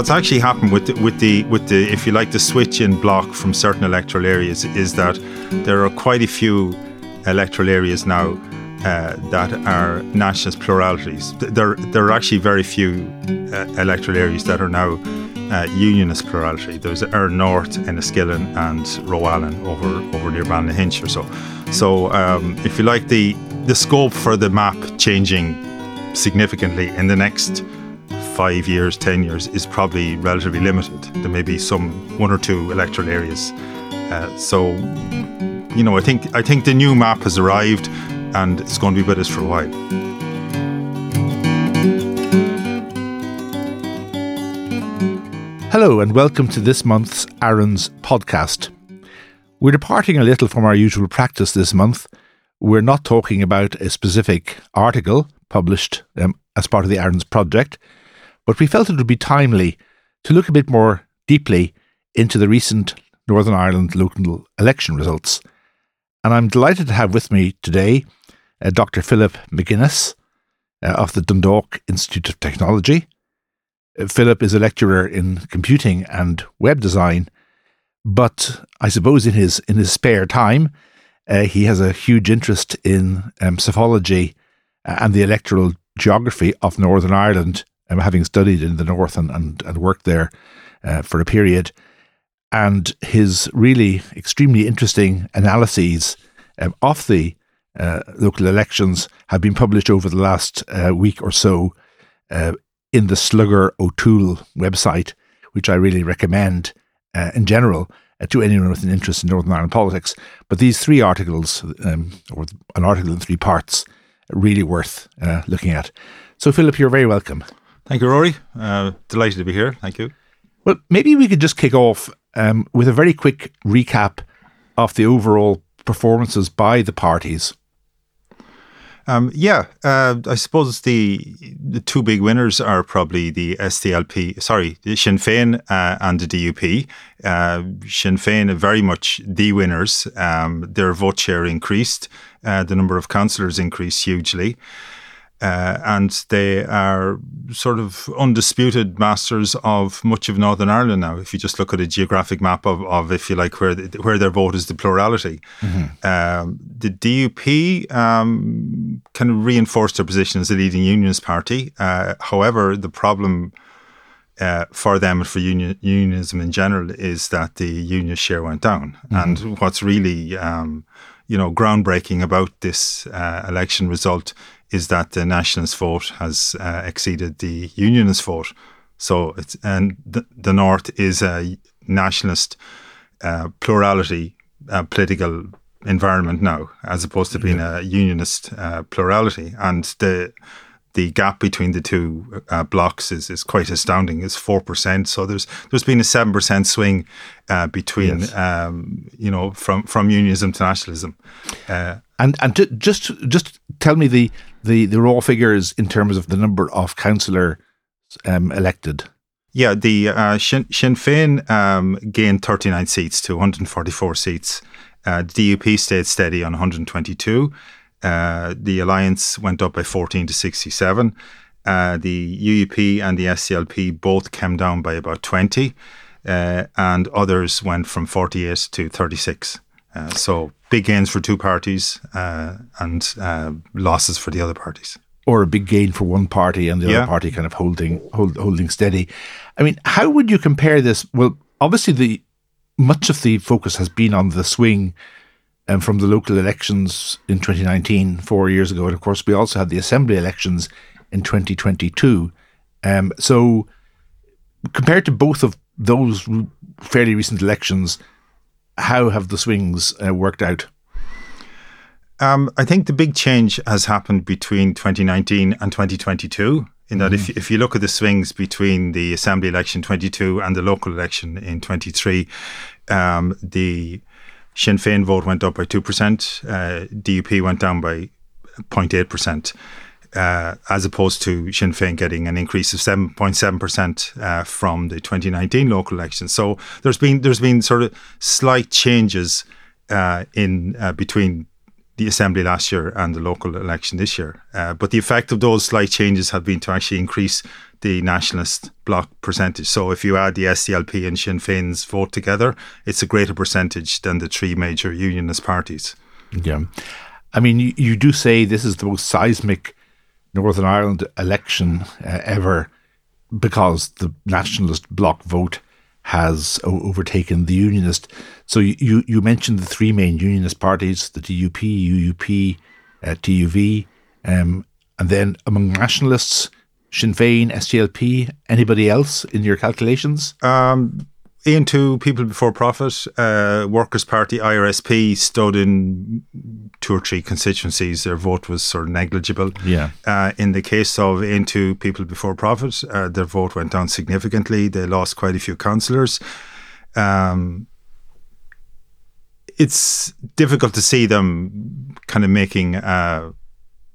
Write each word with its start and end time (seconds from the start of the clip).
what's 0.00 0.08
actually 0.08 0.40
happened 0.40 0.72
with 0.72 0.86
the, 0.86 0.94
with 1.02 1.20
the 1.20 1.42
with 1.52 1.68
the 1.68 1.92
if 1.92 2.06
you 2.06 2.12
like 2.12 2.30
the 2.32 2.38
switch 2.38 2.80
in 2.80 2.98
block 3.02 3.34
from 3.34 3.52
certain 3.52 3.84
electoral 3.84 4.24
areas 4.24 4.64
is 4.64 4.94
that 4.94 5.14
there 5.66 5.84
are 5.84 5.90
quite 5.90 6.22
a 6.22 6.26
few 6.26 6.74
electoral 7.26 7.68
areas 7.68 8.06
now 8.06 8.30
uh, 8.86 9.14
that 9.28 9.52
are 9.66 10.02
nationalist 10.14 10.58
pluralities. 10.58 11.34
There, 11.38 11.74
there 11.92 12.06
are 12.06 12.12
actually 12.12 12.38
very 12.38 12.62
few 12.62 13.12
uh, 13.52 13.66
electoral 13.76 14.16
areas 14.16 14.44
that 14.44 14.62
are 14.62 14.70
now 14.70 14.92
uh, 15.52 15.66
unionist 15.76 16.24
plurality. 16.28 16.78
There's 16.78 17.02
Erne 17.02 17.36
North, 17.36 17.76
Enniskillen, 17.80 18.56
and 18.56 18.86
Rowan 19.06 19.54
over 19.66 19.90
over 20.16 20.30
near 20.30 20.44
Ballynahinch 20.44 21.04
or 21.04 21.08
so. 21.08 21.26
So, 21.72 22.10
um, 22.12 22.56
if 22.64 22.78
you 22.78 22.84
like, 22.84 23.08
the 23.08 23.34
the 23.66 23.74
scope 23.74 24.14
for 24.14 24.38
the 24.38 24.48
map 24.48 24.78
changing 24.96 25.46
significantly 26.14 26.88
in 26.88 27.06
the 27.06 27.16
next 27.16 27.62
five 28.40 28.66
years, 28.66 28.96
ten 28.96 29.22
years 29.22 29.48
is 29.48 29.66
probably 29.66 30.16
relatively 30.16 30.60
limited. 30.60 31.02
There 31.16 31.28
may 31.28 31.42
be 31.42 31.58
some 31.58 31.90
one 32.18 32.30
or 32.30 32.38
two 32.38 32.72
electoral 32.72 33.10
areas. 33.10 33.52
Uh, 34.10 34.34
so, 34.38 34.70
you 35.76 35.82
know, 35.82 35.98
I 35.98 36.00
think 36.00 36.34
I 36.34 36.40
think 36.40 36.64
the 36.64 36.72
new 36.72 36.94
map 36.94 37.18
has 37.24 37.36
arrived, 37.36 37.88
and 38.34 38.58
it's 38.62 38.78
going 38.78 38.94
to 38.94 39.02
be 39.02 39.06
with 39.06 39.18
us 39.18 39.28
for 39.28 39.40
a 39.40 39.44
while. 39.44 39.70
Hello, 45.70 46.00
and 46.00 46.14
welcome 46.14 46.48
to 46.48 46.60
this 46.60 46.82
month's 46.82 47.26
ARINS 47.42 47.90
podcast. 48.00 48.70
We're 49.60 49.72
departing 49.72 50.16
a 50.16 50.24
little 50.24 50.48
from 50.48 50.64
our 50.64 50.74
usual 50.74 51.08
practice 51.08 51.52
this 51.52 51.74
month. 51.74 52.06
We're 52.58 52.80
not 52.80 53.04
talking 53.04 53.42
about 53.42 53.74
a 53.82 53.90
specific 53.90 54.56
article 54.72 55.28
published 55.50 56.04
um, 56.16 56.36
as 56.56 56.66
part 56.66 56.86
of 56.86 56.90
the 56.90 56.98
ARINS 56.98 57.24
project, 57.24 57.76
but 58.46 58.58
we 58.58 58.66
felt 58.66 58.90
it 58.90 58.96
would 58.96 59.06
be 59.06 59.16
timely 59.16 59.78
to 60.24 60.32
look 60.32 60.48
a 60.48 60.52
bit 60.52 60.68
more 60.68 61.06
deeply 61.26 61.74
into 62.14 62.38
the 62.38 62.48
recent 62.48 62.94
Northern 63.28 63.54
Ireland 63.54 63.94
local 63.94 64.44
election 64.58 64.96
results. 64.96 65.40
And 66.24 66.34
I'm 66.34 66.48
delighted 66.48 66.88
to 66.88 66.92
have 66.92 67.14
with 67.14 67.30
me 67.30 67.54
today 67.62 68.04
uh, 68.62 68.70
Dr. 68.70 69.02
Philip 69.02 69.32
McGuinness 69.52 70.14
uh, 70.82 70.92
of 70.92 71.12
the 71.12 71.22
Dundalk 71.22 71.80
Institute 71.88 72.28
of 72.28 72.40
Technology. 72.40 73.06
Uh, 73.98 74.06
Philip 74.06 74.42
is 74.42 74.54
a 74.54 74.58
lecturer 74.58 75.06
in 75.06 75.38
computing 75.50 76.04
and 76.04 76.44
web 76.58 76.80
design, 76.80 77.28
but 78.04 78.64
I 78.80 78.88
suppose 78.88 79.26
in 79.26 79.34
his 79.34 79.60
in 79.60 79.76
his 79.76 79.92
spare 79.92 80.26
time, 80.26 80.70
uh, 81.28 81.42
he 81.42 81.64
has 81.64 81.80
a 81.80 81.92
huge 81.92 82.30
interest 82.30 82.74
in 82.84 83.32
um, 83.40 83.58
uh, 83.68 84.96
and 84.98 85.14
the 85.14 85.22
electoral 85.22 85.72
geography 85.98 86.54
of 86.62 86.78
Northern 86.78 87.12
Ireland, 87.12 87.64
um, 87.90 87.98
having 87.98 88.24
studied 88.24 88.62
in 88.62 88.76
the 88.76 88.84
north 88.84 89.16
and, 89.16 89.30
and, 89.30 89.62
and 89.62 89.78
worked 89.78 90.04
there 90.04 90.30
uh, 90.84 91.02
for 91.02 91.20
a 91.20 91.24
period. 91.24 91.72
And 92.52 92.94
his 93.00 93.50
really 93.52 94.02
extremely 94.16 94.66
interesting 94.66 95.28
analyses 95.34 96.16
um, 96.58 96.74
of 96.82 97.06
the 97.06 97.36
uh, 97.78 98.00
local 98.18 98.46
elections 98.46 99.08
have 99.28 99.40
been 99.40 99.54
published 99.54 99.90
over 99.90 100.08
the 100.08 100.16
last 100.16 100.64
uh, 100.68 100.94
week 100.94 101.22
or 101.22 101.30
so 101.30 101.74
uh, 102.30 102.52
in 102.92 103.06
the 103.06 103.16
Slugger 103.16 103.74
O'Toole 103.78 104.40
website, 104.56 105.14
which 105.52 105.68
I 105.68 105.74
really 105.74 106.02
recommend 106.02 106.72
uh, 107.14 107.30
in 107.34 107.46
general 107.46 107.88
uh, 108.20 108.26
to 108.26 108.42
anyone 108.42 108.70
with 108.70 108.82
an 108.82 108.90
interest 108.90 109.22
in 109.22 109.30
Northern 109.30 109.52
Ireland 109.52 109.72
politics. 109.72 110.16
But 110.48 110.58
these 110.58 110.80
three 110.80 111.00
articles, 111.00 111.64
um, 111.84 112.10
or 112.32 112.44
an 112.74 112.84
article 112.84 113.12
in 113.12 113.20
three 113.20 113.36
parts, 113.36 113.84
really 114.30 114.62
worth 114.62 115.08
looking 115.46 115.70
at. 115.70 115.90
So, 116.38 116.52
Philip, 116.52 116.78
you're 116.78 116.90
very 116.90 117.06
welcome. 117.06 117.44
Thank 117.90 118.02
you, 118.02 118.08
Rory. 118.08 118.36
delighted 119.08 119.38
to 119.38 119.44
be 119.44 119.52
here. 119.52 119.72
Thank 119.80 119.98
you. 119.98 120.12
Well, 120.64 120.76
maybe 120.88 121.16
we 121.16 121.26
could 121.26 121.40
just 121.40 121.56
kick 121.56 121.74
off 121.74 122.08
um, 122.36 122.68
with 122.72 122.86
a 122.86 122.92
very 122.92 123.12
quick 123.12 123.52
recap 123.66 124.20
of 124.78 124.94
the 124.94 125.06
overall 125.06 125.64
performances 125.84 126.48
by 126.48 126.82
the 126.82 126.92
parties 126.92 127.52
um, 129.10 129.30
yeah, 129.34 129.66
uh, 129.82 130.16
I 130.26 130.36
suppose 130.36 130.82
the 130.82 131.18
the 131.58 131.80
two 131.80 132.02
big 132.02 132.20
winners 132.20 132.60
are 132.60 132.84
probably 132.84 133.30
the 133.30 133.56
SDLP, 133.56 134.40
sorry, 134.40 134.78
the 134.82 134.94
Sinn 134.94 135.18
Féin 135.18 135.60
uh, 135.68 135.98
and 136.00 136.20
the 136.20 136.26
DUP. 136.26 136.86
Uh, 137.24 137.62
Sinn 137.88 138.16
Féin 138.16 138.50
are 138.50 138.54
very 138.54 138.82
much 138.82 139.20
the 139.26 139.52
winners. 139.52 140.06
Um, 140.16 140.64
their 140.68 140.92
vote 140.92 141.18
share 141.18 141.44
increased, 141.44 142.08
uh, 142.44 142.62
the 142.62 142.76
number 142.76 142.96
of 142.96 143.08
councillors 143.08 143.58
increased 143.58 144.04
hugely. 144.04 144.56
Uh, 145.40 145.78
and 145.84 146.24
they 146.28 146.64
are 146.66 147.18
sort 147.50 147.78
of 147.78 148.10
undisputed 148.18 148.98
masters 148.98 149.56
of 149.64 150.04
much 150.04 150.28
of 150.28 150.36
Northern 150.36 150.68
Ireland 150.68 151.00
now. 151.00 151.16
If 151.16 151.32
you 151.32 151.38
just 151.38 151.58
look 151.58 151.72
at 151.72 151.80
a 151.80 151.86
geographic 151.86 152.40
map 152.42 152.66
of, 152.66 152.82
of 152.84 153.10
if 153.10 153.30
you 153.30 153.36
like, 153.36 153.58
where 153.60 153.74
the, 153.74 154.02
where 154.02 154.18
their 154.18 154.30
vote 154.30 154.54
is 154.54 154.66
the 154.66 154.74
plurality, 154.74 155.40
mm-hmm. 155.60 156.06
um, 156.06 156.58
the 156.78 156.90
DUP 156.90 157.90
um, 157.90 159.00
can 159.14 159.42
reinforce 159.42 159.92
their 159.92 160.04
position 160.04 160.42
as 160.42 160.50
a 160.50 160.54
leading 160.54 160.82
unionist 160.82 161.22
party. 161.22 161.72
Uh, 161.78 162.14
however, 162.20 162.76
the 162.76 162.90
problem 162.90 163.52
uh, 164.40 164.66
for 164.72 164.98
them 164.98 165.20
and 165.20 165.28
for 165.28 165.38
union, 165.38 165.78
unionism 165.80 166.40
in 166.40 166.52
general 166.52 166.90
is 166.90 167.28
that 167.28 167.54
the 167.56 167.66
union 167.68 168.16
share 168.16 168.42
went 168.42 168.60
down. 168.60 168.98
Mm-hmm. 169.10 169.16
And 169.16 169.58
what's 169.58 169.82
really 169.82 170.36
um, 170.36 170.84
you 171.28 171.38
know 171.38 171.50
groundbreaking 171.50 172.22
about 172.22 172.60
this 172.60 173.06
uh, 173.06 173.46
election 173.48 173.88
result 173.88 174.34
is 174.70 174.88
that 174.88 175.10
the 175.12 175.24
nationalist 175.24 175.76
vote 175.76 176.12
has 176.18 176.56
uh, 176.60 176.82
exceeded 176.84 177.38
the 177.38 177.70
unionist 177.74 178.22
vote. 178.22 178.52
So 178.98 179.34
it's 179.36 179.56
and 179.62 179.96
the, 180.04 180.26
the 180.36 180.52
North 180.52 180.90
is 180.98 181.22
a 181.22 181.56
nationalist 181.86 182.56
uh, 183.22 183.48
plurality 183.60 184.36
uh, 184.68 184.84
political 184.84 185.46
environment 185.86 186.42
now, 186.42 186.70
as 186.84 187.04
opposed 187.04 187.32
to 187.32 187.38
being 187.38 187.60
a 187.60 187.80
unionist 187.80 188.52
uh, 188.58 188.82
plurality. 188.84 189.54
And 189.58 189.84
the 189.98 190.32
the 190.94 191.12
gap 191.12 191.38
between 191.38 191.72
the 191.72 191.80
two 191.80 192.42
uh, 192.48 192.64
blocks 192.64 193.12
is, 193.12 193.30
is 193.30 193.44
quite 193.44 193.70
astounding. 193.70 194.22
It's 194.22 194.36
four 194.36 194.60
percent. 194.60 195.08
So 195.08 195.24
there's 195.24 195.46
there's 195.70 195.84
been 195.84 196.00
a 196.00 196.04
seven 196.04 196.32
percent 196.32 196.66
swing 196.66 197.06
uh, 197.48 197.68
between 197.68 198.20
yes. 198.20 198.34
um, 198.34 199.08
you 199.18 199.30
know 199.30 199.52
from 199.52 199.84
from 199.84 200.10
unionism 200.10 200.52
to 200.52 200.64
nationalism. 200.64 201.16
Uh, 201.68 201.96
and 202.20 202.36
and 202.40 202.80
just 202.80 203.10
just 203.28 203.58
tell 203.80 203.96
me 203.96 204.06
the, 204.06 204.30
the 204.62 204.86
the 204.86 205.00
raw 205.00 205.20
figures 205.20 205.72
in 205.72 205.88
terms 205.88 206.16
of 206.16 206.28
the 206.28 206.36
number 206.36 206.70
of 206.72 206.94
councillor 206.96 207.58
um, 208.24 208.52
elected. 208.52 209.04
Yeah, 209.52 209.74
the 209.74 210.10
uh, 210.10 210.38
Sinn, 210.38 210.66
Sinn 210.70 210.94
Féin 210.94 211.50
um, 211.50 211.98
gained 212.12 212.44
39 212.44 212.86
seats 212.86 213.20
to 213.22 213.34
144 213.34 214.14
seats. 214.14 214.62
Uh, 215.04 215.22
the 215.22 215.56
DUP 215.56 215.78
stayed 215.78 216.06
steady 216.06 216.44
on 216.44 216.52
122. 216.52 217.52
Uh, 218.02 218.54
the 218.56 218.78
alliance 218.78 219.40
went 219.40 219.60
up 219.60 219.72
by 219.72 219.82
14 219.82 220.28
to 220.28 220.32
67. 220.32 221.16
Uh, 221.64 221.96
the 221.96 222.38
UUP 222.64 223.02
and 223.02 223.18
the 223.18 223.26
SDLP 223.26 224.00
both 224.00 224.30
came 224.30 224.56
down 224.56 224.82
by 224.82 224.94
about 224.94 225.22
20, 225.22 225.74
uh, 226.26 226.64
and 226.76 227.08
others 227.08 227.62
went 227.62 227.88
from 227.88 228.06
48 228.06 228.68
to 228.70 228.88
36. 228.88 229.60
Uh, 229.94 230.10
so 230.10 230.52
big 230.70 230.84
gains 230.84 231.10
for 231.10 231.20
two 231.20 231.36
parties 231.36 232.00
uh, 232.14 232.56
and 232.78 233.14
losses 233.74 234.18
for 234.18 234.30
the 234.30 234.40
other 234.40 234.54
parties. 234.54 234.98
Or 235.26 235.42
a 235.42 235.46
big 235.46 235.66
gain 235.66 235.92
for 235.92 236.04
one 236.04 236.26
party 236.26 236.68
and 236.68 236.80
the 236.80 236.90
yeah. 236.90 236.98
other 236.98 237.06
party 237.06 237.30
kind 237.30 237.46
of 237.46 237.52
holding 237.52 238.00
hold, 238.12 238.36
holding 238.36 238.70
steady. 238.70 239.08
I 239.58 239.62
mean, 239.62 239.76
how 239.84 240.08
would 240.08 240.30
you 240.30 240.38
compare 240.38 240.80
this? 240.80 241.06
Well, 241.12 241.36
obviously 241.60 241.92
the 241.92 242.22
much 242.78 243.10
of 243.10 243.22
the 243.22 243.38
focus 243.38 243.76
has 243.76 243.88
been 243.88 244.14
on 244.14 244.30
the 244.30 244.42
swing 244.42 244.94
um, 245.68 245.80
from 245.80 245.98
the 245.98 246.06
local 246.06 246.38
elections 246.38 247.18
in 247.28 247.38
2019, 247.38 248.18
four 248.18 248.50
years 248.50 248.72
ago. 248.72 248.86
And 248.86 248.94
of 248.94 249.00
course, 249.00 249.24
we 249.26 249.34
also 249.34 249.58
had 249.58 249.68
the 249.68 249.78
assembly 249.78 250.16
elections 250.16 250.68
in 251.12 251.22
2022. 251.22 252.32
Um, 252.82 253.12
so, 253.18 253.66
compared 254.72 255.04
to 255.04 255.12
both 255.12 255.42
of 255.42 255.56
those 255.78 256.28
fairly 256.80 257.14
recent 257.14 257.42
elections, 257.42 257.98
how 258.80 259.10
have 259.10 259.28
the 259.28 259.38
swings 259.38 259.94
uh, 260.04 260.14
worked 260.14 260.42
out? 260.42 260.66
Um, 262.18 262.50
I 262.58 262.64
think 262.64 262.86
the 262.86 262.92
big 262.92 263.14
change 263.14 263.60
has 263.66 263.86
happened 263.86 264.24
between 264.24 264.74
2019 264.74 265.56
and 265.60 265.72
2022. 265.72 266.66
In 266.90 266.98
that, 266.98 267.12
mm 267.12 267.14
if, 267.14 267.30
if 267.30 267.50
you 267.50 267.58
look 267.58 267.74
at 267.74 267.80
the 267.80 267.88
swings 267.88 268.32
between 268.32 268.92
the 268.92 269.12
assembly 269.14 269.48
election 269.48 269.80
22 269.80 270.42
and 270.42 270.56
the 270.56 270.62
local 270.62 270.92
election 270.92 271.38
in 271.38 271.60
23, 271.60 272.26
um, 272.88 273.38
the 273.42 274.00
Sinn 274.54 274.76
Féin 274.76 275.04
vote 275.04 275.24
went 275.24 275.44
up 275.44 275.54
by 275.54 275.64
2%, 275.64 276.44
uh, 276.44 276.86
DUP 276.88 277.40
went 277.40 277.60
down 277.60 277.80
by 277.80 278.10
0.8%. 278.70 279.54
Uh, 280.14 280.56
as 280.68 280.84
opposed 280.84 281.22
to 281.22 281.52
Sinn 281.52 281.70
Féin 281.70 281.94
getting 281.94 282.26
an 282.26 282.36
increase 282.36 282.72
of 282.72 282.80
7.7% 282.80 284.20
uh, 284.20 284.42
from 284.42 284.88
the 284.88 285.00
2019 285.00 285.70
local 285.70 285.96
elections. 285.96 286.32
So 286.32 286.58
there's 286.82 286.98
been 286.98 287.20
there's 287.20 287.38
been 287.38 287.62
sort 287.62 287.84
of 287.84 287.94
slight 288.18 288.70
changes 288.70 289.44
uh, 289.88 290.24
in 290.34 290.74
uh, 290.80 290.92
between 290.92 291.46
the 292.00 292.08
assembly 292.08 292.42
last 292.42 292.72
year 292.72 292.94
and 292.96 293.14
the 293.14 293.20
local 293.20 293.56
election 293.56 293.98
this 293.98 294.18
year. 294.18 294.42
Uh, 294.54 294.72
but 294.72 294.90
the 294.90 294.98
effect 294.98 295.30
of 295.32 295.40
those 295.40 295.66
slight 295.66 295.90
changes 295.90 296.30
have 296.30 296.42
been 296.42 296.58
to 296.58 296.70
actually 296.70 296.98
increase 296.98 297.42
the 297.82 298.00
nationalist 298.00 298.70
bloc 298.86 299.10
percentage. 299.20 299.68
So 299.68 299.90
if 299.90 300.02
you 300.02 300.16
add 300.16 300.34
the 300.34 300.44
SDLP 300.44 301.06
and 301.06 301.18
Sinn 301.18 301.38
Féin's 301.38 301.84
vote 301.84 302.10
together, 302.10 302.56
it's 302.86 303.02
a 303.02 303.06
greater 303.06 303.34
percentage 303.34 304.00
than 304.00 304.16
the 304.16 304.28
three 304.28 304.54
major 304.54 304.92
unionist 304.92 305.44
parties. 305.44 305.94
Yeah. 306.32 306.62
I 307.34 307.40
mean, 307.40 307.60
you, 307.60 307.74
you 307.76 307.96
do 307.96 308.12
say 308.12 308.44
this 308.46 308.64
is 308.64 308.76
the 308.76 308.86
most 308.86 309.06
seismic 309.06 309.76
Northern 310.34 310.64
Ireland 310.64 311.06
election 311.18 311.82
uh, 312.04 312.20
ever 312.24 312.70
because 313.38 313.88
the 313.90 314.12
nationalist 314.26 314.88
bloc 314.90 315.22
vote 315.24 315.60
has 316.02 316.58
overtaken 316.64 317.46
the 317.46 317.54
unionist. 317.54 318.12
So 318.46 318.58
you, 318.60 319.04
you 319.06 319.20
mentioned 319.20 319.58
the 319.58 319.66
three 319.66 319.92
main 319.92 320.18
unionist 320.18 320.58
parties, 320.58 321.10
the 321.10 321.20
DUP, 321.20 321.52
UUP, 321.52 322.56
uh, 323.02 323.14
TUV, 323.16 323.86
um, 324.24 324.64
and 324.98 325.08
then 325.08 325.36
among 325.46 325.72
nationalists, 325.72 326.50
Sinn 326.90 327.14
Féin, 327.14 327.52
SDLP, 327.52 328.30
anybody 328.48 328.90
else 328.90 329.24
in 329.26 329.44
your 329.44 329.56
calculations? 329.56 330.34
Um, 330.42 331.06
Aontú 331.46 331.98
People 331.98 332.26
Before 332.26 332.52
Profit, 332.52 333.06
uh, 333.16 333.66
Workers' 333.68 334.04
Party, 334.04 334.38
IRSP 334.38 335.16
stood 335.16 335.56
in 335.56 336.22
two 336.80 336.94
or 336.94 337.00
three 337.00 337.22
constituencies. 337.22 338.04
Their 338.04 338.16
vote 338.16 338.48
was 338.48 338.62
sort 338.62 338.84
of 338.84 338.90
negligible. 338.90 339.50
Yeah. 339.64 339.90
Uh, 340.06 340.32
in 340.36 340.52
the 340.52 340.60
case 340.60 340.98
of 340.98 341.20
Aontú 341.20 341.80
People 341.80 342.04
Before 342.04 342.34
Profit, 342.34 342.84
uh, 342.90 343.08
their 343.08 343.24
vote 343.24 343.54
went 343.54 343.72
down 343.72 343.88
significantly. 343.88 344.68
They 344.68 344.84
lost 344.84 345.16
quite 345.16 345.34
a 345.34 345.40
few 345.40 345.56
councillors. 345.56 346.20
Um, 346.94 347.66
it's 349.58 350.12
difficult 350.36 350.74
to 350.74 350.82
see 350.82 351.06
them 351.06 351.94
kind 352.06 352.24
of 352.24 352.30
making 352.30 352.74
a 352.74 353.32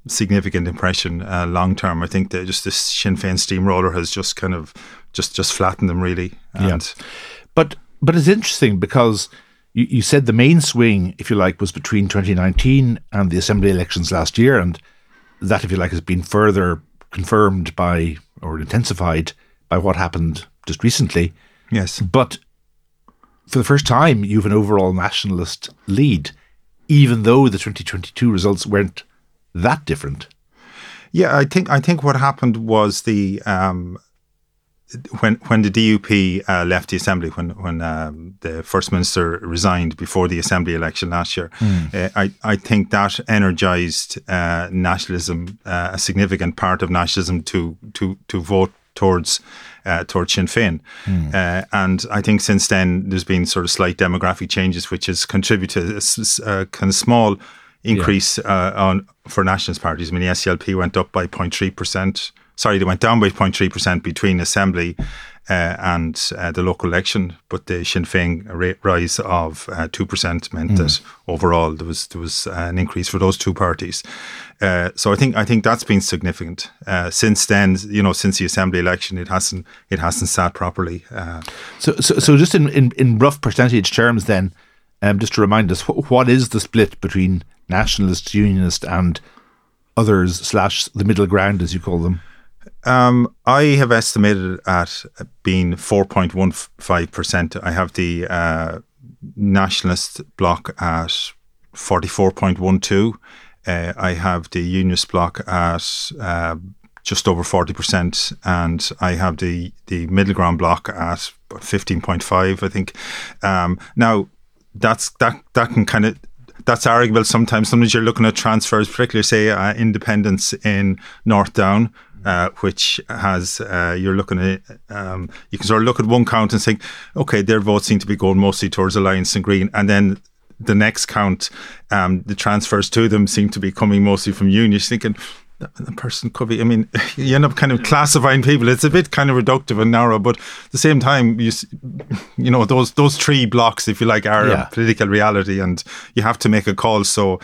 significant 0.08 0.68
impression 0.68 1.22
uh, 1.22 1.46
long 1.48 1.76
term. 1.76 2.04
I 2.04 2.08
think 2.08 2.32
that 2.32 2.46
just 2.46 2.64
this 2.64 2.76
Sinn 2.76 3.18
Féin 3.18 3.40
steamroller 3.40 3.92
has 3.92 4.12
just 4.12 4.36
kind 4.36 4.54
of 4.54 4.74
just 5.14 5.36
just 5.36 5.54
flattened 5.54 5.90
them 5.90 6.02
really. 6.02 6.34
And 6.54 6.96
yeah. 6.98 7.04
But 8.06 8.16
it's 8.16 8.28
interesting 8.28 8.80
because 8.80 9.30
you, 9.74 9.86
you 9.90 10.02
said 10.04 10.28
the 10.28 10.34
main 10.34 10.62
swing, 10.62 11.16
if 11.18 11.32
you 11.32 11.36
like, 11.36 11.60
was 11.60 11.72
between 11.72 12.08
2019 12.08 13.00
and 13.12 13.32
the 13.32 13.38
assembly 13.38 13.72
elections 13.72 14.12
last 14.12 14.38
year, 14.38 14.60
and 14.60 14.80
that, 15.42 15.64
if 15.64 15.72
you 15.72 15.78
like, 15.78 15.90
has 15.90 16.02
been 16.02 16.22
further 16.22 16.84
confirmed 17.10 17.76
by 17.76 18.18
or 18.44 18.60
intensified 18.60 19.32
by 19.70 19.80
what 19.80 19.96
happened 19.96 20.46
just 20.68 20.84
recently. 20.84 21.34
Yes. 21.72 22.00
But 22.00 22.38
for 23.48 23.58
the 23.58 23.64
first 23.64 23.88
time, 23.88 24.24
you 24.24 24.38
have 24.38 24.46
an 24.46 24.54
overall 24.54 24.94
nationalist 24.94 25.70
lead, 25.88 26.30
even 26.88 27.24
though 27.24 27.46
the 27.46 27.58
2022 27.58 28.32
results 28.32 28.68
weren't 28.68 29.04
that 29.56 29.84
different. 29.86 30.28
Yeah, 31.12 31.36
I 31.36 31.46
think 31.46 31.70
I 31.70 31.80
think 31.80 32.04
what 32.04 32.18
happened 32.18 32.58
was 32.58 33.04
the 33.04 33.42
um, 33.44 33.98
when 35.20 35.36
when 35.48 35.64
the 35.64 35.70
DUP 35.70 36.48
uh, 36.48 36.64
left 36.64 36.90
the 36.90 36.98
assembly, 36.98 37.30
when 37.30 37.50
when 37.62 37.82
um, 37.82 38.36
the 38.42 38.62
first 38.64 38.92
minister 38.92 39.40
resigned 39.42 39.98
before 39.98 40.28
the 40.28 40.38
assembly 40.38 40.76
election 40.76 41.10
last 41.10 41.36
year, 41.36 41.50
mm. 41.60 41.94
uh, 41.94 42.10
I 42.16 42.32
I 42.44 42.56
think 42.56 42.92
that 42.92 43.20
energised 43.28 44.20
uh, 44.30 44.70
nationalism, 44.72 45.58
uh, 45.66 45.92
a 45.94 45.98
significant 45.98 46.56
part 46.56 46.84
of 46.84 46.90
nationalism, 46.90 47.42
to 47.44 47.78
to 47.94 48.18
to 48.28 48.42
vote 48.42 48.72
towards 48.94 49.40
uh, 49.86 50.04
towards 50.04 50.34
Sinn 50.34 50.46
Féin. 50.46 50.80
Mm. 51.06 51.34
Uh, 51.34 51.66
and 51.74 52.06
I 52.12 52.22
think 52.22 52.42
since 52.42 52.68
then 52.68 53.10
there's 53.10 53.24
been 53.24 53.46
sort 53.48 53.66
of 53.66 53.72
slight 53.72 53.98
demographic 53.98 54.50
changes, 54.50 54.92
which 54.92 55.08
has 55.08 55.26
contributed 55.26 55.90
a, 56.46 56.66
kind 56.68 56.90
of 56.90 56.96
small 56.96 57.38
increase 57.84 58.38
yeah. 58.38 58.72
on 58.76 59.08
for 59.28 59.44
nationalist 59.44 59.82
parties. 59.82 60.12
I 60.12 60.14
mean, 60.14 60.22
the 60.22 60.34
SDLP 60.34 60.76
went 60.76 60.96
up 60.96 61.12
by 61.12 61.26
0.3 61.26 61.76
percent 61.76 62.32
sorry, 62.56 62.78
they 62.78 62.86
went 62.86 63.02
down 63.02 63.20
by 63.20 63.30
0.3% 63.30 64.04
between 64.04 64.40
Assembly 64.40 64.96
uh, 65.50 65.76
and 65.78 66.32
uh, 66.38 66.52
the 66.52 66.64
local 66.64 66.90
election, 66.90 67.36
but 67.50 67.68
the 67.68 67.86
Sinn 67.86 68.04
Féin 68.04 68.44
rate 68.52 68.78
rise 68.84 69.20
of 69.20 69.70
uh, 69.72 69.88
two 69.92 70.06
percent 70.06 70.52
meant 70.52 70.72
mm. 70.72 70.78
that 70.78 71.00
overall 71.28 71.72
there 71.72 71.86
was 71.86 72.08
there 72.08 72.22
was 72.22 72.48
an 72.48 72.80
increase 72.80 73.08
for 73.08 73.20
those 73.20 73.38
two 73.38 73.54
parties. 73.54 74.02
Uh, 74.60 74.90
so 74.96 75.12
I 75.12 75.16
think 75.16 75.36
I 75.36 75.46
think 75.46 75.64
that's 75.64 75.84
been 75.84 76.02
significant. 76.02 76.72
Uh, 76.88 77.12
since 77.12 77.46
then, 77.46 77.78
you 77.88 78.02
know, 78.02 78.14
since 78.14 78.40
the 78.40 78.46
assembly 78.46 78.80
election, 78.80 79.20
it 79.20 79.28
hasn't 79.28 79.68
it 79.92 80.00
hasn't 80.00 80.30
sat 80.30 80.56
properly. 80.56 81.06
Uh, 81.12 81.44
so, 81.78 81.96
so, 81.98 82.18
so 82.18 82.38
just 82.38 82.56
in, 82.56 82.70
in, 82.70 82.92
in 82.98 83.20
rough 83.20 83.40
percentage 83.40 83.92
terms, 83.92 84.26
then, 84.26 84.52
um, 85.04 85.20
just 85.20 85.34
to 85.34 85.42
remind 85.42 85.72
us, 85.72 85.82
what 85.82 86.28
is 86.28 86.50
the 86.50 86.60
split 86.60 87.00
between 87.02 87.44
nationalist, 87.70 88.34
unionist, 88.34 88.84
and 88.84 89.22
others 89.96 90.40
slash 90.40 90.86
the 90.86 91.06
middle 91.06 91.28
ground, 91.28 91.62
as 91.62 91.74
you 91.74 91.80
call 91.80 92.00
them? 92.00 92.22
Um, 92.84 93.34
I 93.46 93.64
have 93.78 93.92
estimated 93.92 94.60
at 94.66 95.06
being 95.44 95.74
4.15%. 95.74 97.64
I 97.64 97.72
have 97.72 97.94
the 97.94 98.28
uh, 98.28 98.80
nationalist 99.36 100.22
bloc 100.38 100.70
at 100.82 101.32
44.12. 101.74 103.14
Uh, 103.68 103.94
I 103.98 104.14
have 104.14 104.50
the 104.52 104.62
unionist 104.62 105.12
bloc 105.12 105.42
at 105.48 106.12
uh, 106.20 106.56
just 107.04 107.28
over 107.28 107.44
40%, 107.44 108.38
and 108.44 108.92
I 109.00 109.14
have 109.14 109.38
the, 109.38 109.72
the 109.88 110.08
middle 110.08 110.34
ground 110.34 110.58
block 110.58 110.90
at 110.90 111.32
15.5, 111.50 112.64
I 112.64 112.70
think. 112.70 112.94
Um, 113.44 113.80
now, 113.96 114.28
that's 114.78 115.12
that 115.22 115.42
that 115.54 115.70
can 115.70 115.86
kind 115.86 116.06
of 116.06 116.20
that's 116.66 116.86
arguable 116.86 117.24
sometimes. 117.24 117.70
Sometimes 117.70 117.94
you're 117.94 118.04
looking 118.04 118.26
at 118.26 118.36
transfers, 118.36 118.90
particularly 118.90 119.24
say 119.24 119.50
uh, 119.50 119.74
independents 119.74 120.54
in 120.66 121.00
North 121.24 121.54
Down, 121.54 121.94
uh, 122.26 122.50
which 122.60 123.00
has 123.08 123.62
uh, 123.62 123.96
you're 123.98 124.16
looking 124.16 124.40
at 124.40 124.62
um, 124.90 125.30
you 125.52 125.58
can 125.58 125.68
sort 125.68 125.82
of 125.82 125.86
look 125.86 126.00
at 126.00 126.06
one 126.06 126.26
count 126.26 126.52
and 126.52 126.62
think, 126.62 126.82
okay, 127.16 127.42
their 127.42 127.60
votes 127.60 127.86
seem 127.86 128.00
to 128.00 128.08
be 128.08 128.16
going 128.16 128.38
mostly 128.38 128.70
towards 128.70 128.96
Alliance 128.96 129.36
and 129.36 129.44
Green, 129.44 129.70
and 129.74 129.90
then 129.90 130.20
the 130.60 130.76
next 130.76 131.08
count, 131.08 131.50
um, 131.92 132.22
the 132.24 132.36
transfers 132.36 132.90
to 132.90 133.08
them 133.08 133.28
seem 133.28 133.50
to 133.50 133.60
be 133.60 133.72
coming 133.72 134.04
mostly 134.04 134.34
from 134.34 134.50
Union. 134.50 134.72
You're 134.72 134.80
thinking 134.80 135.16
the 135.60 135.92
person 135.94 136.30
could 136.30 136.50
be. 136.50 136.62
I 136.62 136.64
mean, 136.64 136.90
you 137.16 137.36
end 137.36 137.46
up 137.46 137.56
kind 137.56 137.72
of 137.72 137.84
classifying 137.84 138.42
people. 138.42 138.68
It's 138.68 138.84
a 138.84 138.90
bit 138.90 139.12
kind 139.12 139.30
of 139.30 139.38
reductive 139.38 139.82
and 139.82 139.92
narrow, 139.92 140.20
but 140.20 140.38
at 140.38 140.72
the 140.72 140.78
same 140.78 141.00
time, 141.00 141.40
you 141.40 141.52
you 142.38 142.52
know 142.52 142.66
those 142.66 142.92
those 142.94 143.18
three 143.18 143.46
blocks, 143.46 143.88
if 143.88 144.02
you 144.02 144.08
like, 144.08 144.26
are 144.26 144.48
yeah. 144.48 144.66
political 144.66 145.08
reality, 145.08 145.60
and 145.60 145.84
you 146.16 146.24
have 146.24 146.40
to 146.40 146.50
make 146.50 146.68
a 146.68 146.76
call. 146.76 147.04
So. 147.04 147.40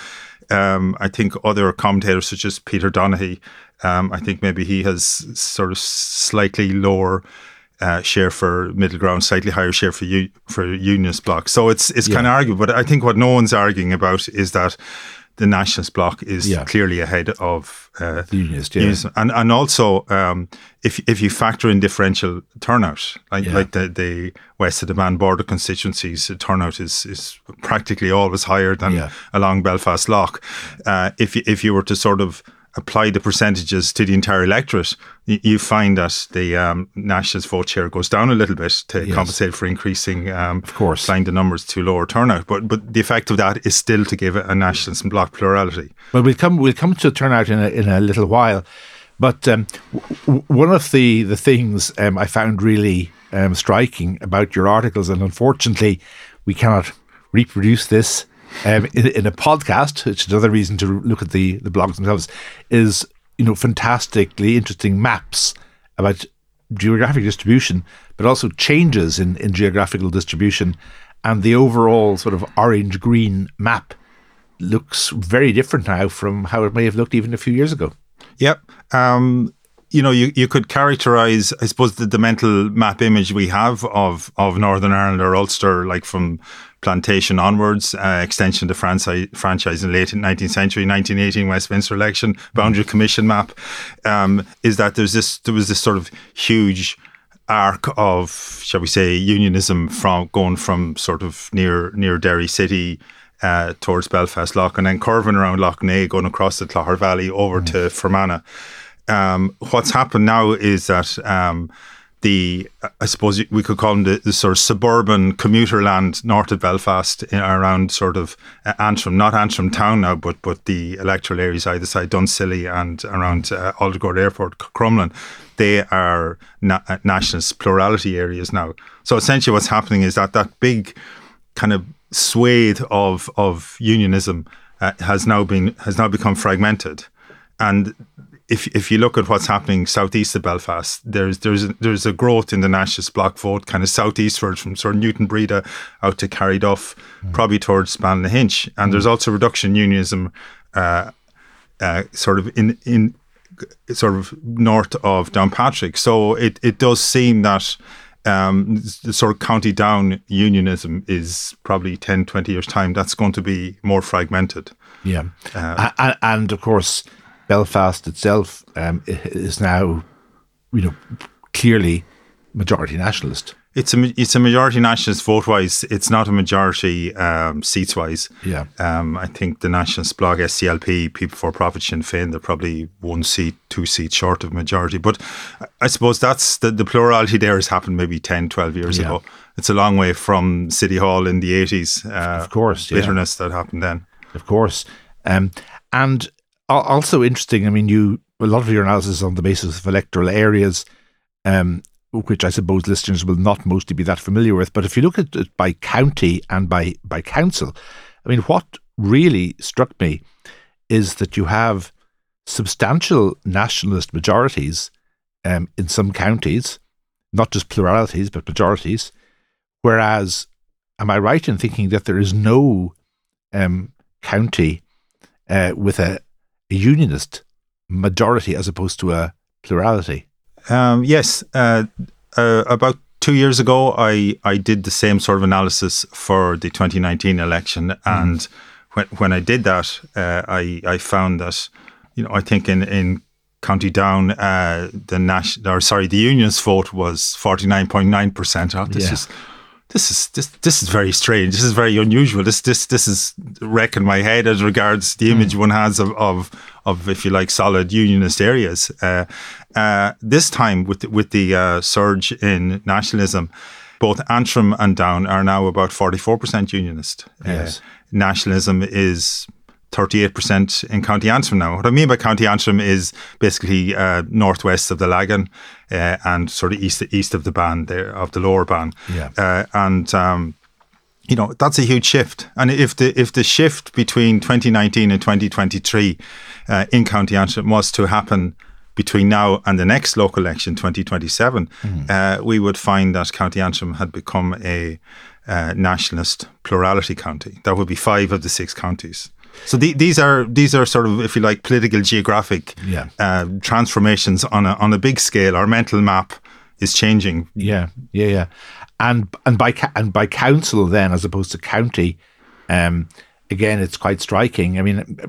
Um, 0.50 0.98
I 1.00 1.08
think 1.08 1.34
other 1.46 1.72
commentators 1.72 2.28
such 2.28 2.44
as 2.44 2.60
Peter 2.60 2.90
Donaghy 2.90 3.40
um, 3.84 4.12
I 4.12 4.20
think 4.20 4.42
maybe 4.42 4.64
he 4.64 4.84
has 4.84 5.04
sort 5.40 5.72
of 5.72 5.78
slightly 5.78 6.72
lower 6.74 7.24
uh, 7.82 8.02
share 8.02 8.30
for 8.30 8.72
middle 8.74 9.00
ground, 9.00 9.24
slightly 9.24 9.52
higher 9.52 9.72
share 9.72 9.92
for 9.92 10.06
u- 10.06 10.30
for 10.48 10.66
unionist 10.66 11.26
bloc. 11.26 11.50
So 11.50 11.70
it's 11.70 11.90
it's 11.92 12.08
yeah. 12.08 12.16
kind 12.16 12.28
of 12.28 12.34
arguable. 12.34 12.66
But 12.66 12.76
I 12.76 12.84
think 12.84 13.04
what 13.04 13.18
no 13.18 13.34
one's 13.34 13.54
arguing 13.54 13.92
about 13.92 14.28
is 14.30 14.52
that 14.52 14.78
the 15.38 15.48
nationalist 15.48 15.94
bloc 15.94 16.22
is 16.24 16.48
yeah. 16.48 16.64
clearly 16.66 17.00
ahead 17.00 17.30
of 17.40 17.90
uh, 18.00 18.22
the 18.24 18.38
unionist, 18.38 18.76
yeah. 18.76 18.82
Unionist. 18.82 19.08
and 19.16 19.32
and 19.32 19.52
also 19.52 20.06
um, 20.10 20.48
if 20.84 21.00
if 21.10 21.22
you 21.22 21.32
factor 21.32 21.70
in 21.70 21.80
differential 21.80 22.42
turnout, 22.60 23.18
like 23.32 23.46
yeah. 23.46 23.54
like 23.54 23.72
the, 23.72 23.88
the 23.88 24.32
west 24.60 24.84
of 24.84 24.88
the 24.88 24.94
Bann 24.94 25.18
border 25.18 25.44
constituencies, 25.44 26.28
the 26.28 26.36
turnout 26.36 26.80
is 26.80 27.06
is 27.08 27.40
practically 27.64 28.12
always 28.12 28.44
higher 28.44 28.76
than 28.76 28.94
along 29.34 29.64
Belfast 29.64 30.08
Lough. 30.08 30.40
Uh, 30.86 31.12
if 31.18 31.36
if 31.36 31.64
you 31.64 31.74
were 31.74 31.84
to 31.84 31.96
sort 31.96 32.22
of 32.22 32.44
apply 32.76 33.10
the 33.10 33.20
percentages 33.20 33.92
to 33.94 34.06
the 34.06 34.14
entire 34.14 34.44
electorate, 34.44 34.96
you, 35.26 35.60
find 35.60 35.98
that 35.98 36.28
the 36.32 36.56
um, 36.56 36.90
nationalist 36.96 37.50
vote 37.50 37.70
share 37.70 37.90
goes 37.90 38.08
down 38.08 38.30
a 38.30 38.36
little 38.36 38.56
bit 38.56 38.72
to 38.88 39.06
yes. 39.06 39.14
compensate 39.14 39.54
for 39.54 39.66
increasing, 39.66 40.30
um, 40.30 40.58
of 40.64 40.74
course, 40.74 41.04
applying 41.04 41.26
the 41.26 41.32
numbers 41.32 41.66
to 41.66 41.84
lower 41.84 42.06
turnout. 42.06 42.48
But 42.48 42.68
but 42.68 42.94
the 42.94 43.00
effect 43.00 43.30
of 43.30 43.38
that 43.38 43.66
is 43.66 43.76
still 43.76 44.06
to 44.06 44.16
give 44.16 44.36
a 44.36 44.56
nationalist 44.56 45.04
and 45.04 45.12
bloc 45.12 45.34
plurality. 45.34 45.92
Well, 46.14 46.24
we'll 46.24 46.36
come 46.36 46.58
we'll 46.58 46.74
come 46.74 46.96
to 46.96 47.12
turnout 47.12 47.50
in 47.50 47.60
a, 47.60 47.70
in 47.70 47.90
a 47.90 48.00
little 48.00 48.26
while. 48.26 48.64
But 49.20 49.48
um, 49.48 49.68
w- 50.26 50.44
one 50.48 50.72
of 50.72 50.92
the 50.92 51.24
the 51.24 51.38
things 51.38 51.92
um, 51.98 52.18
I 52.18 52.26
found 52.26 52.62
really 52.62 53.12
um, 53.32 53.54
striking 53.54 54.18
about 54.22 54.56
your 54.56 54.68
articles, 54.68 55.10
and 55.10 55.22
unfortunately, 55.22 56.00
we 56.46 56.54
cannot 56.54 56.92
reproduce 57.32 57.88
this 57.88 58.26
um, 58.66 58.88
in, 58.94 59.08
in, 59.08 59.26
a 59.26 59.32
podcast, 59.32 60.06
which 60.06 60.26
is 60.26 60.32
another 60.32 60.50
reason 60.50 60.78
to 60.78 61.02
look 61.02 61.22
at 61.22 61.32
the, 61.32 61.58
the 61.58 61.72
blogs 61.72 61.96
themselves, 61.96 62.28
is 62.70 63.06
you 63.38 63.46
know 63.46 63.56
fantastically 63.56 64.58
interesting 64.58 65.02
maps 65.02 65.54
about 65.98 66.26
geographic 66.74 67.24
distribution, 67.24 67.84
but 68.18 68.26
also 68.26 68.50
changes 68.50 69.20
in, 69.20 69.36
in 69.38 69.54
geographical 69.54 70.10
distribution, 70.10 70.76
and 71.24 71.44
the 71.44 71.56
overall 71.56 72.18
sort 72.18 72.34
of 72.34 72.46
orange 72.58 73.00
green 73.00 73.48
map 73.58 73.94
looks 74.60 75.10
very 75.10 75.52
different 75.52 75.88
now 75.88 76.08
from 76.08 76.46
how 76.46 76.64
it 76.64 76.74
may 76.74 76.86
have 76.86 76.96
looked 76.96 77.16
even 77.16 77.34
a 77.34 77.38
few 77.38 77.54
years 77.54 77.74
ago. 77.74 77.94
Yep. 78.38 78.62
Um, 78.92 79.54
you 79.90 80.02
know, 80.02 80.12
you, 80.12 80.32
you 80.36 80.48
could 80.48 80.70
characterize, 80.70 81.52
I 81.62 81.66
suppose, 81.66 81.96
the, 81.96 82.06
the 82.06 82.18
mental 82.18 82.70
map 82.70 83.02
image 83.02 83.34
we 83.34 83.48
have 83.48 83.84
of, 83.86 84.32
of 84.38 84.58
Northern 84.58 84.94
Ireland 84.94 85.22
or 85.22 85.36
Ulster, 85.36 85.86
like 85.86 86.06
from 86.06 86.40
plantation 86.82 87.40
onwards, 87.40 87.96
uh, 87.96 88.22
extension 88.24 88.70
of 88.70 88.78
the 88.78 89.28
franchise 89.34 89.84
in 89.84 89.92
the 89.92 89.98
late 89.98 90.10
19th 90.10 90.50
century, 90.50 90.86
1918 90.86 91.48
Westminster 91.48 91.96
election, 91.96 92.36
boundary 92.54 92.84
commission 92.84 93.28
map, 93.28 93.52
um, 94.06 94.46
is 94.64 94.78
that 94.78 94.96
there's 94.96 95.14
this 95.14 95.38
there 95.40 95.54
was 95.54 95.68
this 95.68 95.80
sort 95.80 95.98
of 95.98 96.10
huge 96.34 96.98
arc 97.48 97.88
of, 97.98 98.62
shall 98.64 98.80
we 98.80 98.88
say, 98.88 99.14
unionism 99.14 99.90
from 99.90 100.30
going 100.32 100.56
from 100.56 100.96
sort 100.96 101.22
of 101.22 101.50
near 101.54 101.92
near 101.92 102.18
Derry 102.18 102.48
City 102.48 103.00
uh, 103.42 103.74
towards 103.80 104.08
Belfast 104.08 104.56
Lough 104.56 104.72
and 104.76 104.88
then 104.88 105.00
curving 105.00 105.36
around 105.36 105.60
Lough 105.60 105.76
Neagh, 105.82 106.10
going 106.10 106.26
across 106.26 106.60
the 106.60 106.66
Clogher 106.66 106.98
Valley 106.98 107.30
over 107.30 107.62
mm. 107.62 107.72
to 107.72 107.90
Fermanagh. 107.90 108.42
Um, 109.08 109.56
what's 109.72 109.92
happened 109.92 110.26
now 110.26 110.52
is 110.52 110.88
that 110.88 111.18
um, 111.26 111.72
the, 112.22 112.70
I 113.00 113.06
suppose 113.06 113.42
we 113.50 113.64
could 113.64 113.78
call 113.78 113.96
them 113.96 114.04
the, 114.04 114.18
the, 114.24 114.32
sort 114.32 114.52
of 114.52 114.60
suburban 114.60 115.34
commuter 115.34 115.82
land 115.82 116.24
north 116.24 116.52
of 116.52 116.60
Belfast, 116.60 117.24
in, 117.24 117.40
around 117.40 117.92
sort 117.92 118.16
of 118.16 118.38
uh, 118.66 118.74
Antrim, 118.78 119.18
not 119.18 119.34
Antrim 119.34 119.72
town 119.72 120.02
now, 120.02 120.16
but 120.16 120.42
but 120.42 120.66
the 120.66 120.96
electoral 120.98 121.40
areas 121.40 121.66
either 121.66 121.86
side, 121.86 122.10
Dunsilly 122.10 122.72
and 122.72 123.04
around 123.06 123.52
uh, 123.52 123.74
Aldergrove 123.74 124.20
Airport, 124.20 124.58
Crumlin, 124.60 125.12
they 125.58 125.82
are 125.86 126.38
na- 126.62 126.82
nationalist 127.04 127.58
plurality 127.60 128.18
areas 128.18 128.54
now. 128.54 128.74
So 129.04 129.18
essentially, 129.18 129.54
what's 129.54 129.68
happening 129.68 130.04
is 130.04 130.16
that 130.16 130.34
that 130.34 130.60
big 130.60 130.96
kind 131.56 131.74
of 131.74 131.84
swathe 132.12 132.82
of 132.92 133.30
of 133.36 133.78
unionism 133.80 134.46
uh, 134.80 134.92
has 135.00 135.26
now 135.26 135.44
been 135.44 135.74
has 135.80 135.98
now 135.98 136.08
become 136.08 136.36
fragmented, 136.36 137.06
and 137.60 137.96
if 138.52 138.68
if 138.76 138.92
you 138.92 138.98
look 138.98 139.18
at 139.18 139.30
what's 139.30 139.48
happening 139.48 139.88
southeast 139.88 140.36
of 140.36 140.42
Belfast, 140.42 141.02
there's 141.06 141.40
there's 141.40 141.64
a, 141.64 141.74
there's 141.80 142.06
a 142.06 142.12
growth 142.12 142.52
in 142.52 142.60
the 142.60 142.68
nationalist 142.68 143.14
bloc 143.14 143.40
vote, 143.40 143.66
kind 143.66 143.82
of 143.82 143.90
southeastward 143.90 144.60
from 144.60 144.76
sort 144.76 144.96
of 144.96 145.02
Newtownbreda 145.02 145.66
out 146.04 146.18
to 146.18 146.28
Carryduff, 146.28 146.96
mm. 147.24 147.32
probably 147.32 147.58
towards 147.58 147.96
Ballynahinch, 147.96 148.70
and 148.78 148.90
mm. 148.90 148.92
there's 148.92 149.06
also 149.06 149.32
reduction 149.32 149.74
unionism, 149.74 150.34
uh, 150.74 151.12
uh, 151.80 152.04
sort 152.12 152.40
of 152.40 152.56
in 152.58 152.78
in 152.84 153.16
sort 153.94 154.16
of 154.16 154.34
north 154.44 154.96
of 154.96 155.32
Downpatrick. 155.32 155.98
So 155.98 156.36
it 156.36 156.60
it 156.62 156.78
does 156.78 157.00
seem 157.00 157.44
that 157.44 157.78
um, 158.26 158.82
the 159.04 159.14
sort 159.14 159.32
of 159.32 159.40
county 159.40 159.72
down 159.72 160.22
unionism 160.28 161.06
is 161.08 161.56
probably 161.64 161.98
10, 161.98 162.26
20 162.26 162.52
years' 162.52 162.68
time, 162.68 162.94
that's 162.94 163.16
going 163.16 163.32
to 163.32 163.42
be 163.42 163.78
more 163.82 164.02
fragmented. 164.04 164.72
Yeah. 165.04 165.24
Uh, 165.56 165.90
and, 165.98 166.18
and, 166.22 166.52
of 166.52 166.62
course, 166.62 167.04
Belfast 167.52 168.08
itself 168.08 168.64
um, 168.78 169.04
is 169.08 169.60
now, 169.60 170.06
you 170.72 170.84
know, 170.84 170.96
clearly 171.52 172.06
majority 172.54 172.96
nationalist. 172.96 173.56
It's 173.76 173.94
a 173.94 174.14
it's 174.16 174.36
a 174.36 174.40
majority 174.40 174.80
nationalist 174.80 175.26
vote 175.26 175.48
wise. 175.48 175.84
It's 175.96 176.10
not 176.10 176.30
a 176.30 176.32
majority 176.32 177.14
um, 177.16 177.62
seats 177.62 177.94
wise. 177.94 178.30
Yeah. 178.46 178.68
Um, 178.80 179.18
I 179.18 179.28
think 179.28 179.60
the 179.60 179.68
nationalist 179.68 180.16
bloc 180.16 180.38
SDLP, 180.38 181.14
People 181.14 181.38
for 181.38 181.52
Profit, 181.52 181.84
Sinn 181.84 182.04
Féin, 182.04 182.32
they're 182.32 182.40
probably 182.40 182.88
one 183.02 183.22
seat, 183.22 183.56
two 183.68 183.86
seats 183.86 184.16
short 184.16 184.46
of 184.46 184.54
majority. 184.54 184.98
But 184.98 185.22
I 185.82 185.88
suppose 185.88 186.20
that's 186.20 186.58
the, 186.58 186.72
the 186.72 186.86
plurality 186.86 187.38
there 187.38 187.56
has 187.56 187.68
happened 187.68 187.98
maybe 187.98 188.18
10, 188.18 188.48
12 188.48 188.78
years 188.78 188.98
yeah. 188.98 189.08
ago. 189.08 189.24
It's 189.58 189.70
a 189.70 189.74
long 189.74 189.98
way 189.98 190.14
from 190.14 190.70
City 190.72 190.96
Hall 190.96 191.28
in 191.28 191.42
the 191.42 191.54
eighties. 191.54 192.06
Uh, 192.06 192.40
of 192.44 192.50
course, 192.50 192.90
bitterness 192.90 193.38
yeah. 193.38 193.50
that 193.50 193.54
happened 193.54 193.84
then. 193.84 194.06
Of 194.34 194.46
course, 194.46 194.86
um, 195.26 195.52
and 195.92 196.32
also 196.80 197.24
interesting. 197.24 197.68
I 197.68 197.70
mean, 197.70 197.90
you 197.90 198.20
a 198.40 198.48
lot 198.48 198.62
of 198.62 198.70
your 198.70 198.84
analysis 198.84 199.18
is 199.18 199.24
on 199.24 199.36
the 199.36 199.42
basis 199.42 199.80
of 199.80 199.88
electoral 199.88 200.30
areas. 200.30 200.86
Um, 201.46 201.84
which 202.12 202.44
I 202.44 202.50
suppose 202.50 202.88
listeners 202.88 203.24
will 203.24 203.38
not 203.38 203.66
mostly 203.66 203.94
be 203.94 204.04
that 204.04 204.20
familiar 204.20 204.54
with. 204.54 204.74
But 204.74 204.86
if 204.86 204.98
you 204.98 205.04
look 205.04 205.18
at 205.18 205.36
it 205.36 205.56
by 205.56 205.74
county 205.74 206.42
and 206.50 206.68
by, 206.68 206.96
by 207.06 207.22
council, 207.22 207.76
I 208.26 208.30
mean, 208.30 208.42
what 208.42 208.78
really 208.98 209.56
struck 209.60 210.00
me 210.00 210.22
is 210.90 211.16
that 211.16 211.38
you 211.38 211.46
have 211.46 211.94
substantial 212.46 213.38
nationalist 213.46 214.14
majorities 214.14 214.92
um, 215.46 215.70
in 215.78 215.88
some 215.88 216.12
counties, 216.12 216.80
not 217.32 217.52
just 217.52 217.70
pluralities, 217.70 218.30
but 218.30 218.48
majorities. 218.48 219.12
Whereas, 219.82 220.48
am 221.00 221.10
I 221.10 221.18
right 221.18 221.48
in 221.48 221.58
thinking 221.58 221.90
that 221.90 222.06
there 222.06 222.20
is 222.20 222.34
no 222.34 222.94
um, 223.54 223.94
county 224.22 224.82
uh, 225.50 225.74
with 225.76 225.98
a, 226.00 226.20
a 226.72 226.76
unionist 226.76 227.44
majority 227.90 228.56
as 228.56 228.68
opposed 228.68 229.00
to 229.02 229.12
a 229.12 229.34
plurality? 229.64 230.26
Um, 230.70 231.04
yes, 231.04 231.44
uh, 231.54 231.86
uh, 232.38 232.64
about 232.68 232.98
two 233.20 233.34
years 233.34 233.60
ago, 233.60 233.94
I, 233.98 234.36
I 234.44 234.58
did 234.58 234.84
the 234.84 234.92
same 234.92 235.20
sort 235.20 235.38
of 235.38 235.44
analysis 235.44 236.06
for 236.14 236.58
the 236.58 236.70
2019 236.70 237.40
election, 237.40 237.90
mm. 237.90 237.98
and 238.06 238.48
when 238.94 239.06
when 239.18 239.34
I 239.34 239.40
did 239.40 239.64
that, 239.64 240.00
uh, 240.16 240.44
I 240.48 240.82
I 240.86 240.98
found 240.98 241.40
that 241.40 241.70
you 242.16 242.24
know 242.24 242.32
I 242.32 242.42
think 242.42 242.68
in 242.68 242.84
in 242.84 243.22
County 243.62 243.90
Down, 243.90 244.32
uh, 244.32 244.90
the 245.08 245.20
national 245.20 245.74
or 245.74 245.82
sorry, 245.82 246.08
the 246.08 246.18
unionist 246.18 246.62
vote 246.64 246.94
was 246.94 247.36
49.9 247.40 248.34
percent. 248.36 248.76
Oh, 248.76 248.86
this 248.86 249.06
yeah. 249.06 249.14
is 249.14 249.28
this 249.92 250.12
is 250.12 250.28
this 250.30 250.48
this 250.62 250.82
is 250.82 250.90
very 250.90 251.12
strange. 251.12 251.54
This 251.54 251.64
is 251.64 251.74
very 251.74 251.98
unusual. 251.98 252.44
This 252.44 252.62
this 252.62 252.86
this 252.86 253.08
is 253.08 253.34
wrecking 253.62 254.04
my 254.04 254.22
head 254.22 254.48
as 254.48 254.64
regards 254.64 255.16
the 255.16 255.32
image 255.32 255.54
mm. 255.54 255.60
one 255.60 255.70
has 255.70 256.00
of, 256.00 256.12
of 256.18 256.50
of 256.86 257.10
if 257.10 257.26
you 257.26 257.32
like 257.32 257.52
solid 257.52 257.92
unionist 257.92 258.42
areas. 258.42 258.92
Uh, 259.02 259.26
uh, 259.76 260.14
this 260.22 260.50
time 260.50 260.84
with 260.86 261.02
the, 261.02 261.10
with 261.10 261.32
the 261.32 261.56
uh, 261.56 261.82
surge 261.82 262.32
in 262.44 262.82
nationalism, 262.86 263.50
both 264.00 264.22
Antrim 264.30 264.74
and 264.80 264.96
Down 264.96 265.28
are 265.28 265.44
now 265.44 265.68
about 265.68 265.92
forty 265.92 266.18
four 266.18 266.38
percent 266.38 266.74
unionist. 266.74 267.26
Uh, 267.46 267.52
yes. 267.52 267.82
nationalism 268.12 268.82
is 268.82 269.48
38% 269.92 270.90
in 270.90 271.04
County 271.04 271.30
Antrim 271.30 271.60
now. 271.60 271.76
What 271.76 271.86
I 271.86 271.90
mean 271.90 272.08
by 272.08 272.16
County 272.16 272.48
Antrim 272.48 272.80
is 272.80 273.14
basically 273.40 273.96
uh, 273.96 274.24
northwest 274.30 274.90
of 274.90 275.00
the 275.00 275.08
Lagan 275.08 275.50
uh, 275.92 276.18
and 276.24 276.50
sort 276.50 276.74
of 276.74 276.82
east 276.82 277.04
east 277.12 277.34
of 277.34 277.44
the 277.44 277.52
Bann 277.52 277.86
there 277.86 278.16
of 278.16 278.32
the 278.32 278.40
lower 278.40 278.66
Bann. 278.66 278.94
Yeah. 279.14 279.30
Uh, 279.38 279.66
and 279.74 280.14
um, 280.14 280.56
you 281.28 281.36
know 281.36 281.54
that's 281.60 281.78
a 281.78 281.84
huge 281.84 282.06
shift. 282.06 282.48
And 282.56 282.72
if 282.72 282.96
the 282.96 283.20
if 283.20 283.34
the 283.34 283.44
shift 283.44 283.94
between 283.94 284.40
2019 284.40 285.12
and 285.12 285.22
2023 285.22 286.18
uh, 286.70 286.86
in 286.92 287.04
County 287.04 287.36
Antrim 287.36 287.70
was 287.70 287.92
to 287.92 288.08
happen 288.08 288.56
between 288.96 289.30
now 289.30 289.62
and 289.66 289.80
the 289.80 289.86
next 289.86 290.18
local 290.18 290.44
election 290.44 290.76
2027, 290.76 291.70
mm. 291.82 292.42
we 292.42 292.60
would 292.60 292.78
find 292.78 293.16
that 293.16 293.32
County 293.32 293.62
Antrim 293.62 293.96
had 293.96 294.12
become 294.12 294.56
a 294.64 295.00
uh, 295.48 295.74
nationalist 295.76 296.48
plurality 296.64 297.16
county. 297.16 297.60
That 297.64 297.76
would 297.76 297.88
be 297.88 297.96
five 297.96 298.32
of 298.32 298.44
the 298.44 298.50
six 298.50 298.74
counties. 298.74 299.32
So 299.66 299.78
the, 299.78 299.94
these 299.94 300.18
are 300.20 300.46
these 300.46 300.74
are 300.74 300.86
sort 300.86 301.06
of, 301.06 301.22
if 301.22 301.36
you 301.36 301.42
like, 301.42 301.64
political 301.64 302.02
geographic 302.02 302.74
yeah. 302.86 303.10
uh, 303.20 303.46
transformations 303.62 304.44
on 304.46 304.66
a 304.66 304.74
on 304.74 304.94
a 304.94 304.98
big 304.98 305.20
scale. 305.20 305.56
Our 305.56 305.68
mental 305.68 306.02
map 306.02 306.34
is 306.80 306.94
changing. 306.94 307.48
Yeah, 307.56 307.90
yeah, 308.12 308.28
yeah, 308.28 308.46
and 309.00 309.28
and 309.46 309.58
by 309.58 309.74
and 309.96 310.12
by 310.12 310.28
council 310.28 310.88
then, 310.88 311.12
as 311.12 311.24
opposed 311.24 311.52
to 311.52 311.58
county. 311.58 312.18
Um, 312.70 313.08
again, 313.52 313.80
it's 313.80 313.98
quite 313.98 314.22
striking. 314.22 314.80
I 314.80 314.82
mean, 314.82 315.20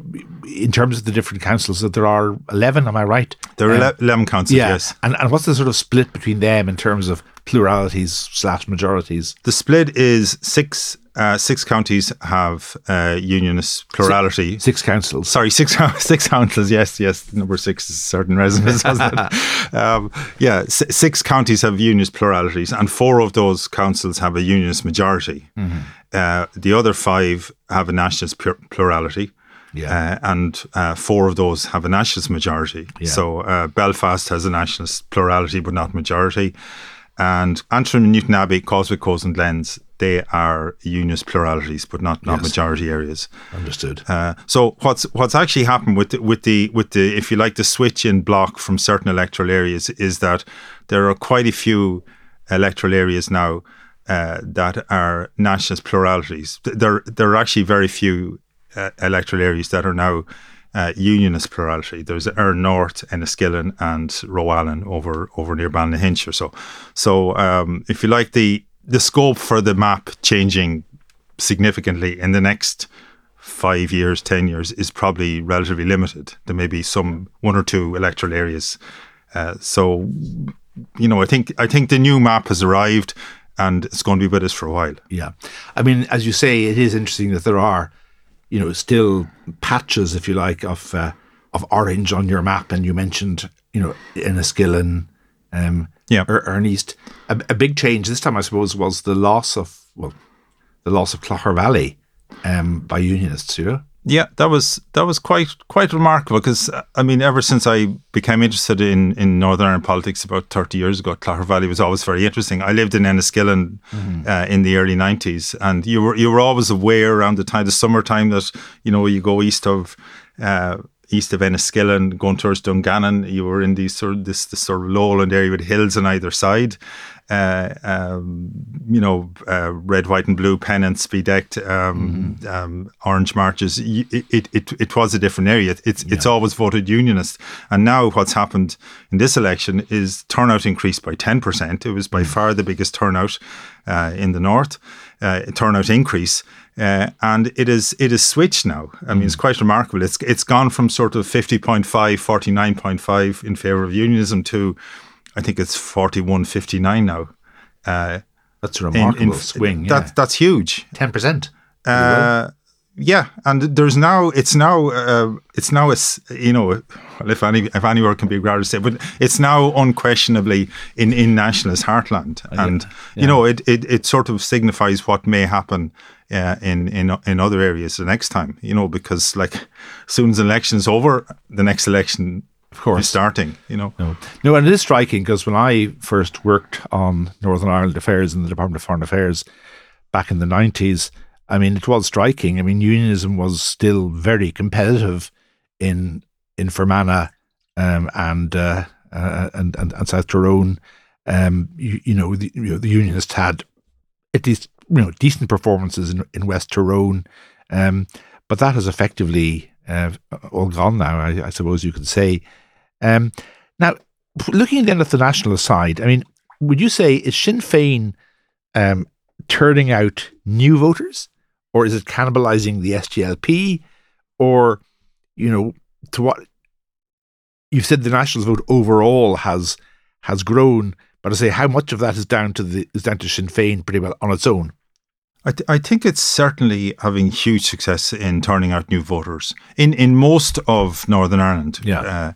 in 0.47 0.73
terms 0.73 0.99
of 0.99 1.05
the 1.05 1.12
different 1.12 1.43
councils, 1.43 1.81
that 1.81 1.93
there 1.93 2.07
are 2.07 2.37
eleven. 2.50 2.88
Am 2.88 2.97
I 2.97 3.05
right? 3.05 3.37
There 3.57 3.71
are 3.71 3.85
um, 3.85 3.95
eleven 4.00 4.26
councils. 4.26 4.57
Yeah. 4.57 4.69
Yes. 4.71 4.95
And 5.02 5.14
and 5.21 5.31
what's 5.31 5.45
the 5.45 5.55
sort 5.55 5.69
of 5.69 5.76
split 5.76 6.12
between 6.12 6.41
them 6.41 6.69
in 6.69 6.76
terms 6.76 7.09
of 7.09 7.23
pluralities 7.45 8.12
slash 8.33 8.67
majorities? 8.67 9.35
The 9.43 9.52
split 9.52 9.97
is 9.97 10.38
six 10.41 10.97
uh, 11.14 11.37
six 11.37 11.64
counties 11.64 12.12
have 12.23 12.76
uh, 12.88 13.19
unionist 13.21 13.88
plurality. 13.92 14.52
Six, 14.52 14.64
six, 14.64 14.83
councils. 14.83 15.28
Sorry, 15.28 15.50
six 15.50 15.76
six 15.99 16.28
councils. 16.28 16.71
Yes, 16.71 16.99
yes. 16.99 17.33
Number 17.33 17.57
six 17.57 17.90
is 17.90 18.02
certain 18.02 18.37
residents. 18.37 18.85
um, 19.75 20.11
yeah, 20.38 20.61
s- 20.61 20.83
six 20.90 21.23
counties 21.23 21.62
have 21.62 21.78
unionist 21.78 22.14
pluralities, 22.14 22.73
and 22.73 22.90
four 22.90 23.21
of 23.21 23.33
those 23.35 23.69
councils 23.69 24.19
have 24.19 24.37
a 24.37 24.42
unionist 24.42 24.85
majority. 24.85 25.49
Mm-hmm. 25.57 25.78
Uh, 26.12 26.47
the 26.57 26.73
other 26.73 26.92
five 26.92 27.50
have 27.69 27.88
a 27.88 27.92
nationalist 27.92 28.38
plurality. 28.71 29.31
Yeah. 29.75 30.19
Uh, 30.23 30.31
and 30.31 30.62
uh, 30.75 30.95
four 30.95 31.28
of 31.28 31.37
those 31.37 31.66
have 31.66 31.85
a 31.85 31.88
nationalist 31.88 32.31
majority. 32.31 32.87
Yeah. 33.00 33.09
So 33.09 33.40
uh, 33.40 33.69
Belfast 33.69 34.28
has 34.28 34.45
a 34.45 34.50
nationalist 34.50 35.09
plurality, 35.11 35.61
but 35.61 35.73
not 35.73 35.95
majority. 35.95 36.54
And 37.19 37.62
Antrim, 37.71 38.12
Newtownabbey, 38.12 38.64
Causeway 38.64 38.97
Coast, 38.97 39.25
and 39.25 39.35
Glens, 39.35 39.78
they 39.99 40.23
are 40.33 40.76
unionist 40.83 41.26
pluralities, 41.26 41.85
but 41.85 42.02
not, 42.02 42.25
not 42.26 42.40
yes. 42.40 42.49
majority 42.49 42.88
areas. 42.88 43.28
Understood. 43.52 44.02
Uh, 44.09 44.35
so 44.47 44.76
what's 44.81 45.04
what's 45.12 45.35
actually 45.35 45.64
happened 45.64 45.97
with 45.97 46.11
the, 46.11 46.19
with 46.19 46.42
the 46.42 46.71
with 46.71 46.90
the 46.90 47.16
if 47.16 47.31
you 47.31 47.37
like 47.37 47.54
the 47.54 47.64
switch 47.64 48.04
in 48.04 48.23
block 48.23 48.59
from 48.59 48.78
certain 48.78 49.09
electoral 49.09 49.50
areas 49.50 49.90
is 49.90 50.19
that 50.19 50.45
there 50.88 51.09
are 51.09 51.14
quite 51.14 51.47
a 51.47 51.52
few 51.52 52.02
electoral 52.50 52.95
areas 52.95 53.31
now 53.31 53.62
uh, 54.09 54.40
that 54.42 54.85
are 54.90 55.31
nationalist 55.38 55.85
pluralities. 55.85 56.59
There 56.64 57.04
there 57.07 57.31
are 57.31 57.37
actually 57.37 57.62
very 57.62 57.88
few 57.88 58.40
uh, 58.75 58.90
electoral 59.00 59.42
areas 59.42 59.69
that 59.69 59.87
are 59.87 59.95
now 59.95 60.25
uh, 60.75 60.93
unionist 60.97 61.50
plurality. 61.50 62.02
There's 62.02 62.29
Erne 62.29 62.62
North, 62.62 63.05
Enniskillen, 63.11 63.75
and 63.79 64.11
Rowallane 64.11 64.87
over 64.87 65.29
over 65.37 65.55
near 65.55 65.71
Ballynahinch 65.71 66.26
or 66.26 66.33
so. 66.33 66.52
So, 66.95 67.37
um, 67.37 67.85
if 67.88 68.02
you 68.02 68.09
like, 68.09 68.33
the 68.33 68.64
the 68.85 69.00
scope 69.00 69.38
for 69.38 69.61
the 69.61 69.75
map 69.75 70.11
changing 70.23 70.85
significantly 71.38 72.21
in 72.21 72.33
the 72.33 72.41
next 72.41 72.87
five 73.37 73.93
years, 73.93 74.23
ten 74.23 74.49
years 74.49 74.73
is 74.73 74.91
probably 74.91 75.41
relatively 75.41 75.85
limited. 75.85 76.35
There 76.47 76.57
may 76.57 76.69
be 76.69 76.83
some 76.83 77.29
one 77.41 77.57
or 77.57 77.64
two 77.64 77.97
electoral 77.97 78.33
areas. 78.33 78.79
Uh, 79.35 79.55
so, 79.61 80.09
you 80.99 81.09
know, 81.09 81.23
I 81.23 81.26
think 81.26 81.52
I 81.59 81.67
think 81.67 81.91
the 81.91 81.99
new 81.99 82.21
map 82.21 82.49
has 82.49 82.62
arrived, 82.62 83.14
and 83.59 83.85
it's 83.85 84.02
going 84.02 84.21
to 84.21 84.29
be 84.29 84.33
with 84.33 84.45
us 84.45 84.52
for 84.52 84.67
a 84.67 84.73
while. 84.73 84.95
Yeah, 85.11 85.33
I 85.75 85.83
mean, 85.83 86.07
as 86.11 86.25
you 86.25 86.33
say, 86.33 86.64
it 86.64 86.79
is 86.79 86.95
interesting 86.95 87.33
that 87.33 87.45
there 87.45 87.59
are, 87.59 87.93
you 88.53 88.61
know, 88.61 88.71
still 88.75 89.27
patches, 89.63 90.15
if 90.15 90.29
you 90.29 90.35
like, 90.35 90.63
of 90.63 90.95
uh, 90.95 91.13
of 91.55 91.65
orange 91.71 92.13
on 92.13 92.29
your 92.29 92.43
map, 92.43 92.71
and 92.71 92.85
you 92.85 92.93
mentioned, 92.93 93.49
you 93.73 93.81
know, 93.81 93.95
Enniskillen, 94.15 95.07
um, 95.55 95.89
Yeah. 96.11 96.25
Er- 96.29 96.45
Erne 96.47 96.67
East. 96.67 96.95
A, 97.31 97.41
a 97.49 97.55
big 97.55 97.77
change 97.77 98.09
this 98.09 98.21
time, 98.21 98.37
I 98.37 98.43
suppose, 98.43 98.77
was 98.77 99.03
the 99.03 99.15
loss 99.15 99.57
of 99.57 99.81
well, 99.97 100.13
the 100.85 100.91
loss 100.91 101.15
of 101.15 101.23
Clogher 101.23 101.55
Valley 101.55 101.97
um, 102.45 102.81
by 102.81 102.99
Unionists. 102.99 103.57
You 103.57 103.65
know, 103.65 103.81
Yeah, 104.05 104.27
that 104.37 104.47
was 104.47 104.81
that 104.95 105.07
was 105.07 105.21
quite 105.21 105.55
quite 105.69 105.93
remarkable 105.93 106.41
because 106.41 106.69
I 106.97 107.05
mean, 107.05 107.23
ever 107.23 107.41
since 107.41 107.69
I 107.69 107.87
became 108.11 108.43
interested 108.43 108.81
in, 108.81 109.13
in 109.13 109.39
Northern 109.39 109.67
Ireland 109.67 109.85
politics 109.85 110.25
about 110.25 110.51
thirty 110.51 110.77
years 110.79 110.99
ago, 110.99 111.15
Clogher 111.15 111.45
Valley 111.45 111.69
was 111.69 111.81
always 111.81 112.03
very 112.03 112.27
interesting. 112.27 112.63
I 112.63 112.73
lived 112.73 112.97
in 112.97 113.05
Enniskillen 113.05 113.79
uh, 114.27 114.47
in 114.49 114.63
the 114.63 114.77
early 114.77 114.97
nineties, 114.97 115.55
and 115.61 115.87
you 115.87 116.03
were 116.03 116.17
you 116.17 116.33
were 116.33 116.41
always 116.41 116.69
aware 116.69 117.15
around 117.15 117.37
the 117.39 117.45
time 117.45 117.65
the 117.65 117.71
summertime 117.71 118.31
that 118.31 118.51
you 118.83 118.91
know 118.91 119.07
you 119.07 119.21
go 119.21 119.41
east 119.43 119.67
of. 119.67 119.97
Uh, 120.41 120.79
East 121.13 121.35
of 121.35 121.41
Enniskillen, 121.43 122.17
going 122.17 122.39
towards 122.39 122.63
Dungannon, 122.63 123.25
you 123.25 123.45
were 123.45 123.61
in 123.61 123.75
these 123.75 123.95
sort 123.95 124.15
of 124.15 124.25
this, 124.25 124.47
this 124.47 124.61
sort 124.61 124.81
of 124.81 124.91
lowland 124.91 125.31
area 125.31 125.51
with 125.51 125.61
hills 125.61 125.95
on 125.95 126.07
either 126.07 126.31
side. 126.31 126.79
Uh, 127.31 127.75
um, 127.83 128.50
you 128.91 129.00
know, 129.00 129.31
uh, 129.49 129.73
red, 129.73 130.07
white, 130.07 130.26
and 130.26 130.37
blue 130.37 130.59
pennants 130.59 131.07
bedecked, 131.07 131.57
um, 131.67 132.38
um, 132.47 132.91
orange 133.07 133.35
marches. 133.35 133.79
It, 133.79 134.12
it, 134.31 134.49
it, 134.52 134.73
it 134.73 134.97
was 134.97 135.14
a 135.14 135.19
different 135.19 135.49
area. 135.49 135.75
It's 135.85 136.02
it's 136.05 136.26
always 136.26 136.52
voted 136.55 136.88
unionist. 136.88 137.38
And 137.71 137.85
now 137.85 138.11
what's 138.11 138.35
happened 138.35 138.76
in 139.11 139.19
this 139.19 139.37
election 139.37 139.87
is 139.88 140.25
turnout 140.25 140.67
increased 140.67 141.02
by 141.02 141.14
ten 141.14 141.41
percent. 141.41 141.87
It 141.87 141.93
was 141.93 142.09
by 142.09 142.25
far 142.25 142.52
the 142.52 142.62
biggest 142.62 142.95
turnout 142.95 143.38
uh, 143.87 144.12
in 144.14 144.33
the 144.33 144.41
north. 144.41 144.79
Uh, 145.21 145.43
turnout 145.52 145.88
increase. 145.88 146.43
Uh, 146.76 147.11
and 147.21 147.52
it 147.55 147.69
is 147.69 147.95
it 147.99 148.12
is 148.12 148.25
switched 148.25 148.64
now. 148.64 148.91
I 149.07 149.12
mean, 149.12 149.25
it's 149.25 149.37
quite 149.37 149.61
remarkable. 149.61 150.02
It's 150.02 150.17
it's 150.23 150.43
gone 150.43 150.71
from 150.71 150.88
sort 150.88 151.14
of 151.14 151.26
50.5, 151.26 151.85
49.5 151.85 153.45
in 153.45 153.57
favour 153.57 153.85
of 153.85 153.95
unionism 153.95 154.43
to, 154.45 154.75
I 155.37 155.41
think 155.41 155.59
it's 155.59 155.77
41.59 155.77 157.05
now. 157.05 157.29
Uh, 157.87 158.21
that's 158.61 158.81
a 158.81 158.85
remarkable 158.85 159.33
in- 159.33 159.39
swing. 159.39 159.85
That, 159.89 160.15
That's 160.15 160.35
huge. 160.35 160.87
ten 160.95 161.11
percent. 161.11 161.51
Uh, 161.85 162.51
yeah, 162.97 163.27
and 163.45 163.62
there's 163.62 163.97
now 163.97 164.29
it's 164.31 164.55
now 164.55 164.91
uh, 164.91 165.35
it's 165.55 165.73
now 165.73 165.89
a 165.89 165.95
s- 165.95 166.21
you 166.31 166.53
know 166.53 166.83
if 167.27 167.43
any 167.43 167.62
if 167.75 167.85
any 167.85 168.03
word 168.03 168.19
can 168.19 168.29
be 168.29 168.39
grabbed 168.39 168.62
to 168.62 168.69
say, 168.69 168.79
but 168.79 169.01
it's 169.19 169.41
now 169.41 169.73
unquestionably 169.75 170.69
in 170.97 171.12
in 171.12 171.35
nationalist 171.35 171.87
heartland, 171.87 172.43
and 172.53 172.87
you 173.17 173.27
know 173.27 173.45
it, 173.45 173.62
it 173.67 173.85
it 173.91 174.07
sort 174.07 174.29
of 174.29 174.41
signifies 174.43 175.07
what 175.09 175.27
may 175.27 175.47
happen 175.47 175.91
uh, 176.31 176.57
in 176.62 176.87
in 176.89 177.11
in 177.27 177.41
other 177.41 177.61
areas 177.61 177.97
the 177.97 178.05
next 178.05 178.29
time, 178.29 178.59
you 178.61 178.75
know, 178.75 178.87
because 178.89 179.35
like 179.35 179.55
as 179.57 180.15
soon 180.15 180.31
as 180.31 180.37
the 180.37 180.45
election's 180.45 180.87
over, 180.87 181.27
the 181.51 181.62
next 181.65 181.89
election 181.89 182.43
of 182.73 182.81
course. 182.81 183.09
starting, 183.09 183.57
you 183.69 183.76
know. 183.76 183.95
No, 183.99 184.17
no, 184.45 184.55
and 184.55 184.67
it 184.67 184.73
is 184.73 184.81
striking 184.81 185.23
because 185.23 185.47
when 185.47 185.57
I 185.57 185.88
first 186.00 186.45
worked 186.45 186.81
on 186.91 187.31
Northern 187.43 187.69
Ireland 187.69 187.97
affairs 187.97 188.35
in 188.35 188.43
the 188.43 188.49
Department 188.49 188.76
of 188.76 188.83
Foreign 188.83 189.02
Affairs 189.02 189.45
back 190.12 190.31
in 190.31 190.38
the 190.38 190.47
nineties, 190.47 191.11
I 191.49 191.59
mean, 191.59 191.76
it 191.76 191.87
was 191.87 192.07
striking. 192.07 192.59
I 192.59 192.62
mean, 192.62 192.81
unionism 192.81 193.37
was 193.37 193.61
still 193.62 194.09
very 194.09 194.50
competitive 194.50 195.31
in 195.79 196.25
in 196.57 196.71
Fermanagh 196.71 197.29
um, 197.76 198.11
and, 198.14 198.55
uh, 198.55 198.85
uh, 199.12 199.50
and 199.55 199.76
and 199.76 199.93
and 199.93 200.09
South 200.09 200.26
Tyrone. 200.26 200.79
Um, 201.26 201.69
you, 201.76 202.01
you 202.05 202.14
know, 202.14 202.35
the, 202.35 202.51
you 202.55 202.62
know, 202.62 202.79
the 202.79 202.88
unionists 202.88 203.35
had 203.35 203.64
at 204.35 204.47
least 204.47 204.68
you 204.88 205.03
know 205.03 205.11
decent 205.12 205.49
performances 205.49 206.11
in, 206.11 206.25
in 206.35 206.47
West 206.47 206.73
Tyrone, 206.73 207.27
um, 207.70 208.07
but 208.49 208.59
that 208.59 208.75
has 208.75 208.87
effectively 208.87 209.70
uh, 209.88 210.12
all 210.51 210.68
gone 210.68 210.99
now. 210.99 211.18
I, 211.18 211.47
I 211.47 211.51
suppose 211.51 211.85
you 211.85 211.92
could 211.92 212.09
say. 212.09 212.40
Um, 213.03 213.33
now, 213.79 213.97
looking 214.49 214.85
then 214.85 215.01
at 215.01 215.11
the 215.11 215.19
nationalist 215.19 215.65
side, 215.65 216.01
I 216.01 216.07
mean, 216.07 216.23
would 216.61 216.81
you 216.81 216.88
say 216.88 217.17
is 217.17 217.37
Sinn 217.37 217.59
Féin 217.59 218.15
um, 218.75 219.07
turning 219.49 219.91
out 219.91 220.31
new 220.47 220.79
voters, 220.79 221.29
or 221.75 221.85
is 221.85 221.95
it 221.95 222.05
cannibalizing 222.05 222.81
the 222.81 222.93
SDLP, 222.93 223.83
or 224.38 224.81
you 225.37 225.51
know, 225.51 225.75
to 226.12 226.23
what 226.23 226.41
you've 227.71 227.87
said 227.87 228.03
the 228.03 228.11
nationalist 228.11 228.49
vote 228.49 228.65
overall 228.69 229.37
has 229.37 229.77
has 230.23 230.43
grown, 230.43 230.95
but 231.23 231.33
I 231.33 231.37
say 231.37 231.49
how 231.49 231.67
much 231.67 231.93
of 231.93 231.99
that 231.99 232.17
is 232.17 232.27
down 232.27 232.53
to 232.55 232.62
the 232.62 232.88
is 232.95 233.03
down 233.03 233.19
to 233.19 233.29
Sinn 233.29 233.49
Féin 233.49 233.85
pretty 233.85 233.99
well 233.99 234.17
on 234.21 234.31
its 234.31 234.47
own. 234.47 234.73
I, 235.44 235.50
th- 235.52 235.68
I 235.68 235.78
think 235.78 236.07
it's 236.07 236.20
certainly 236.22 236.94
having 237.00 237.31
huge 237.31 237.66
success 237.66 238.12
in 238.12 238.40
turning 238.40 238.70
out 238.72 238.88
new 238.90 239.02
voters 239.02 239.55
in, 239.76 239.92
in 239.92 240.14
most 240.16 240.59
of 240.68 241.09
Northern 241.09 241.40
Ireland. 241.40 241.81
Yeah. 241.83 242.00
Uh, 242.00 242.33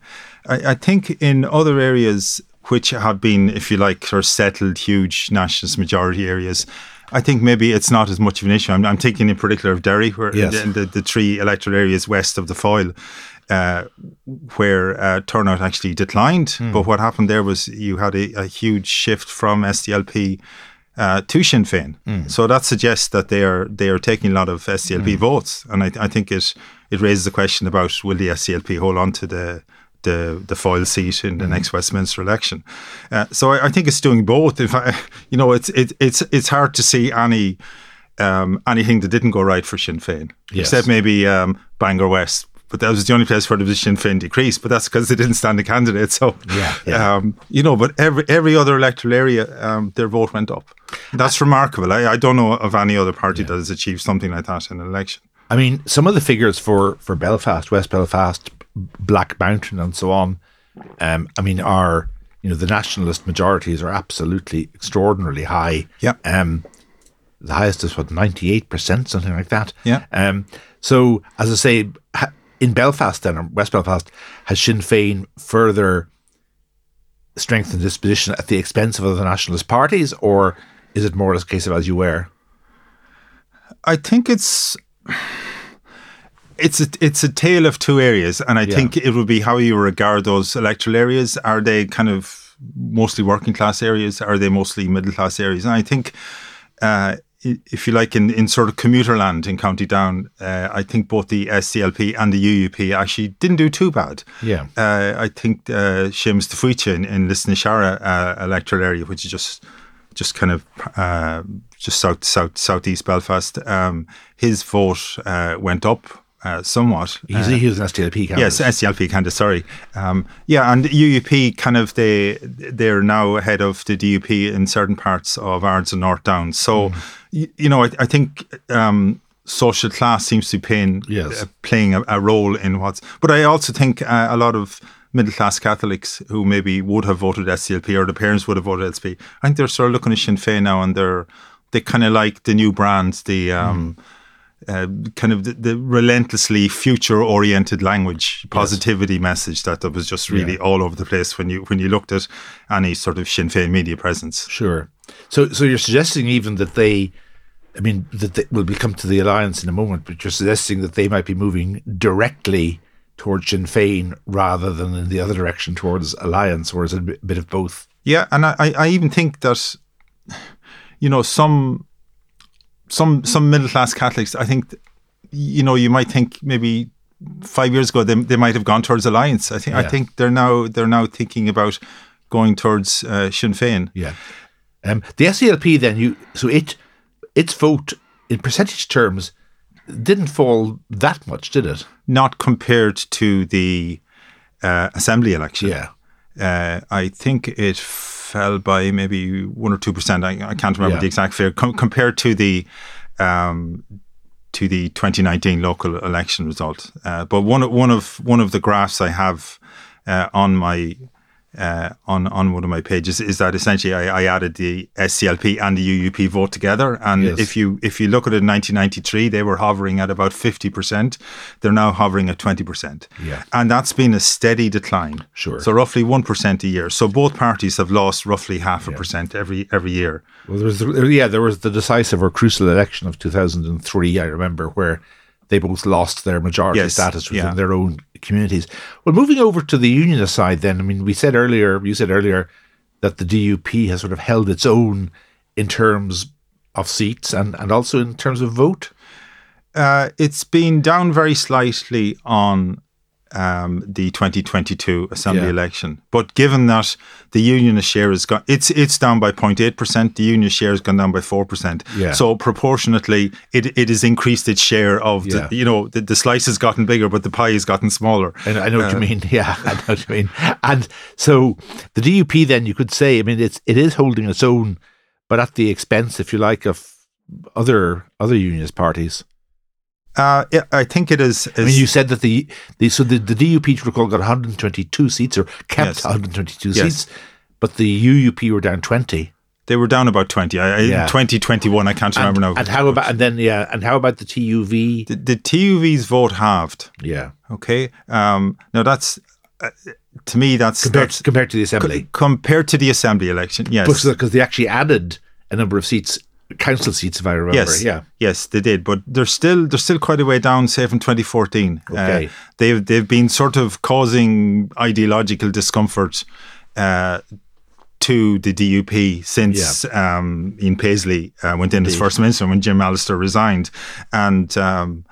I, 0.48 0.70
I 0.70 0.74
think 0.74 1.22
in 1.22 1.44
other 1.44 1.78
areas 1.78 2.40
which 2.64 2.90
have 2.90 3.20
been, 3.20 3.48
if 3.50 3.70
you 3.70 3.76
like, 3.76 4.04
sort 4.04 4.18
of 4.18 4.26
settled 4.26 4.78
huge 4.78 5.30
nationalist 5.30 5.78
majority 5.78 6.26
areas, 6.28 6.66
I 7.12 7.20
think 7.20 7.42
maybe 7.42 7.72
it's 7.72 7.92
not 7.92 8.10
as 8.10 8.18
much 8.18 8.42
of 8.42 8.48
an 8.48 8.54
issue. 8.54 8.72
I'm, 8.72 8.84
I'm 8.84 8.96
thinking 8.96 9.28
in 9.28 9.36
particular 9.36 9.72
of 9.72 9.82
Derry, 9.82 10.10
where 10.10 10.34
Yes. 10.34 10.60
the, 10.64 10.70
the, 10.70 10.86
the 10.86 11.02
three 11.02 11.38
electoral 11.38 11.76
areas 11.76 12.08
west 12.08 12.38
of 12.38 12.48
the 12.48 12.54
Foyle. 12.56 12.92
Uh, 13.48 13.84
where 14.56 15.00
uh, 15.00 15.20
turnout 15.24 15.60
actually 15.60 15.94
declined, 15.94 16.56
but 16.72 16.82
what 16.84 16.98
happened 16.98 17.30
there 17.30 17.44
was 17.44 17.68
you 17.68 17.98
had 17.98 18.12
a, 18.16 18.32
a 18.32 18.46
huge 18.46 18.88
shift 18.88 19.28
from 19.28 19.62
SDLP 19.62 20.40
uh, 20.96 21.20
to 21.26 21.42
Sinn 21.42 21.64
Féin. 21.64 21.94
So 22.30 22.46
that 22.46 22.64
suggests 22.64 23.08
that 23.08 23.28
they 23.28 23.42
are 23.42 23.66
they 23.68 23.88
are 23.88 23.98
taking 23.98 24.30
a 24.30 24.34
lot 24.34 24.48
of 24.48 24.64
SDLP 24.64 25.16
votes, 25.16 25.64
and 25.70 25.82
I, 25.82 25.90
I 26.04 26.08
think 26.08 26.30
it 26.32 26.54
it 26.90 27.00
raises 27.00 27.24
the 27.24 27.30
question 27.30 27.66
about 27.66 28.04
will 28.04 28.16
the 28.16 28.28
SDLP 28.28 28.78
hold 28.78 28.96
on 28.96 29.12
to 29.12 29.26
the 29.26 29.62
the 30.02 30.40
the 30.46 30.54
Foyle 30.56 30.84
seat 30.84 31.24
in 31.24 31.38
the 31.38 31.46
next 31.46 31.72
Westminster 31.72 32.22
election. 32.22 32.62
Uh, 33.10 33.26
so 33.32 33.52
I, 33.52 33.66
I 33.66 33.70
think 33.70 33.88
it's 33.88 34.00
doing 34.00 34.24
both. 34.24 34.60
If 34.60 34.74
I, 34.74 34.94
you 35.30 35.38
know, 35.38 35.52
it's 35.52 35.68
it, 35.70 35.92
it's 36.00 36.22
it's 36.32 36.48
hard 36.48 36.74
to 36.74 36.82
see 36.82 37.12
any 37.12 37.56
um, 38.18 38.60
anything 38.66 39.00
that 39.00 39.10
didn't 39.10 39.32
go 39.32 39.42
right 39.42 39.66
for 39.66 39.78
Sinn 39.78 39.98
Féin, 40.00 40.30
Yes. 40.52 40.68
except 40.68 40.86
maybe 40.88 41.26
um, 41.26 41.58
Bangor 41.78 42.08
West. 42.08 42.46
But 42.68 42.80
that 42.80 42.88
was 42.90 43.04
the 43.06 43.14
only 43.14 43.26
place 43.26 43.48
where 43.48 43.56
the 43.56 43.74
Sinn 43.76 43.96
Féin 43.96 44.18
decreased. 44.18 44.60
But 44.60 44.70
that's 44.70 44.88
because 44.88 45.08
they 45.08 45.14
didn't 45.14 45.34
stand 45.34 45.60
a 45.60 45.62
candidate. 45.62 46.10
So, 46.10 46.34
Yeah, 46.48 46.74
yeah. 46.86 47.14
Um, 47.14 47.38
you 47.48 47.62
know, 47.62 47.76
but 47.76 47.92
every 47.98 48.24
every 48.28 48.56
other 48.56 48.76
electoral 48.76 49.14
area, 49.14 49.44
um, 49.64 49.92
their 49.94 50.08
vote 50.08 50.32
went 50.32 50.50
up. 50.50 50.64
That's 51.12 51.40
remarkable. 51.40 51.92
I, 51.92 52.06
I 52.12 52.16
don't 52.16 52.36
know 52.36 52.54
of 52.54 52.74
any 52.74 52.96
other 52.96 53.12
party 53.12 53.44
that 53.44 53.54
has 53.54 53.70
achieved 53.70 54.00
something 54.00 54.30
like 54.32 54.46
that 54.46 54.70
in 54.70 54.80
an 54.80 54.86
election. 54.86 55.22
I 55.48 55.56
mean, 55.56 55.82
some 55.86 56.06
of 56.08 56.14
the 56.14 56.20
figures 56.20 56.58
for 56.58 56.96
for 56.96 57.14
Belfast, 57.14 57.70
West 57.70 57.90
Belfast, 57.90 58.50
Black 58.74 59.38
Mountain, 59.38 59.78
and 59.78 59.94
so 59.94 60.10
on. 60.10 60.40
Um, 61.00 61.28
I 61.38 61.42
mean, 61.42 61.60
are 61.60 62.08
you 62.42 62.50
know 62.50 62.56
the 62.56 62.66
nationalist 62.66 63.26
majorities 63.26 63.82
are 63.82 63.90
absolutely 63.90 64.68
extraordinarily 64.74 65.44
high. 65.44 65.86
Yeah. 66.00 66.14
Um, 66.24 66.64
the 67.40 67.54
highest 67.54 67.84
is 67.84 67.96
what 67.96 68.10
ninety 68.10 68.52
eight 68.52 68.68
percent, 68.68 69.08
something 69.08 69.32
like 69.36 69.48
that. 69.48 69.72
Yeah. 69.84 70.06
Um, 70.12 70.46
so 70.80 71.22
as 71.38 71.50
I 71.50 71.54
say, 71.54 71.90
ha- 72.14 72.32
in 72.60 72.72
Belfast 72.72 73.22
then, 73.22 73.38
or 73.38 73.48
West 73.52 73.72
Belfast, 73.72 74.10
has 74.46 74.60
Sinn 74.60 74.78
Féin 74.78 75.26
further 75.38 76.08
strengthened 77.36 77.82
this 77.82 77.98
position 77.98 78.34
at 78.38 78.46
the 78.46 78.56
expense 78.56 78.98
of 78.98 79.04
other 79.04 79.24
nationalist 79.24 79.68
parties, 79.68 80.12
or 80.14 80.56
is 80.94 81.04
it 81.04 81.14
more 81.14 81.30
or 81.30 81.34
less 81.34 81.42
a 81.42 81.46
case 81.46 81.66
of 81.66 81.72
as 81.74 81.86
you 81.86 81.96
were? 81.96 82.28
I 83.84 83.96
think 83.96 84.28
it's 84.28 84.76
it's 86.58 86.80
a, 86.80 86.86
it's 87.00 87.22
a 87.22 87.32
tale 87.32 87.66
of 87.66 87.78
two 87.78 88.00
areas, 88.00 88.40
and 88.40 88.58
I 88.58 88.66
think 88.66 88.96
it 88.96 89.10
would 89.10 89.26
be 89.26 89.40
how 89.40 89.58
you 89.58 89.76
regard 89.76 90.24
those 90.24 90.56
electoral 90.56 90.96
areas. 90.96 91.36
Are 91.38 91.60
they 91.60 91.84
kind 91.84 92.08
of 92.08 92.56
mostly 92.74 93.22
working 93.22 93.52
class 93.52 93.82
areas? 93.82 94.22
Are 94.22 94.38
they 94.38 94.48
mostly 94.48 94.88
middle 94.88 95.12
class 95.12 95.38
areas? 95.38 95.64
And 95.64 95.74
I 95.74 95.82
think. 95.82 96.12
Uh, 96.82 97.16
if 97.66 97.86
you 97.86 97.92
like, 97.92 98.16
in, 98.16 98.30
in 98.30 98.48
sort 98.48 98.68
of 98.68 98.76
commuter 98.76 99.16
land 99.16 99.46
in 99.46 99.56
County 99.56 99.86
Down, 99.86 100.30
uh, 100.40 100.68
I 100.72 100.82
think 100.82 101.08
both 101.08 101.28
the 101.28 101.46
SDLP 101.46 102.14
and 102.18 102.32
the 102.32 102.68
UUP 102.68 102.96
actually 102.96 103.28
didn't 103.28 103.56
do 103.56 103.68
too 103.68 103.90
bad. 103.90 104.22
Yeah. 104.42 104.66
Uh, 104.76 105.14
I 105.16 105.28
think 105.28 105.68
uh, 105.70 106.10
Séamas 106.10 106.48
de 106.48 106.56
Faoite 106.56 106.94
in, 106.94 107.04
in 107.04 107.28
Lisnasharragh 107.28 108.00
uh, 108.00 108.44
electoral 108.44 108.84
area, 108.84 109.04
which 109.04 109.24
is 109.24 109.30
just 109.30 109.64
just 110.14 110.34
kind 110.34 110.50
of 110.50 110.64
uh, 110.96 111.42
just 111.76 112.00
south 112.00 112.24
south 112.24 112.56
southeast 112.56 113.04
Belfast, 113.04 113.58
um, 113.66 114.06
his 114.36 114.62
vote 114.62 115.18
uh, 115.26 115.56
went 115.58 115.84
up 115.84 116.25
uh, 116.46 116.62
somewhat. 116.62 117.18
He's, 117.28 117.48
Uh, 117.48 117.58
he 117.62 117.66
was 117.68 117.78
an 117.80 117.86
SDLP 117.86 118.28
candidate. 118.28 118.38
Yes, 118.38 118.60
SDLP 118.60 119.08
candidate. 119.10 119.32
Sorry, 119.32 119.62
um, 119.94 120.24
yeah, 120.46 120.72
and 120.72 120.84
UUP 120.84 121.56
kind 121.56 121.76
of 121.76 121.92
they 121.94 122.38
they're 122.42 123.02
now 123.02 123.36
ahead 123.36 123.60
of 123.60 123.84
the 123.84 123.96
DUP 123.96 124.30
in 124.54 124.66
certain 124.66 124.96
parts 124.96 125.38
of 125.38 125.64
Ards 125.64 125.92
and 125.92 126.00
North 126.00 126.22
Downs. 126.24 126.58
So, 126.58 126.92
y- 127.32 127.48
you 127.56 127.68
know, 127.68 127.84
I, 127.84 127.90
I 127.98 128.06
think 128.06 128.28
um, 128.70 129.20
social 129.44 129.90
class 129.90 130.26
seems 130.26 130.50
to 130.50 130.58
be 130.58 130.66
playing 130.66 131.02
Yes. 131.08 131.42
uh, 131.42 131.46
playing 131.62 131.94
a, 131.94 132.02
a 132.08 132.18
role 132.20 132.56
in 132.56 132.78
what's. 132.80 133.00
But 133.20 133.30
I 133.30 133.44
also 133.44 133.72
think 133.72 134.02
uh, 134.02 134.28
a 134.30 134.36
lot 134.36 134.54
of 134.54 134.80
middle 135.12 135.32
class 135.32 135.58
Catholics 135.58 136.22
who 136.28 136.44
maybe 136.44 136.82
would 136.82 137.04
have 137.06 137.18
voted 137.18 137.46
SDLP 137.46 137.88
or 137.98 138.04
the 138.06 138.12
parents 138.12 138.46
would 138.46 138.56
have 138.58 138.64
voted 138.66 138.92
SDLP. 138.92 139.16
I 139.42 139.46
think 139.46 139.56
they're 139.56 139.68
sort 139.68 139.88
of 139.88 139.92
looking 139.94 140.12
at 140.12 140.18
Sinn 140.18 140.36
Féin 140.36 140.62
now 140.62 140.82
and 140.82 140.94
they're 140.94 141.26
they 141.72 141.80
kind 141.80 142.04
of 142.04 142.12
like 142.12 142.42
the 142.42 142.54
new 142.54 142.72
brands, 142.72 143.22
the. 143.22 143.52
Um, 143.52 143.96
uh, 144.68 144.86
kind 145.14 145.32
of 145.32 145.44
the, 145.44 145.52
the 145.54 145.76
relentlessly 145.76 146.68
future-oriented 146.68 147.82
language, 147.82 148.46
positivity 148.50 149.18
message 149.18 149.62
that, 149.62 149.80
that 149.80 149.90
was 149.90 150.06
just 150.08 150.30
really 150.30 150.54
Yeah. 150.54 150.58
all 150.60 150.82
over 150.82 150.96
the 150.96 151.04
place 151.06 151.38
when 151.38 151.48
you 151.50 151.62
when 151.68 151.78
you 151.78 151.88
looked 151.88 152.12
at 152.12 152.26
any 152.70 152.94
sort 152.94 153.18
of 153.18 153.28
Sinn 153.28 153.48
Féin 153.48 153.70
media 153.70 153.96
presence. 153.96 154.48
Sure. 154.48 154.88
So, 155.28 155.48
so 155.50 155.64
you're 155.64 155.78
suggesting 155.78 156.26
even 156.26 156.56
that 156.56 156.74
they, 156.74 157.12
I 157.76 157.80
mean, 157.80 158.06
that 158.12 158.34
they, 158.34 158.44
we'll 158.50 158.64
come 158.64 158.94
to 158.94 159.06
the 159.06 159.20
alliance 159.20 159.62
in 159.62 159.68
a 159.68 159.72
moment, 159.72 160.04
but 160.04 160.24
you're 160.24 160.30
suggesting 160.32 160.80
that 160.82 160.94
they 160.94 161.08
might 161.08 161.26
be 161.26 161.34
moving 161.34 161.82
directly 161.98 162.80
towards 163.16 163.48
Sinn 163.48 163.64
Féin 163.66 164.14
rather 164.26 164.72
than 164.72 164.94
in 164.94 165.08
the 165.08 165.20
other 165.20 165.34
direction 165.34 165.74
towards 165.74 166.14
alliance, 166.14 166.74
or 166.74 166.84
is 166.84 166.92
it 166.92 166.98
a 166.98 167.18
bit- 167.24 167.38
of 167.38 167.48
both? 167.48 167.86
Yeah, 168.04 168.26
and 168.30 168.44
I 168.44 168.72
I 168.76 168.88
even 168.88 169.10
think 169.10 169.40
that 169.40 169.76
you 171.00 171.08
know 171.08 171.22
some 171.22 171.85
some 172.88 173.24
some 173.24 173.50
middle 173.50 173.68
class 173.68 173.94
Catholics. 173.94 174.34
I 174.34 174.44
think 174.44 174.74
you 175.30 175.62
know 175.62 175.74
you 175.74 175.90
might 175.90 176.08
think 176.08 176.42
maybe 176.42 176.90
five 177.42 177.72
years 177.72 177.90
ago 177.90 178.04
they, 178.04 178.14
they 178.14 178.36
might 178.36 178.54
have 178.54 178.64
gone 178.64 178.82
towards 178.82 179.06
alliance. 179.06 179.52
I 179.52 179.58
think 179.58 179.76
I 179.76 179.82
think 179.82 180.16
they're 180.16 180.30
now 180.30 180.66
they're 180.68 180.86
now 180.86 181.06
thinking 181.06 181.48
about 181.48 181.78
going 182.30 182.56
towards 182.56 183.04
uh, 183.04 183.30
Sinn 183.30 183.52
Féin. 183.52 183.90
Yeah. 183.94 184.14
Um, 184.84 185.02
the 185.16 185.26
SDLP 185.26 185.80
then 185.80 185.96
you 185.96 186.16
so 186.34 186.48
it 186.48 186.76
its 187.34 187.54
vote 187.54 187.92
in 188.28 188.38
percentage 188.38 188.88
terms 188.88 189.32
didn't 190.02 190.26
fall 190.26 190.80
that 190.90 191.26
much, 191.26 191.50
did 191.50 191.64
it? 191.64 191.86
not 192.06 192.38
compared 192.38 192.96
to 192.96 193.46
the 193.46 194.00
uh, 194.62 194.90
assembly 194.94 195.34
election. 195.34 195.68
Yeah. 195.68 195.88
Uh, 196.40 196.80
I 196.90 197.08
think 197.08 197.48
it 197.48 197.76
fell 197.76 198.58
by 198.58 198.90
maybe 198.90 199.44
one 199.44 199.72
or 199.72 199.78
two 199.78 199.92
percent. 199.92 200.24
I, 200.24 200.32
I 200.50 200.54
can't 200.54 200.76
remember 200.76 200.96
Yeah. 200.96 201.00
the 201.00 201.06
exact 201.06 201.34
figure 201.34 201.52
com- 201.52 201.74
compared 201.74 202.18
to 202.18 202.34
the 202.34 202.66
um, 203.18 203.84
to 204.52 204.68
the 204.68 204.88
2019 204.90 205.60
local 205.62 205.98
election 205.98 206.46
result. 206.46 206.90
Uh, 207.04 207.24
but 207.24 207.42
one 207.42 207.62
of, 207.62 207.70
one 207.70 207.90
of 207.90 208.16
one 208.24 208.40
of 208.40 208.50
the 208.52 208.60
graphs 208.60 209.00
I 209.00 209.08
have 209.08 209.58
uh, 210.06 210.28
on 210.34 210.56
my 210.56 210.96
uh, 211.58 211.90
on 212.06 212.26
on 212.28 212.52
one 212.52 212.64
of 212.64 212.70
my 212.70 212.80
pages 212.80 213.20
is 213.20 213.38
that 213.38 213.54
essentially 213.54 213.94
I, 213.94 214.22
I 214.22 214.24
added 214.24 214.54
the 214.56 214.88
SDLP 214.96 215.60
and 215.60 215.76
the 215.78 216.10
UUP 216.10 216.28
vote 216.28 216.52
together, 216.52 216.98
and 217.02 217.24
Yes. 217.24 217.38
if 217.38 217.56
you 217.56 217.78
if 217.82 218.00
you 218.00 218.08
look 218.08 218.26
at 218.26 218.32
it 218.32 218.42
in 218.42 218.46
1993, 218.46 219.28
they 219.28 219.42
were 219.42 219.56
hovering 219.56 220.00
at 220.00 220.10
about 220.10 220.32
50 220.32 220.70
percent. 220.70 221.18
They're 221.60 221.72
now 221.72 221.92
hovering 221.92 222.28
at 222.28 222.38
20 222.38 222.64
percent, 222.64 223.08
Yeah. 223.22 223.42
and 223.52 223.70
that's 223.70 223.92
been 223.92 224.14
a 224.14 224.20
steady 224.20 224.68
decline. 224.68 225.24
Sure. 225.32 225.60
So 225.60 225.72
roughly 225.72 226.02
one 226.02 226.22
percent 226.22 226.64
a 226.64 226.68
year. 226.68 226.90
So 226.90 227.08
both 227.08 227.34
parties 227.36 227.76
have 227.78 227.90
lost 227.90 228.26
roughly 228.26 228.58
half 228.58 228.86
a 228.88 228.92
percent 228.92 229.34
every 229.34 229.68
every 229.72 229.92
year. 229.92 230.22
Well, 230.48 230.58
there 230.58 230.66
was 230.66 230.78
the, 230.78 231.06
yeah, 231.08 231.26
there 231.28 231.42
was 231.42 231.58
the 231.60 231.70
decisive 231.70 232.22
or 232.22 232.30
crucial 232.30 232.68
election 232.68 233.08
of 233.08 233.18
2003. 233.18 234.18
I 234.20 234.24
remember 234.24 234.68
where 234.68 235.00
they 235.48 235.58
both 235.60 235.86
lost 235.86 236.24
their 236.24 236.40
majority 236.40 236.80
Yes, 236.80 236.94
status 236.94 237.30
within 237.30 237.46
yeah. 237.46 237.54
their 237.54 237.72
own 237.72 237.98
communities. 238.26 238.66
Well, 239.04 239.14
moving 239.14 239.38
over 239.38 239.62
to 239.62 239.78
the 239.78 239.88
unionist 239.88 240.34
side, 240.34 240.60
then 240.60 240.80
I 240.80 240.82
mean, 240.82 241.04
we 241.04 241.14
said 241.14 241.34
earlier, 241.34 241.84
you 241.84 241.94
said 241.94 242.10
earlier 242.10 242.48
that 243.00 243.18
the 243.18 243.24
DUP 243.24 243.88
has 243.88 244.00
sort 244.00 244.12
of 244.12 244.18
held 244.18 244.48
its 244.48 244.66
own 244.66 245.10
in 245.56 245.68
terms 245.68 246.26
of 246.74 246.88
seats 246.88 247.32
and 247.32 247.54
and 247.58 247.72
also 247.72 248.00
in 248.00 248.14
terms 248.14 248.40
of 248.40 248.52
vote. 248.52 248.92
Uh, 249.74 250.10
it's 250.18 250.44
been 250.44 250.80
down 250.80 251.12
very 251.12 251.34
slightly 251.34 252.16
on 252.24 252.80
um, 253.32 253.82
the 253.86 254.10
2022 254.12 255.08
assembly 255.10 255.42
Yeah. 255.44 255.50
election, 255.50 256.00
but 256.10 256.32
given 256.34 256.66
that 256.68 256.96
the 257.32 257.40
unionist 257.40 257.88
share 257.88 258.10
has 258.10 258.24
gone, 258.26 258.42
it's 258.46 258.70
it's 258.70 258.98
down 258.98 259.18
by 259.20 259.32
0.8 259.32 259.76
percent. 259.76 260.14
The 260.14 260.22
union 260.22 260.48
share 260.50 260.70
has 260.70 260.80
gone 260.80 260.96
down 260.96 261.12
by 261.12 261.20
four 261.20 261.44
percent. 261.44 261.82
Yeah. 261.96 262.12
So 262.12 262.36
proportionately, 262.36 263.32
it 263.52 263.66
it 263.76 263.88
has 263.88 264.04
increased 264.04 264.48
its 264.48 264.60
share 264.60 265.00
of 265.02 265.26
Yeah. 265.26 265.48
the 265.48 265.56
you 265.56 265.64
know 265.64 265.88
the, 265.88 266.00
the 266.00 266.14
slice 266.16 266.46
has 266.46 266.58
gotten 266.58 266.86
bigger, 266.86 267.08
but 267.08 267.22
the 267.22 267.30
pie 267.30 267.52
has 267.52 267.64
gotten 267.64 267.90
smaller. 267.90 268.32
I, 268.46 268.50
I 268.50 268.68
know 268.68 268.78
what 268.78 268.94
Uh, 268.94 268.98
you 269.00 269.08
mean. 269.08 269.22
Yeah, 269.30 269.56
I 269.64 269.74
know 269.74 269.82
what 269.86 270.08
you 270.08 270.14
mean. 270.14 270.30
And 270.62 270.86
so 271.16 271.56
the 271.94 272.00
DUP, 272.02 272.46
then 272.46 272.66
you 272.66 272.74
could 272.74 272.92
say, 272.92 273.18
I 273.18 273.22
mean, 273.22 273.40
it's 273.40 273.60
it 273.66 273.76
is 273.76 273.94
holding 273.94 274.28
its 274.30 274.42
own, 274.42 274.78
but 275.28 275.40
at 275.40 275.54
the 275.54 275.68
expense, 275.70 276.20
if 276.20 276.32
you 276.32 276.38
like, 276.38 276.64
of 276.68 276.92
other 277.56 278.04
other 278.20 278.36
unionist 278.36 278.74
parties. 278.76 279.24
Uh, 280.16 280.44
yeah, 280.52 280.62
I 280.72 280.84
think 280.84 281.10
it 281.10 281.20
is. 281.20 281.48
I 281.56 281.60
mean, 281.64 281.74
you 281.74 281.86
said 281.86 282.08
that 282.08 282.20
the, 282.20 282.46
the 282.78 282.88
so 282.88 283.04
the, 283.04 283.18
the 283.18 283.34
DUP 283.34 283.78
to 283.78 283.84
recall 283.84 284.06
got 284.06 284.20
122 284.20 285.08
seats 285.10 285.36
or 285.38 285.44
kept 285.68 285.96
Yes. 285.96 286.04
122 286.04 286.70
Yes. 286.70 286.78
seats, 287.04 287.06
but 287.60 287.74
the 287.76 288.04
UUP 288.30 288.50
were 288.50 288.60
down 288.60 288.80
20. 288.80 289.32
they 289.66 289.76
were 289.76 289.88
down 289.88 290.06
about 290.08 290.28
20. 290.28 290.58
I, 290.60 290.78
Yeah. 290.80 291.06
2021, 291.08 291.88
I 291.88 291.92
can't 291.92 292.14
remember 292.16 292.40
now. 292.40 292.54
And 292.56 292.68
how 292.68 292.86
about 292.86 293.10
and 293.10 293.18
then 293.18 293.36
yeah, 293.36 293.68
and 293.72 293.82
how 293.82 293.96
about 293.96 294.18
the 294.18 294.24
TUV? 294.24 295.06
the, 295.08 295.16
the 295.16 295.36
TUV's 295.36 296.06
vote 296.06 296.32
halved? 296.32 296.90
Yeah, 297.02 297.30
Okay. 297.50 297.90
Um, 298.08 298.56
now 298.72 298.82
that's 298.84 299.18
uh, 299.60 299.70
to 300.26 300.38
me 300.38 300.56
that's 300.56 300.82
compared 300.84 301.08
that's 301.08 301.22
compared 301.22 301.50
to 301.50 301.56
the 301.56 301.62
assembly, 301.64 302.08
compared 302.12 302.68
to 302.68 302.78
the 302.78 302.90
assembly 302.90 303.28
election. 303.28 303.66
Yes. 303.70 304.04
because 304.04 304.30
they 304.30 304.40
actually 304.40 304.68
added 304.68 305.18
a 305.50 305.56
number 305.56 305.76
of 305.78 305.84
seats, 305.86 306.18
council 306.58 306.92
seats, 306.92 307.20
if 307.20 307.26
I 307.26 307.32
remember. 307.32 307.56
Yes, 307.56 307.82
Yeah. 307.82 308.02
yes, 308.20 308.46
they 308.46 308.60
did, 308.60 308.84
but 308.84 309.00
they're 309.06 309.26
still 309.26 309.66
they're 309.66 309.78
still 309.78 309.98
quite 309.98 310.20
a 310.20 310.24
way 310.24 310.38
down, 310.38 310.68
say 310.68 310.86
from 310.86 310.98
2014. 310.98 311.82
Okay. 311.90 312.26
Uh, 312.26 312.28
they've 312.58 312.84
they've 312.84 313.08
been 313.08 313.28
sort 313.28 313.56
of 313.56 313.82
causing 313.82 314.70
ideological 314.78 315.50
discomfort 315.50 316.24
uh, 316.76 317.20
to 318.00 318.38
the 318.38 318.52
DUP 318.52 319.24
since 319.24 319.84
um, 319.86 320.56
Ian 320.62 320.76
Paisley 320.76 321.32
uh, 321.42 321.56
went 321.58 321.74
in 321.74 321.86
as 321.86 321.96
first 321.96 322.20
minister 322.20 322.46
when 322.46 322.60
Jim 322.60 322.80
Allister 322.80 323.16
resigned, 323.16 323.70
and. 324.12 324.56
Um, 324.56 325.04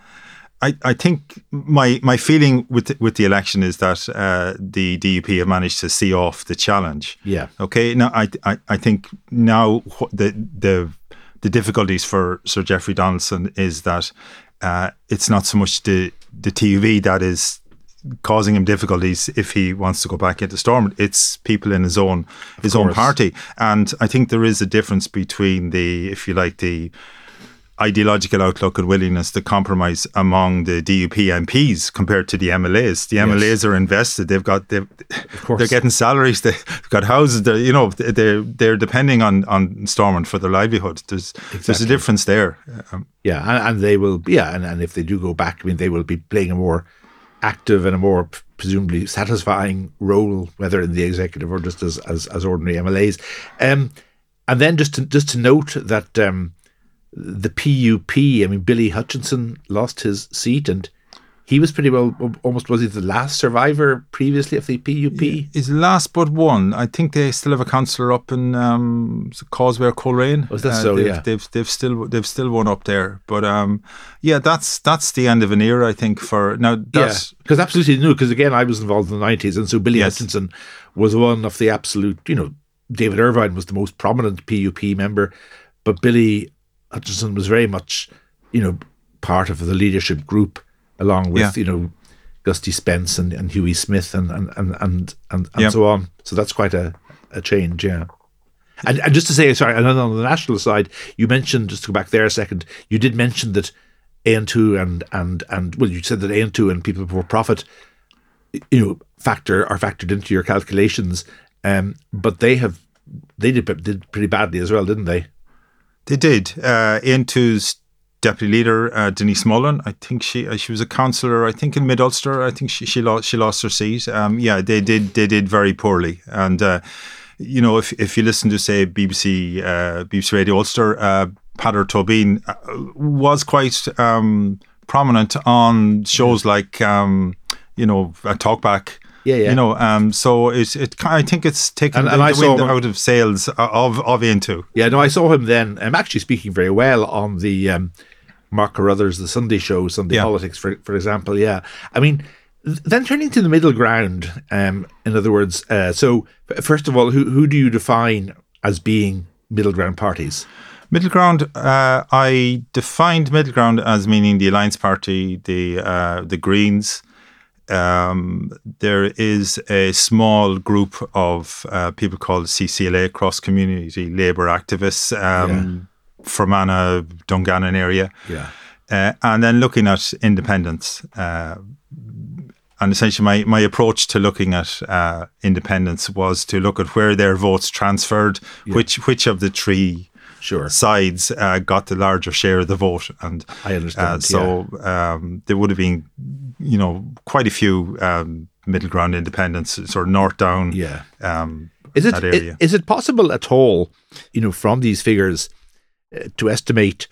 I, 0.63 0.75
I 0.83 0.95
think 0.95 1.43
my 1.51 2.01
my 2.03 2.17
feeling 2.17 2.65
with 2.71 2.87
the, 2.87 2.97
with 2.99 3.17
the 3.17 3.27
election 3.27 3.63
is 3.63 3.79
that 3.79 4.09
uh, 4.09 4.55
the 4.59 4.97
DUP 4.97 5.39
have 5.39 5.49
managed 5.49 5.79
to 5.81 5.91
see 5.91 6.15
off 6.15 6.47
the 6.47 6.55
challenge. 6.55 7.19
Yeah. 7.23 7.49
Okay. 7.61 7.95
Now 7.95 8.11
I 8.15 8.31
I, 8.45 8.57
I 8.69 8.77
think 8.79 9.09
now 9.31 9.83
the 10.11 10.31
the 10.59 10.89
the 11.45 11.51
difficulties 11.51 12.05
for 12.05 12.41
Sir 12.47 12.63
Jeffrey 12.63 12.95
Donaldson 12.95 13.53
is 13.55 13.83
that 13.83 14.11
uh, 14.63 14.93
it's 15.11 15.29
not 15.29 15.45
so 15.45 15.59
much 15.59 15.83
the 15.83 16.11
the 16.33 16.51
TUV 16.51 17.03
that 17.03 17.21
is 17.23 17.61
causing 18.23 18.57
him 18.57 18.65
difficulties 18.65 19.29
if 19.37 19.51
he 19.51 19.75
wants 19.75 20.01
to 20.03 20.09
go 20.09 20.17
back 20.17 20.41
into 20.41 20.57
Stormont. 20.57 20.95
It's 20.99 21.37
people 21.37 21.71
in 21.71 21.83
his 21.83 21.99
own 21.99 22.27
his 22.63 22.75
own 22.75 22.95
party, 22.95 23.35
and 23.59 23.93
I 24.01 24.07
think 24.07 24.31
there 24.31 24.43
is 24.43 24.63
a 24.63 24.67
difference 24.67 25.07
between 25.07 25.69
the, 25.69 26.11
if 26.11 26.27
you 26.27 26.33
like, 26.33 26.57
the 26.57 26.91
ideological 27.81 28.41
outlook 28.41 28.79
and 28.79 28.87
willingness 28.87 29.33
to 29.33 29.43
compromise 29.43 30.07
among 30.15 30.65
the 30.65 30.81
DUP 30.81 31.45
MPs 31.45 31.93
compared 31.93 32.29
to 32.29 32.37
the 32.39 32.49
MLAs. 32.51 33.09
The 33.09 33.17
MLAs 33.17 33.65
are 33.65 33.75
invested. 33.75 34.29
They've 34.29 34.45
got 34.45 34.69
they've, 34.69 34.89
course. 35.43 35.59
they're 35.59 35.69
getting 35.69 35.91
salaries. 35.91 36.41
They've 36.43 36.89
got 36.91 37.05
houses. 37.05 37.43
They're, 37.43 37.57
you 37.57 37.73
know 37.73 37.91
they're 37.91 38.43
they're 38.43 38.77
depending 38.77 39.23
on 39.23 39.45
on 39.47 39.87
Stormont 39.87 40.27
for 40.27 40.39
their 40.39 40.51
livelihood. 40.51 41.03
There's 41.09 41.33
there's 41.53 41.81
a 41.81 41.87
difference 41.87 42.25
there. 42.25 42.59
Um, 42.93 43.07
Yeah, 43.25 43.41
and, 43.41 43.69
and 43.69 43.81
they 43.81 43.97
will, 43.97 44.23
yeah, 44.27 44.55
and, 44.55 44.65
and 44.65 44.83
if 44.83 44.93
they 44.93 45.03
do 45.03 45.19
go 45.19 45.33
back, 45.33 45.61
I 45.63 45.67
mean, 45.67 45.79
they 45.79 45.89
will 45.89 46.05
be 46.05 46.19
playing 46.19 46.51
a 46.51 46.55
more 46.55 46.85
active 47.43 47.87
and 47.87 47.95
a 47.95 47.99
more 47.99 48.29
presumably 48.57 49.07
satisfying 49.07 49.93
role, 49.99 50.51
whether 50.59 50.81
in 50.81 50.93
the 50.93 51.03
executive 51.03 51.51
or 51.51 51.59
just 51.59 51.83
as 51.83 51.99
as, 51.99 52.27
as 52.29 52.45
ordinary 52.45 52.77
MLAs. 52.77 53.21
Um, 53.61 53.91
and 54.47 54.61
then 54.61 54.77
just 54.77 54.95
to, 54.95 55.07
just 55.07 55.31
to 55.31 55.39
note 55.39 55.75
that 55.75 56.19
um, 56.19 56.55
the 57.17 57.51
PUP, 57.51 58.17
I 58.17 58.47
mean, 58.51 58.61
Billy 58.61 58.89
Hutchinson 58.91 59.59
lost 59.69 60.01
his 60.01 60.29
seat, 60.33 60.69
and 60.69 60.89
he 61.47 61.61
was 61.61 61.71
pretty 61.73 61.91
well 61.91 62.17
almost 62.43 62.71
was 62.71 62.81
he 62.81 62.87
the 62.87 63.03
last 63.03 63.37
survivor 63.39 64.05
previously 64.13 64.57
of 64.57 64.67
the 64.67 64.79
PUP? 64.79 65.55
is 65.55 65.69
last 65.69 66.15
but 66.15 66.31
one. 66.31 66.73
I 66.73 66.87
think 66.87 67.13
they 67.13 67.31
still 67.33 67.53
have 67.53 67.61
a 67.61 67.67
councillor 67.67 68.13
up 68.13 68.33
in 68.33 68.55
um, 68.55 69.31
Causeway 69.51 69.89
or 69.89 69.93
Coleraine. 69.93 70.49
Was 70.51 70.63
that 70.63 70.81
so? 70.81 70.97
they've, 70.97 71.07
Yeah. 71.07 71.21
they've 71.21 71.47
they've 71.53 71.69
still 71.69 72.09
they've 72.09 72.27
still 72.27 72.49
one 72.51 72.67
up 72.67 72.85
there. 72.85 73.21
But 73.27 73.45
um, 73.45 73.83
yeah, 74.23 74.39
that's 74.39 74.79
that's 74.79 75.13
the 75.13 75.29
end 75.29 75.43
of 75.43 75.53
an 75.53 75.61
era. 75.61 75.87
I 75.87 75.93
think 75.93 76.19
for 76.19 76.57
now. 76.57 76.73
Yeah, 76.77 76.83
That's, 76.93 77.33
because 77.35 77.61
absolutely 77.61 77.99
new. 77.99 78.15
Because 78.15 78.31
again, 78.31 78.55
I 78.55 78.65
was 78.65 78.81
involved 78.81 79.11
in 79.13 79.21
the 79.21 79.25
nineties, 79.27 79.59
and 79.59 79.69
so 79.69 79.79
Billy 79.79 79.99
Yes. 79.99 80.15
Hutchinson 80.15 80.51
was 80.95 81.15
one 81.15 81.45
of 81.45 81.59
the 81.59 81.69
absolute. 81.69 82.19
You 82.27 82.37
know, 82.37 82.55
David 82.91 83.21
Ervine 83.21 83.55
was 83.55 83.67
the 83.67 83.75
most 83.75 83.99
prominent 83.99 84.47
PUP 84.47 84.83
member, 84.97 85.31
but 85.85 86.01
Billy 86.01 86.51
Hutchinson 86.95 87.35
was 87.35 87.47
very 87.47 87.67
much, 87.67 88.09
you 88.53 88.63
know, 88.63 88.79
part 89.21 89.51
of 89.51 89.59
the 89.59 89.75
leadership 89.75 90.27
group 90.27 90.59
along 90.99 91.31
with 91.33 91.43
Yeah. 91.43 91.53
you 91.57 91.65
know 91.65 91.91
Gusty 92.45 92.71
Spence 92.73 93.19
and, 93.19 93.33
and 93.33 93.51
Hughie 93.51 93.75
Smyth 93.75 94.15
and 94.15 94.31
and 94.31 94.51
and 94.57 94.71
and, 94.81 95.15
and, 95.31 95.49
and 95.55 95.63
Yep. 95.63 95.73
so 95.73 95.85
on. 95.87 96.09
So 96.25 96.37
that's 96.37 96.53
quite 96.53 96.75
a, 96.75 96.95
a 97.33 97.41
change, 97.41 97.85
yeah. 97.85 98.05
And, 98.87 98.99
and 99.01 99.15
just 99.15 99.27
to 99.29 99.33
say, 99.33 99.55
sorry, 99.55 99.75
and 99.77 99.87
on 99.87 100.17
the 100.17 100.23
national 100.23 100.59
side, 100.59 100.89
you 101.17 101.27
mentioned 101.29 101.71
just 101.71 101.85
to 101.85 101.89
go 101.89 101.93
back 101.93 102.11
there 102.11 102.25
a 102.27 102.31
second. 102.31 102.65
You 102.91 102.99
did 102.99 103.15
mention 103.15 103.53
that 103.53 103.73
Aontú 104.27 104.81
and 104.81 105.05
and 105.13 105.43
and 105.49 105.75
well, 105.77 105.91
you 105.91 106.03
said 106.03 106.21
that 106.21 106.31
Aontú 106.31 106.71
and 106.71 106.83
people 106.85 107.07
for 107.07 107.23
profit, 107.23 107.65
you 108.71 108.81
know, 108.85 108.99
factor 109.19 109.67
are 109.71 109.79
factored 109.79 110.11
into 110.13 110.35
your 110.35 110.43
calculations. 110.43 111.25
Um, 111.63 111.95
but 112.13 112.41
they 112.41 112.57
have 112.57 112.79
they 113.39 113.53
did 113.53 113.65
did 113.83 114.11
pretty 114.13 114.27
badly 114.27 114.59
as 114.59 114.71
well, 114.71 114.85
didn't 114.85 115.07
they? 115.07 115.27
They 116.07 116.17
did. 116.17 116.53
Uh, 116.63 117.01
Aontú's 117.01 117.77
deputy 118.25 118.51
leader, 118.51 118.95
uh, 118.97 119.11
Denise 119.11 119.45
Mullen, 119.45 119.83
I 119.85 119.93
think 120.01 120.23
she 120.23 120.49
uh, 120.49 120.57
she 120.57 120.73
was 120.73 120.81
a 120.81 120.87
councillor, 120.87 121.47
I 121.47 121.53
think 121.53 121.77
in 121.77 121.87
Mid 121.87 122.01
Ulster. 122.01 122.43
I 122.43 122.51
think 122.51 122.71
she 122.71 122.87
she 122.87 123.03
lost 123.03 123.29
she 123.29 123.37
lost 123.37 123.63
her 123.63 123.69
seat. 123.69 124.09
Um, 124.09 124.39
yeah, 124.39 124.63
they 124.63 124.81
did 124.81 125.15
they 125.15 125.27
did 125.27 125.49
very 125.49 125.75
poorly. 125.75 126.21
And 126.27 126.63
uh, 126.63 126.81
you 127.39 127.61
know, 127.61 127.77
if 127.79 127.93
if 127.95 128.17
you 128.17 128.23
listen 128.23 128.51
to 128.51 128.59
say 128.59 128.87
BBC 128.87 129.63
uh, 129.63 130.05
BBC 130.05 130.33
Radio 130.33 130.57
Ulster, 130.57 130.99
uh, 130.99 131.27
Peadar 131.59 131.85
Tóibín 131.85 132.43
uh, 132.49 132.55
was 132.95 133.45
quite 133.45 133.87
um, 133.99 134.59
prominent 134.87 135.37
on 135.47 136.05
shows 136.05 136.45
like 136.45 136.81
um, 136.81 137.35
you 137.77 137.87
know 137.87 138.15
Talkback. 138.25 138.99
Yeah, 139.25 139.37
yeah. 139.37 139.49
You 139.51 139.55
know, 139.57 139.75
um, 139.77 140.13
so 140.13 140.51
it's 140.51 140.77
it. 140.77 140.95
I 141.05 141.23
think 141.23 141.45
it's 141.47 141.71
taken 141.71 142.01
And- 142.01 142.09
the, 142.09 142.13
and 142.15 142.23
I 142.23 142.33
the 142.33 142.41
wind 142.47 142.59
saw- 142.59 142.69
out 142.69 142.85
of 142.85 142.97
sales 142.99 143.49
of 143.49 143.99
of 144.01 144.21
Aontú. 144.23 144.65
Yeah, 144.75 144.89
no, 144.91 145.01
I 145.01 145.09
saw 145.09 145.33
him 145.33 145.45
then. 145.47 145.79
I'm 145.81 145.95
actually 145.95 146.21
speaking 146.21 146.53
very 146.53 146.71
well 146.71 147.05
on 147.07 147.39
the 147.39 147.71
um, 147.71 147.93
Mark 148.51 148.75
Carruthers, 148.75 149.19
the 149.19 149.29
Sunday 149.29 149.59
show, 149.59 149.89
Sunday 149.89 150.17
Yeah. 150.17 150.25
Politics, 150.25 150.59
for 150.59 150.77
for 150.85 150.95
example. 150.95 151.39
Yeah, 151.39 151.61
I 151.95 152.01
mean, 152.01 152.23
then 152.65 153.05
turning 153.05 153.31
to 153.31 153.43
the 153.43 153.49
middle 153.49 153.73
ground. 153.73 154.31
Um, 154.51 154.87
in 155.07 155.17
other 155.17 155.33
words, 155.33 155.65
uh, 155.71 155.93
so 155.93 156.27
first 156.61 156.87
of 156.89 156.97
all, 156.97 157.11
who 157.11 157.25
who 157.31 157.47
do 157.47 157.57
you 157.57 157.71
define 157.71 158.35
as 158.63 158.79
being 158.79 159.27
middle 159.51 159.73
ground 159.73 159.97
parties? 159.97 160.47
Middle 160.91 161.11
ground, 161.11 161.43
uh, 161.57 162.05
I 162.13 162.63
defined 162.73 163.33
middle 163.33 163.53
ground 163.53 163.81
as 163.81 164.07
meaning 164.07 164.39
the 164.39 164.49
Alliance 164.49 164.77
Party, 164.77 165.41
the 165.45 165.81
uh, 165.81 166.21
the 166.27 166.37
Greens. 166.37 167.03
Um, 167.71 168.51
there 168.81 169.05
is 169.17 169.59
a 169.71 169.93
small 169.93 170.59
group 170.59 170.95
of 171.15 171.65
uh, 171.71 171.91
people 171.93 172.19
called 172.19 172.47
CCLA, 172.47 173.13
Cross 173.13 173.41
Community 173.41 174.11
Labour 174.11 174.47
Activists, 174.47 175.13
um, 175.21 175.89
Fermanagh, 176.23 177.03
Dungannon 177.27 177.75
area. 177.75 178.11
Yeah, 178.29 178.51
Uh, 178.91 179.13
and 179.23 179.43
then 179.43 179.61
looking 179.61 179.87
at 179.89 180.13
independents. 180.23 181.05
Uh, 181.17 181.57
and 182.81 182.93
essentially, 182.93 183.25
my, 183.25 183.45
my 183.45 183.61
approach 183.61 184.09
to 184.09 184.19
looking 184.19 184.53
at 184.53 184.83
uh, 184.89 185.27
independents 185.43 186.11
was 186.11 186.45
to 186.47 186.61
look 186.61 186.79
at 186.81 186.95
where 186.95 187.15
their 187.17 187.37
votes 187.37 187.71
transferred, 187.71 188.41
which 188.67 189.07
which 189.07 189.27
of 189.27 189.41
the 189.41 189.49
three 189.49 190.11
sure. 190.45 190.69
sides 190.69 191.31
uh, 191.31 191.59
got 191.59 191.87
the 191.87 191.97
larger 191.97 192.33
share 192.33 192.61
of 192.61 192.69
the 192.69 192.77
vote, 192.77 193.11
and 193.21 193.45
I 193.65 193.75
understand, 193.75 194.09
Uh, 194.09 194.21
so 194.21 194.41
um, 194.81 195.43
there 195.47 195.57
would 195.57 195.71
have 195.71 195.79
been, 195.79 196.05
you 196.59 196.79
know, 196.79 197.05
quite 197.25 197.47
a 197.47 197.51
few 197.51 197.97
um, 198.01 198.49
middle 198.67 198.89
ground 198.89 199.15
independents, 199.15 199.75
sort 199.91 200.07
of 200.07 200.13
north 200.13 200.37
down. 200.37 200.73
Yeah. 200.73 201.03
Um, 201.21 201.71
Is 201.95 202.05
it 202.05 202.15
that 202.15 202.25
area. 202.25 202.57
is 202.61 202.75
it 202.75 202.87
possible 202.87 203.33
at 203.33 203.51
all, 203.51 203.91
you 204.33 204.41
know, 204.41 204.53
from 204.53 204.81
these 204.81 205.03
figures, 205.03 205.49
uh, 206.15 206.29
to 206.37 206.51
estimate, 206.51 207.09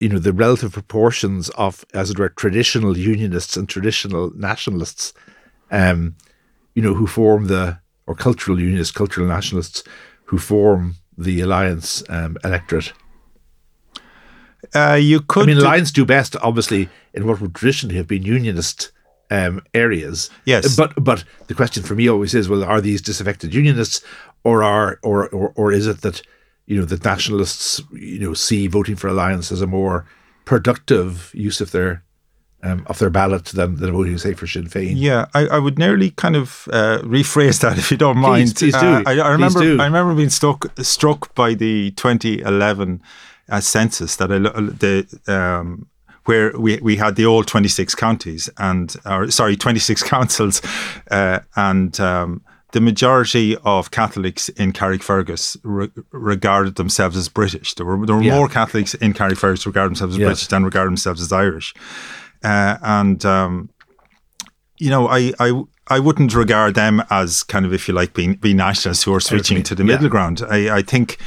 you 0.00 0.08
know, 0.08 0.18
the 0.18 0.32
relative 0.32 0.72
proportions 0.72 1.50
of, 1.50 1.84
as 1.94 2.10
it 2.10 2.18
were, 2.18 2.28
traditional 2.28 2.98
unionists 2.98 3.56
and 3.56 3.68
traditional 3.68 4.30
nationalists, 4.36 5.12
um, 5.70 6.14
you 6.74 6.82
know, 6.82 6.94
who 6.94 7.06
form 7.06 7.46
the 7.46 7.78
or 8.06 8.14
cultural 8.14 8.60
unionists, 8.60 8.96
cultural 8.96 9.26
nationalists, 9.26 9.82
who 10.26 10.38
form 10.38 10.94
the 11.18 11.40
alliance 11.40 12.02
um, 12.08 12.36
electorate? 12.44 12.92
uh, 14.74 14.94
you 14.94 15.20
could. 15.20 15.44
I 15.44 15.46
mean, 15.46 15.56
do- 15.56 15.62
alliance 15.62 15.90
do 15.90 16.04
best, 16.04 16.36
obviously, 16.42 16.88
in 17.14 17.26
what 17.26 17.40
would 17.40 17.54
traditionally 17.54 17.96
have 17.96 18.06
been 18.06 18.22
unionist 18.22 18.92
um, 19.30 19.62
areas. 19.74 20.30
Yes. 20.44 20.76
but 20.76 20.92
but 21.02 21.24
the 21.46 21.54
question 21.54 21.82
for 21.82 21.94
me 21.94 22.08
always 22.08 22.34
is: 22.34 22.48
Well, 22.48 22.64
are 22.64 22.80
these 22.80 23.02
disaffected 23.02 23.54
unionists, 23.54 24.02
or 24.44 24.62
are 24.62 24.98
or 25.02 25.28
or, 25.28 25.52
or 25.56 25.72
is 25.72 25.86
it 25.86 26.00
that 26.02 26.22
you 26.66 26.76
know 26.78 26.84
the 26.84 26.98
nationalists 26.98 27.80
you 27.92 28.18
know 28.18 28.34
see 28.34 28.66
voting 28.66 28.96
for 28.96 29.08
alliance 29.08 29.52
as 29.52 29.60
a 29.60 29.66
more 29.66 30.06
productive 30.44 31.32
use 31.34 31.60
of 31.60 31.72
their 31.72 32.02
um, 32.62 32.84
of 32.88 32.98
their 32.98 33.10
ballot 33.10 33.44
than 33.46 33.76
than 33.76 33.92
voting, 33.92 34.18
say, 34.18 34.34
for 34.34 34.46
Sinn 34.46 34.64
Féin? 34.68 34.94
Yeah, 34.96 35.26
I, 35.34 35.46
I 35.46 35.58
would 35.58 35.78
nearly 35.78 36.10
kind 36.10 36.36
of 36.36 36.68
uh, 36.72 36.98
rephrase 37.02 37.60
that 37.60 37.78
if 37.82 37.90
you 37.90 37.96
don't 37.96 38.18
mind. 38.18 38.54
please 38.56 38.72
do. 38.72 38.78
Uh, 38.78 39.02
I, 39.06 39.12
I 39.12 39.14
Please 39.14 39.22
remember 39.32 39.60
do. 39.60 39.80
I 39.80 39.84
remember 39.84 40.14
being 40.14 40.30
struck 40.30 40.66
struck 40.80 41.34
by 41.34 41.54
the 41.54 41.90
2011 41.92 43.00
uh, 43.48 43.60
census 43.60 44.16
that 44.16 44.32
I 44.32 44.38
the 44.38 45.06
um, 45.28 45.86
where 46.24 46.50
we, 46.58 46.78
we 46.78 46.96
had 46.96 47.14
the 47.14 47.24
old 47.24 47.46
26 47.46 47.94
counties 47.94 48.50
and 48.58 48.96
or 49.06 49.30
sorry 49.30 49.56
26 49.56 50.02
councils 50.14 50.60
uh, 51.12 51.38
and 51.54 52.00
um, 52.00 52.42
the 52.72 52.80
majority 52.80 53.56
of 53.58 53.92
Catholics 53.92 54.48
in 54.48 54.72
Carrickfergus 54.72 55.56
re- 55.62 55.88
regarded 56.10 56.74
themselves 56.74 57.16
as 57.16 57.28
British. 57.28 57.74
There 57.74 57.86
were 57.86 58.04
there 58.04 58.16
were 58.16 58.22
Yeah. 58.22 58.34
more 58.36 58.48
Catholics 58.48 58.94
in 58.94 59.14
Carrickfergus 59.14 59.62
who 59.62 59.70
regarded 59.70 59.90
themselves 59.90 60.14
as 60.16 60.18
Yeah. 60.18 60.26
British 60.26 60.48
than 60.48 60.64
regarded 60.64 60.90
themselves 60.90 61.22
as 61.22 61.32
Irish. 61.32 61.72
Uh, 62.50 62.76
and 62.82 63.24
um, 63.24 63.68
you 64.78 64.90
know, 64.90 65.08
I, 65.08 65.32
I 65.40 65.48
I 65.88 65.98
wouldn't 66.00 66.34
regard 66.34 66.74
them 66.74 67.02
as 67.10 67.42
kind 67.44 67.64
of, 67.66 67.72
if 67.72 67.88
you 67.88 67.94
like, 68.00 68.12
being 68.14 68.34
being 68.40 68.56
nationalists 68.58 69.04
who 69.06 69.14
are 69.14 69.20
switching 69.20 69.62
to 69.64 69.74
the 69.74 69.82
Yeah. 69.84 69.92
middle 69.94 70.08
ground. 70.08 70.42
I, 70.56 70.78
I 70.78 70.82
think, 70.82 71.18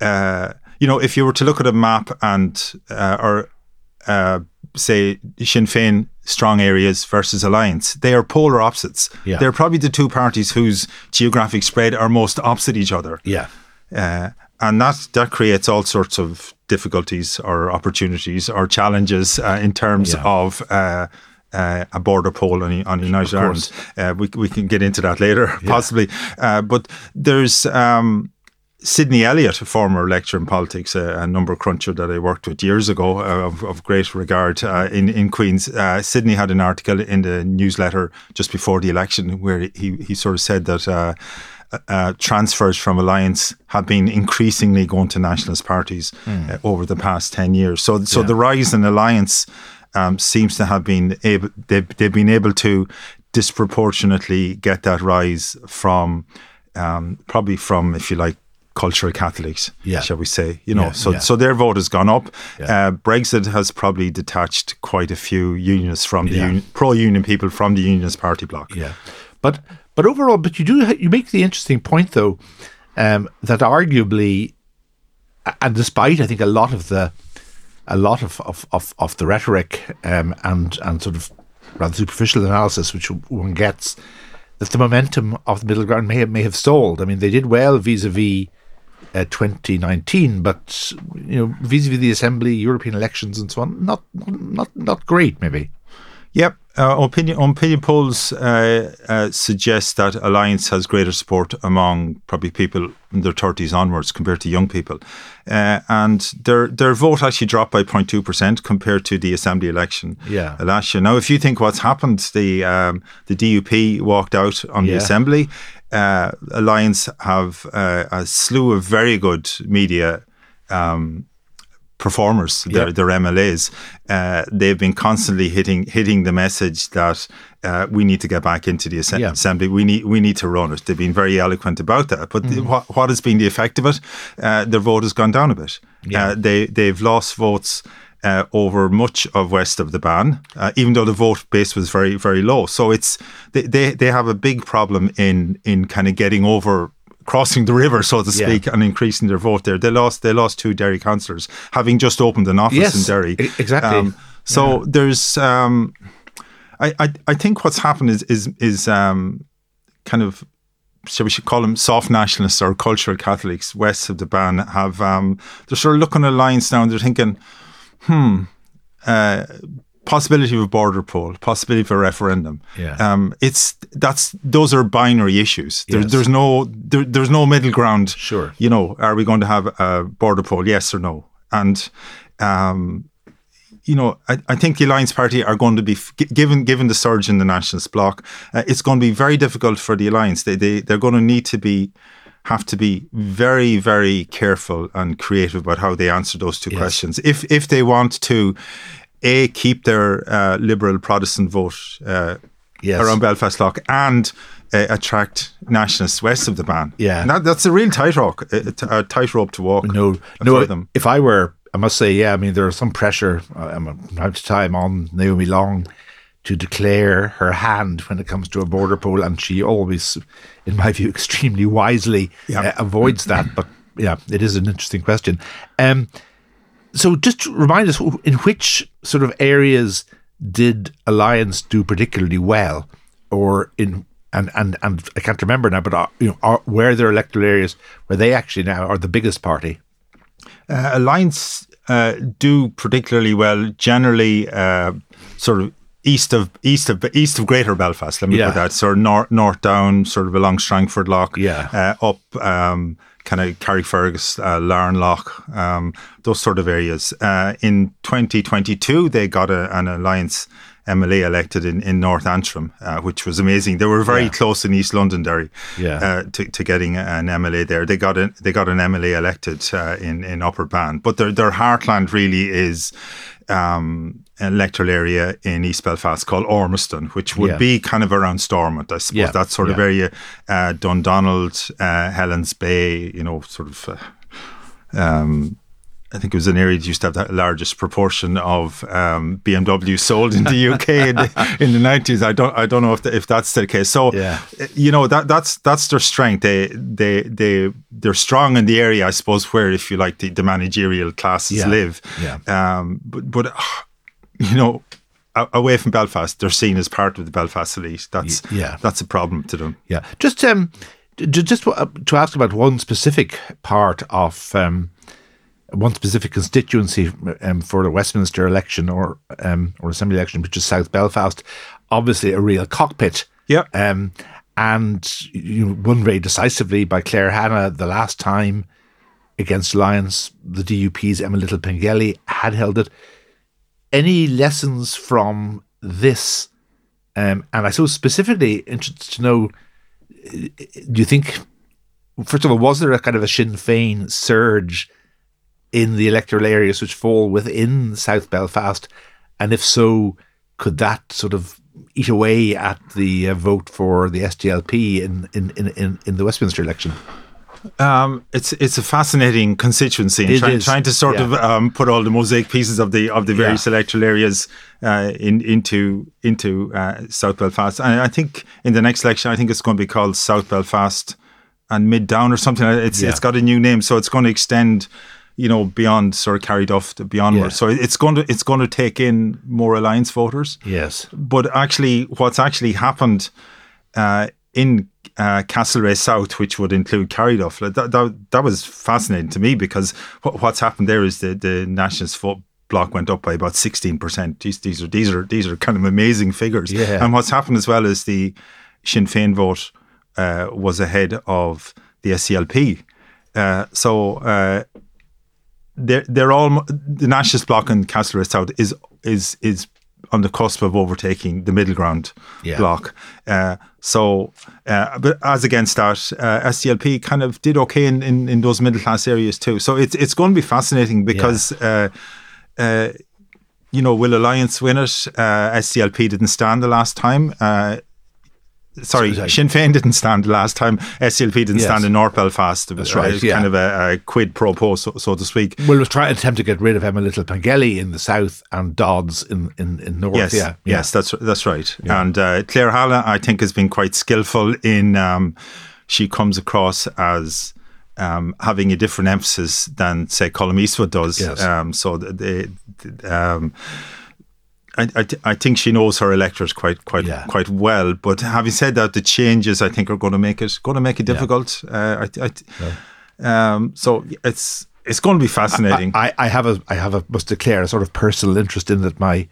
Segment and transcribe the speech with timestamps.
[0.00, 2.54] uh, you know, if you were to look at a map and
[2.90, 3.48] uh, or
[4.06, 4.40] uh,
[4.76, 9.10] say Sinn Féin strong areas versus Alliance, they are polar opposites.
[9.24, 9.38] Yeah.
[9.38, 13.18] They're probably the two parties whose geographic spread are most opposite each other.
[13.24, 13.46] yeah,
[13.94, 14.30] Uh,
[14.62, 20.12] and that that creates all sorts of difficulties or opportunities or challenges uh, in terms
[20.14, 20.24] Yeah.
[20.24, 21.06] of uh,
[21.52, 23.70] uh, a border poll on, on United Ireland.
[23.98, 26.08] Uh, we we can get into that later, possibly.
[26.38, 26.88] Uh, but
[27.24, 28.30] there's um,
[28.84, 32.62] Sydney Elliott, a former lecturer in politics, a, a number cruncher that I worked with
[32.64, 35.68] years ago, uh, of, of great regard uh, in in Queens.
[35.68, 40.14] Uh, Sydney had an article in the newsletter just before the election where he he
[40.14, 40.88] sort of said that.
[41.88, 47.32] Uh, transfers from alliance have been increasingly going to nationalist parties uh, over the past
[47.32, 47.80] ten years.
[47.80, 48.26] So, so Yeah.
[48.26, 49.46] the rise in alliance
[49.94, 51.48] um, seems to have been able.
[51.68, 52.86] They've, they've been able to
[53.56, 56.24] disproportionately get that rise from
[56.74, 58.36] um, probably from, if you like,
[58.74, 60.00] cultural Catholics, Yeah.
[60.00, 60.60] shall we say?
[60.64, 61.18] You know, Yeah, so yeah.
[61.20, 62.28] so their vote has gone up.
[62.58, 67.74] Uh, Brexit has probably detached quite a few unionists from the uni- pro-union people from
[67.74, 68.74] the unionist party bloc.
[68.74, 68.92] Yeah,
[69.42, 69.58] but
[69.94, 72.38] but overall, but you do you make the interesting point though
[72.96, 74.54] um, that arguably,
[75.60, 77.12] and despite I think a lot of the
[77.86, 81.32] a lot of of, of, of the rhetoric um, and and sort of
[81.76, 83.96] rather superficial analysis which one gets,
[84.58, 87.00] that the momentum of the middle ground may have, may have stalled.
[87.00, 88.46] I mean, they did well vis-a-vis.
[89.14, 94.40] Uh, 2019, but you know, vis-a-vis the assembly, European elections, and so on, not not
[94.40, 95.70] not, not great, maybe.
[96.34, 96.56] Yep.
[96.78, 102.90] Uh, opinion opinion polls uh, uh, suggest that Alliance has greater support among probably people
[103.12, 104.98] in their thirties onwards compared to young people,
[105.50, 110.16] uh, and their their vote actually dropped by 0.2 percent compared to the assembly election
[110.26, 110.56] Yeah.
[110.60, 111.02] last year.
[111.02, 115.50] Now, if you think what's happened, the um, the DUP walked out on the assembly.
[115.92, 120.22] Uh, Alliance have uh, a slew of very good media
[120.70, 121.26] um,
[122.02, 122.92] performers, their, Yeah.
[122.92, 123.70] their MLAs,
[124.08, 127.28] uh, they've been constantly hitting hitting the message that
[127.64, 129.32] uh, we need to get back into the assem- Yeah.
[129.32, 129.68] assembly.
[129.68, 130.80] We need we need to run it.
[130.84, 132.28] They've been very eloquent about that.
[132.28, 132.54] But Mm-hmm.
[132.56, 134.00] the- what what has been the effect of it?
[134.42, 135.80] Uh, their vote has gone down a bit.
[136.04, 136.30] Yeah.
[136.30, 137.82] Uh, they they've lost votes.
[138.24, 141.90] Uh, over much of west of the Bann, uh, even though the vote base was
[141.90, 142.66] very, very low.
[142.66, 143.18] So it's
[143.52, 146.90] they, they, they have a big problem in in kind of getting over
[147.24, 148.46] crossing the river, so to Yeah.
[148.46, 149.78] speak, and increasing their vote there.
[149.78, 153.32] They lost they lost two Derry councillors, having just opened an office Yes, in Derry.
[153.58, 153.98] exactly.
[153.98, 155.92] Um, so there's, um,
[156.80, 159.44] I, I I think what's happened is is is um,
[160.04, 160.44] kind of.
[161.08, 165.00] So we should call them soft nationalists or cultural Catholics west of the Bann have
[165.00, 167.36] um, they're sort of looking at lines now and they're thinking,
[168.02, 168.44] hmm,
[169.04, 169.44] uh,
[170.12, 172.60] possibility of a border poll, possibility of a referendum.
[172.78, 172.96] Yeah.
[173.06, 173.72] Um, it's
[174.04, 175.84] that's those are binary issues.
[175.88, 176.12] There, Yes.
[176.12, 178.10] There's no there, there's no middle ground.
[178.10, 178.52] Sure.
[178.58, 180.68] You know, are we going to have a border poll?
[180.68, 181.24] Yes or no?
[181.50, 181.90] And
[182.38, 183.04] um,
[183.84, 185.96] you know, I, I think the Alliance Party are going to be
[186.34, 188.24] given given the surge in the nationalist bloc.
[188.54, 190.42] Uh, it's going to be very difficult for the alliance.
[190.44, 191.90] They they they're going to need to be
[192.44, 197.18] have to be very very careful and creative about how they answer those two questions.
[197.24, 198.54] If if they want to,
[199.22, 201.74] a keep their uh, liberal Protestant vote
[202.06, 202.36] uh,
[202.84, 203.00] Yes.
[203.00, 204.32] around Belfast Lough and
[204.74, 206.92] uh, attract nationalists west of the Bann.
[206.98, 207.24] Yeah.
[207.26, 209.84] that, that's a real tightrope a, a tightrope to walk.
[209.84, 210.64] No, no.
[210.64, 210.88] them.
[210.92, 212.32] If I were, I must say, yeah.
[212.32, 215.86] I mean, there's some pressure uh, um, from time to time on Naomi Long
[216.42, 220.18] to declare her hand when it comes to a border poll, and she always,
[220.66, 222.60] in my view, extremely wisely Yeah.
[222.62, 223.46] uh, avoids that.
[223.54, 225.38] But yeah, it is an interesting question.
[225.78, 226.08] Um,
[226.94, 230.04] so just to remind us, in which sort of areas
[230.50, 232.88] did Alliance do particularly well,
[233.30, 236.94] or in and and and I can't remember now, but uh, you know, are, where
[236.94, 237.76] their electoral areas
[238.06, 239.80] where they actually now are the biggest party?
[240.68, 244.92] Uh, Alliance uh, do particularly well generally, uh,
[245.36, 245.72] sort of
[246.04, 248.20] east of east of east of Greater Belfast.
[248.22, 248.46] Let me Yeah.
[248.48, 251.68] put that sort of north north down, sort of along Strangford Lough, Yeah.
[252.00, 257.12] uh, up um, kind of Carrickfergus, uh, Larne Lough, um, those sort of areas.
[257.20, 260.48] Uh, in 2022, they got a, an Alliance.
[260.88, 263.78] MLA elected in, in North Antrim, uh, which was amazing.
[263.78, 264.30] They were very Yeah.
[264.30, 265.98] close in East Londonderry Yeah.
[266.02, 267.86] uh, to, to getting an MLA there.
[267.86, 271.30] They got an they got an MLA elected uh, in in Upper Bann, but their
[271.30, 272.92] their heartland really is
[273.50, 277.56] um, electoral area in East Belfast called Ormiston, which would Yeah.
[277.58, 279.16] be kind of around Stormont, I suppose.
[279.18, 279.84] Yeah, That sort of yeah.
[279.84, 280.10] area,
[280.48, 283.88] uh, Dundonald, uh, Helens Bay, you know, sort of.
[283.88, 285.56] Uh, um,
[286.14, 289.40] I think it was an area that used to have the largest proportion of um,
[289.44, 292.22] BMW sold in the UK in the, in the 90s.
[292.22, 293.88] I don't I don't know if the, if that's the case.
[293.88, 294.38] So Yeah.
[294.74, 296.42] you know that that's that's their strength.
[296.42, 300.28] They they they they're strong in the area, I suppose, where if you like the,
[300.30, 301.68] the managerial classes Yeah.
[301.68, 302.00] live.
[302.20, 302.38] Yeah.
[302.46, 303.52] Um, but but uh,
[304.38, 304.82] you know.
[305.54, 308.06] Away from Belfast, they're seen as part of the Belfast elite.
[308.10, 308.76] That's yeah.
[308.82, 309.76] that's a problem to them.
[309.88, 310.70] Yeah, just um,
[311.16, 314.90] just uh, to ask about one specific part of um,
[315.72, 320.64] one specific constituency um, for the Westminster election or um, or Assembly election, which is
[320.64, 321.42] South Belfast.
[321.90, 323.26] Obviously, a real cockpit.
[323.48, 323.64] Yeah.
[323.74, 324.12] Um,
[324.56, 328.66] and you know, won very decisively by Claire Hanna the last time
[329.38, 330.32] against Alliance.
[330.44, 332.88] The DUP's Emma Little Pengelly had held it.
[333.92, 336.48] Any lessons from this?
[337.14, 339.50] Um, and I suppose specifically interested to know
[340.22, 341.38] do you think,
[342.24, 344.88] first of all, was there a kind of a Sinn Féin surge
[345.72, 348.88] in the electoral areas which fall within South Belfast?
[349.40, 350.16] And if so,
[350.58, 351.60] could that sort of
[351.94, 356.24] eat away at the uh, vote for the SDLP in, in, in, in, in the
[356.24, 356.92] Westminster election?
[357.78, 361.24] Um, it's it's a fascinating constituency, and trying, trying to sort yeah.
[361.24, 364.48] of um, put all the mosaic pieces of the of the various electoral areas
[364.82, 367.78] uh, in, into into uh, South Belfast.
[367.78, 370.48] And I think in the next election, I think it's going to be called South
[370.48, 371.14] Belfast
[371.70, 372.66] and Mid Down or something.
[372.66, 373.10] It's Yeah.
[373.10, 374.88] it's got a new name, so it's going to extend.
[375.36, 377.42] You know, beyond sort of carried off to beyondward.
[377.44, 377.48] Yeah.
[377.48, 381.06] So it's going to it's going to take in more alliance voters Yes.
[381.12, 383.30] but actually, what's actually happened
[383.94, 389.30] uh, in uh, Castlereagh South, which would include Carryduff, like, that, that that was fascinating
[389.30, 389.92] to me because
[390.22, 392.38] what, what's happened there is the the nationalists vote
[392.68, 394.40] block went up by about sixteen percent.
[394.40, 396.70] These these are these are these are kind of amazing figures.
[396.72, 397.02] Yeah.
[397.04, 398.34] And what's happened as well is the
[398.84, 399.72] Sinn Féin vote
[400.16, 402.82] uh, was ahead of the SDLP.
[403.34, 404.64] Uh, so uh,
[405.76, 409.66] they're they're all the Nationalist Bloc and Castlereagh South is is is
[410.10, 412.12] on the cusp of overtaking the middle ground
[412.42, 412.58] Yeah.
[412.58, 412.94] bloc.
[413.26, 414.32] Uh, so,
[414.66, 418.60] uh, but as against that, uh, SDLP kind of did okay in, in, in those
[418.60, 419.58] middle class areas too.
[419.58, 421.52] So it's it's going to be fascinating because.
[421.52, 421.88] Uh,
[422.58, 422.88] uh,
[423.74, 425.08] you know, will Alliance win it?
[425.16, 427.32] Uh, SDLP didn't stand the last time.
[428.82, 429.14] Sorry.
[429.28, 430.78] Sinn Féin didn't stand last time.
[431.00, 431.64] SDLP didn't Yes.
[431.64, 432.70] stand in North Belfast.
[432.70, 433.34] It was That's right, yeah.
[433.34, 435.56] kind of a, a quid pro quo, so, so to speak.
[435.68, 438.42] Well, was trying to attempt to get rid of Emma Little Pengelly in the south
[438.50, 440.16] and Dodds in, in, in north.
[440.16, 441.76] Yes, yeah, yes, that's that's right.
[441.84, 444.96] And uh, Claire Hanna, I think, has been quite skillful in.
[444.96, 445.36] Um,
[445.86, 447.52] she comes across as
[447.98, 451.20] um, having a different emphasis than, say, Colm Eastwood does.
[451.20, 451.42] Yes.
[451.42, 453.52] Um, so th- they, um,
[454.78, 457.26] I, I, I think she knows her electors quite quite Yeah.
[457.28, 457.94] quite well.
[457.94, 460.80] But having said that, the changes I think are going to make it going to
[460.80, 461.62] make it difficult.
[461.68, 465.92] Uh, I, I, um, so it's it's going to be fascinating.
[465.94, 468.80] I, I have a I have a must declare a sort of personal interest in
[468.82, 469.28] that my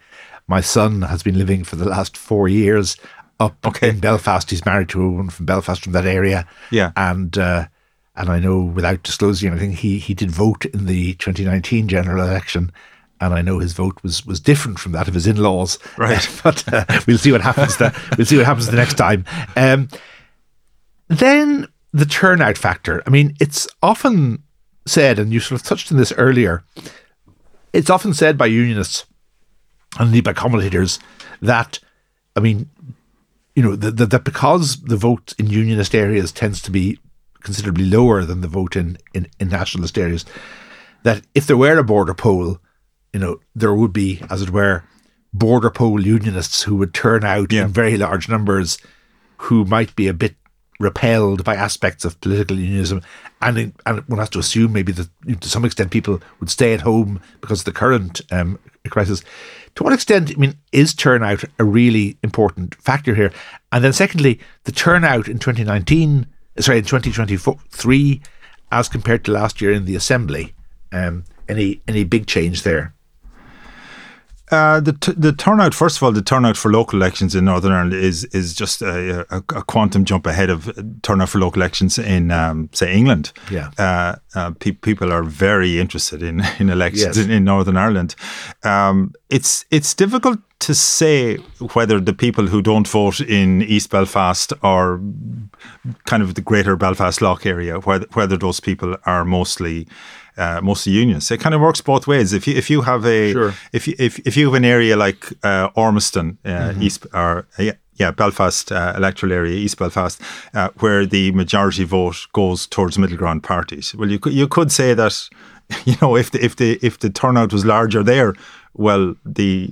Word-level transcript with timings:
my 0.47 0.61
son 0.61 1.01
has 1.03 1.23
been 1.23 1.37
living 1.37 1.63
for 1.63 1.75
the 1.75 1.85
last 1.85 2.15
four 2.17 2.47
years 2.47 2.97
up 3.39 3.55
Okay. 3.65 3.89
in 3.89 3.99
Belfast. 3.99 4.49
He's 4.49 4.65
married 4.65 4.89
to 4.89 5.01
a 5.01 5.09
woman 5.09 5.29
from 5.29 5.45
Belfast 5.45 5.81
from 5.83 5.93
that 5.93 6.05
area. 6.05 6.47
Yeah. 6.69 6.91
And 6.95 7.37
uh, 7.37 7.65
and 8.15 8.29
I 8.29 8.39
know 8.39 8.61
without 8.61 9.03
disclosing 9.03 9.49
anything, 9.51 9.71
he 9.73 9.97
he 9.97 10.13
did 10.13 10.29
vote 10.31 10.65
in 10.65 10.85
the 10.85 11.13
2019 11.15 11.87
general 11.87 12.23
election. 12.23 12.71
And 13.21 13.33
I 13.33 13.41
know 13.41 13.59
his 13.59 13.73
vote 13.73 14.01
was, 14.03 14.25
was 14.25 14.39
different 14.39 14.79
from 14.79 14.91
that 14.93 15.07
of 15.07 15.13
his 15.13 15.27
in 15.27 15.37
laws. 15.37 15.79
Right. 15.97 16.27
but 16.43 16.73
uh, 16.73 16.85
we'll 17.07 17.17
see 17.17 17.31
what 17.31 17.41
happens. 17.41 17.77
The, 17.77 17.97
we'll 18.17 18.25
see 18.25 18.37
what 18.37 18.45
happens 18.45 18.67
the 18.67 18.75
next 18.75 18.95
time. 18.95 19.25
Um, 19.55 19.87
then 21.07 21.67
the 21.93 22.05
turnout 22.05 22.57
factor. 22.57 23.03
I 23.05 23.09
mean, 23.09 23.35
it's 23.39 23.67
often 23.83 24.43
said, 24.85 25.19
and 25.19 25.31
you 25.31 25.39
sort 25.39 25.61
of 25.61 25.67
touched 25.67 25.91
on 25.91 25.97
this 25.97 26.11
earlier, 26.13 26.63
it's 27.73 27.89
often 27.89 28.13
said 28.13 28.37
by 28.37 28.47
unionists 28.47 29.05
and 29.99 30.07
indeed 30.07 30.23
by 30.23 30.33
commentators 30.33 30.99
that, 31.41 31.79
I 32.35 32.39
mean, 32.39 32.69
you 33.55 33.63
know, 33.63 33.75
that, 33.75 33.97
that, 33.97 34.09
that 34.11 34.23
because 34.23 34.81
the 34.81 34.97
vote 34.97 35.33
in 35.37 35.47
unionist 35.47 35.93
areas 35.93 36.31
tends 36.31 36.61
to 36.63 36.71
be 36.71 36.99
considerably 37.43 37.85
lower 37.85 38.23
than 38.23 38.41
the 38.41 38.47
vote 38.47 38.75
in, 38.75 38.97
in, 39.13 39.27
in 39.39 39.49
nationalist 39.49 39.97
areas, 39.97 40.25
that 41.03 41.23
if 41.35 41.47
there 41.47 41.57
were 41.57 41.77
a 41.77 41.83
border 41.83 42.13
poll, 42.13 42.59
you 43.13 43.19
know, 43.19 43.39
there 43.55 43.73
would 43.73 43.93
be, 43.93 44.21
as 44.29 44.41
it 44.41 44.49
were, 44.49 44.83
border 45.33 45.69
poll 45.69 46.05
unionists 46.05 46.63
who 46.63 46.75
would 46.75 46.93
turn 46.93 47.23
out 47.23 47.51
Yeah. 47.51 47.63
in 47.63 47.69
very 47.69 47.97
large 47.97 48.27
numbers 48.29 48.77
who 49.37 49.65
might 49.65 49.95
be 49.95 50.07
a 50.07 50.13
bit 50.13 50.35
repelled 50.79 51.43
by 51.43 51.55
aspects 51.55 52.03
of 52.05 52.19
political 52.21 52.57
unionism. 52.57 53.01
And, 53.41 53.57
in, 53.57 53.73
and 53.85 53.99
one 54.07 54.19
has 54.19 54.29
to 54.31 54.39
assume 54.39 54.73
maybe 54.73 54.91
that 54.93 55.09
you 55.25 55.33
know, 55.33 55.39
to 55.39 55.49
some 55.49 55.63
extent 55.65 55.91
people 55.91 56.21
would 56.39 56.49
stay 56.49 56.73
at 56.73 56.81
home 56.81 57.21
because 57.39 57.59
of 57.59 57.65
the 57.65 57.71
current 57.71 58.21
um, 58.31 58.59
crisis. 58.89 59.23
To 59.75 59.83
what 59.83 59.93
extent, 59.93 60.31
I 60.31 60.39
mean, 60.39 60.55
is 60.71 60.93
turnout 60.93 61.43
a 61.59 61.63
really 61.63 62.17
important 62.23 62.75
factor 62.75 63.15
here? 63.15 63.31
And 63.71 63.83
then, 63.83 63.93
secondly, 63.93 64.39
the 64.65 64.71
turnout 64.71 65.27
in 65.27 65.39
2019, 65.39 66.27
sorry, 66.59 66.79
in 66.79 66.83
2023, 66.83 68.21
as 68.71 68.89
compared 68.89 69.23
to 69.25 69.31
last 69.31 69.61
year 69.61 69.71
in 69.71 69.85
the 69.85 69.95
Assembly, 69.95 70.53
um, 70.91 71.23
any 71.47 71.81
any 71.87 72.03
big 72.03 72.27
change 72.27 72.63
there? 72.63 72.93
Uh, 74.51 74.81
the 74.81 74.91
t- 74.93 75.13
the 75.15 75.31
turnout, 75.31 75.73
first 75.73 75.97
of 75.97 76.03
all, 76.03 76.11
the 76.11 76.21
turnout 76.21 76.57
for 76.57 76.69
local 76.71 76.99
elections 76.99 77.35
in 77.35 77.45
Northern 77.45 77.71
Ireland 77.71 77.93
is 77.93 78.25
is 78.25 78.53
just 78.53 78.81
a, 78.81 79.21
a, 79.33 79.37
a 79.37 79.63
quantum 79.63 80.03
jump 80.03 80.27
ahead 80.27 80.49
of 80.49 80.69
turnout 81.01 81.29
for 81.29 81.39
local 81.39 81.61
elections 81.61 81.97
in, 81.97 82.31
um, 82.31 82.69
say, 82.73 82.93
England. 82.93 83.31
Yeah. 83.49 83.71
Uh, 83.77 84.15
uh, 84.35 84.51
pe- 84.59 84.71
people 84.71 85.11
are 85.13 85.23
very 85.23 85.79
interested 85.79 86.21
in, 86.21 86.41
in 86.59 86.69
elections 86.69 87.17
Yes. 87.17 87.25
in, 87.25 87.31
in 87.31 87.43
Northern 87.45 87.77
Ireland. 87.77 88.15
Um, 88.63 89.13
it's 89.29 89.65
it's 89.71 89.93
difficult 89.93 90.39
to 90.59 90.73
say 90.75 91.37
whether 91.73 91.99
the 92.01 92.13
people 92.13 92.45
who 92.47 92.61
don't 92.61 92.87
vote 92.87 93.19
in 93.21 93.61
East 93.61 93.89
Belfast 93.89 94.53
or 94.61 94.99
kind 96.05 96.21
of 96.21 96.33
the 96.35 96.41
greater 96.41 96.75
Belfast 96.75 97.19
Lough 97.21 97.39
area, 97.45 97.79
whether, 97.79 98.05
whether 98.13 98.37
those 98.37 98.59
people 98.59 98.95
are 99.05 99.25
mostly 99.25 99.87
uh, 100.37 100.59
mostly 100.61 100.93
unions. 100.93 101.31
It 101.31 101.39
kind 101.39 101.55
of 101.55 101.61
works 101.61 101.81
both 101.81 102.07
ways. 102.07 102.33
If 102.33 102.47
you 102.47 102.55
if 102.57 102.69
you 102.69 102.81
have 102.81 103.05
a 103.05 103.31
Sure. 103.31 103.53
if 103.73 103.87
you 103.87 103.95
if, 103.99 104.19
if 104.25 104.35
you 104.37 104.45
have 104.47 104.55
an 104.55 104.65
area 104.65 104.95
like 104.95 105.25
uh, 105.43 105.69
Ormiston, 105.75 106.37
uh, 106.45 106.73
East 106.79 107.05
or 107.13 107.45
uh, 107.59 107.63
yeah, 107.63 107.73
yeah 107.99 108.11
Belfast 108.11 108.71
uh, 108.71 108.93
electoral 108.97 109.31
area, 109.33 109.53
East 109.55 109.77
Belfast, 109.77 110.21
uh, 110.53 110.69
where 110.79 111.05
the 111.05 111.31
majority 111.31 111.83
vote 111.83 112.27
goes 112.33 112.67
towards 112.67 112.97
middle 112.97 113.17
ground 113.17 113.43
parties. 113.43 113.93
Well, 113.95 114.09
you 114.11 114.19
could 114.19 114.33
you 114.33 114.47
could 114.47 114.71
say 114.71 114.93
that 114.95 115.29
you 115.85 115.95
know 116.01 116.15
if 116.17 116.29
the 116.31 116.43
if 116.43 116.55
the 116.55 116.79
if 116.81 116.97
the 116.99 117.09
turnout 117.09 117.51
was 117.53 117.63
larger 117.65 118.03
there, 118.03 118.33
well 118.73 119.15
the 119.25 119.69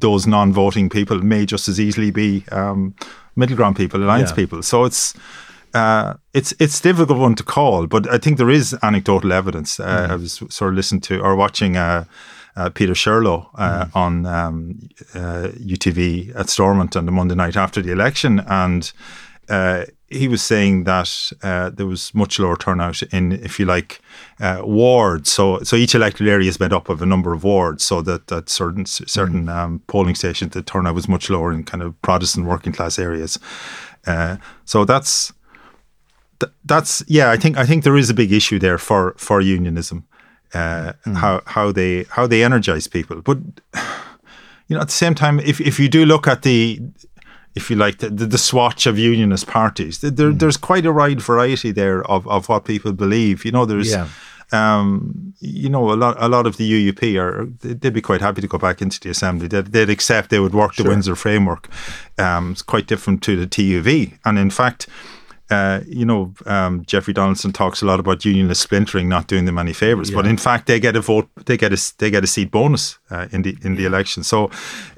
those 0.00 0.26
non-voting 0.30 0.88
people 0.90 1.18
may 1.22 1.46
just 1.46 1.68
as 1.68 1.78
easily 1.80 2.10
be 2.10 2.44
um, 2.52 2.94
middle 3.34 3.56
ground 3.56 3.76
people, 3.76 4.02
alliance 4.02 4.30
Yeah. 4.30 4.36
people. 4.36 4.62
So 4.62 4.84
it's. 4.84 5.14
Uh, 5.76 6.14
it's 6.32 6.54
it's 6.58 6.80
a 6.80 6.82
difficult 6.82 7.18
one 7.18 7.34
to 7.34 7.42
call, 7.42 7.86
but 7.86 8.08
I 8.08 8.18
think 8.18 8.38
there 8.38 8.50
is 8.50 8.74
anecdotal 8.82 9.32
evidence. 9.32 9.78
Uh, 9.78 10.08
I 10.10 10.16
was 10.16 10.42
sort 10.48 10.70
of 10.70 10.76
listening 10.76 11.02
to 11.02 11.20
or 11.20 11.36
watching 11.36 11.76
uh, 11.76 12.04
uh, 12.56 12.70
Peter 12.70 12.94
Shirlow 12.94 13.50
uh, 13.54 13.86
on 13.94 14.24
um, 14.24 14.88
uh, 15.14 15.48
UTV 15.74 16.34
at 16.34 16.48
Stormont 16.48 16.96
on 16.96 17.04
the 17.04 17.12
Monday 17.12 17.34
night 17.34 17.56
after 17.56 17.82
the 17.82 17.92
election, 17.92 18.40
and 18.46 18.90
uh, 19.50 19.84
he 20.08 20.28
was 20.28 20.42
saying 20.42 20.84
that 20.84 21.32
uh, 21.42 21.70
there 21.70 21.86
was 21.86 22.14
much 22.14 22.38
lower 22.38 22.56
turnout 22.56 23.02
in, 23.02 23.32
if 23.32 23.58
you 23.58 23.66
like, 23.66 24.00
uh, 24.40 24.62
wards. 24.64 25.30
So 25.30 25.62
so 25.62 25.76
each 25.76 25.94
electoral 25.94 26.30
area 26.30 26.48
is 26.48 26.58
made 26.58 26.72
up 26.72 26.88
of 26.88 27.02
a 27.02 27.06
number 27.06 27.34
of 27.34 27.44
wards, 27.44 27.84
so 27.84 28.02
that 28.02 28.28
that 28.28 28.48
certain 28.48 28.86
certain 28.86 29.48
um, 29.48 29.82
polling 29.88 30.14
stations 30.14 30.54
the 30.54 30.62
turnout 30.62 30.94
was 30.94 31.08
much 31.08 31.28
lower 31.28 31.52
in 31.52 31.64
kind 31.64 31.82
of 31.82 32.00
Protestant 32.00 32.46
working 32.46 32.72
class 32.72 32.98
areas. 32.98 33.38
Uh, 34.06 34.36
so 34.64 34.84
that's 34.84 35.32
th- 36.40 36.52
that's 36.64 37.02
yeah. 37.08 37.30
I 37.30 37.36
think 37.36 37.56
I 37.56 37.64
think 37.66 37.84
there 37.84 37.96
is 37.96 38.10
a 38.10 38.14
big 38.14 38.32
issue 38.32 38.58
there 38.58 38.78
for 38.78 39.14
for 39.16 39.40
unionism, 39.40 40.04
uh, 40.54 40.92
how 41.14 41.42
how 41.46 41.72
they 41.72 42.04
how 42.10 42.26
they 42.26 42.42
energize 42.44 42.86
people. 42.88 43.20
But 43.22 43.38
you 44.68 44.76
know, 44.76 44.80
at 44.80 44.88
the 44.88 44.92
same 44.92 45.14
time, 45.14 45.40
if 45.40 45.60
if 45.60 45.78
you 45.80 45.88
do 45.88 46.04
look 46.06 46.26
at 46.26 46.42
the 46.42 46.80
if 47.54 47.70
you 47.70 47.76
like 47.76 47.98
the, 47.98 48.10
the, 48.10 48.26
the 48.26 48.38
swatch 48.38 48.86
of 48.86 48.98
unionist 48.98 49.46
parties, 49.46 49.98
th- 50.00 50.12
there, 50.14 50.30
there's 50.30 50.58
quite 50.58 50.84
a 50.84 50.92
wide 50.92 51.22
variety 51.22 51.72
there 51.72 52.04
of, 52.10 52.28
of 52.28 52.48
what 52.50 52.66
people 52.66 52.92
believe. 52.92 53.46
You 53.46 53.52
know, 53.52 53.64
there's 53.64 53.92
Yeah. 53.92 54.08
um, 54.52 55.32
you 55.40 55.70
know, 55.70 55.90
a 55.90 55.96
lot, 55.96 56.16
a 56.18 56.28
lot 56.28 56.46
of 56.46 56.56
the 56.58 56.70
UUP 56.92 57.16
are 57.18 57.46
they'd 57.62 57.92
be 57.94 58.02
quite 58.02 58.20
happy 58.20 58.42
to 58.42 58.46
go 58.46 58.58
back 58.58 58.82
into 58.82 59.00
the 59.00 59.08
assembly. 59.10 59.48
They'd, 59.48 59.66
they'd 59.72 59.88
accept 59.90 60.28
they 60.28 60.38
would 60.38 60.54
work 60.54 60.74
the 60.76 60.82
Windsor 60.84 61.16
framework. 61.16 61.68
Um, 62.18 62.52
it's 62.52 62.62
quite 62.62 62.86
different 62.86 63.22
to 63.22 63.36
the 63.36 63.46
TUV, 63.46 64.18
and 64.26 64.38
in 64.38 64.50
fact, 64.50 64.86
uh, 65.50 65.80
you 65.86 66.04
know, 66.04 66.32
um, 66.46 66.84
Jeffrey 66.86 67.14
Donaldson 67.14 67.52
talks 67.52 67.82
a 67.82 67.86
lot 67.86 68.00
about 68.00 68.24
unionist 68.24 68.62
splintering, 68.62 69.08
not 69.08 69.28
doing 69.28 69.44
them 69.44 69.58
any 69.58 69.72
favors. 69.72 70.10
But 70.10 70.26
in 70.26 70.36
fact, 70.36 70.66
they 70.66 70.80
get 70.80 70.96
a 70.96 71.00
vote, 71.00 71.28
they 71.46 71.56
get 71.56 71.72
a 71.72 71.92
they 71.98 72.10
get 72.10 72.24
a 72.24 72.26
seat 72.26 72.50
bonus 72.50 72.98
uh, 73.10 73.28
in 73.32 73.42
the 73.42 73.56
in 73.62 73.76
the 73.76 73.84
election. 73.86 74.22
So. 74.24 74.50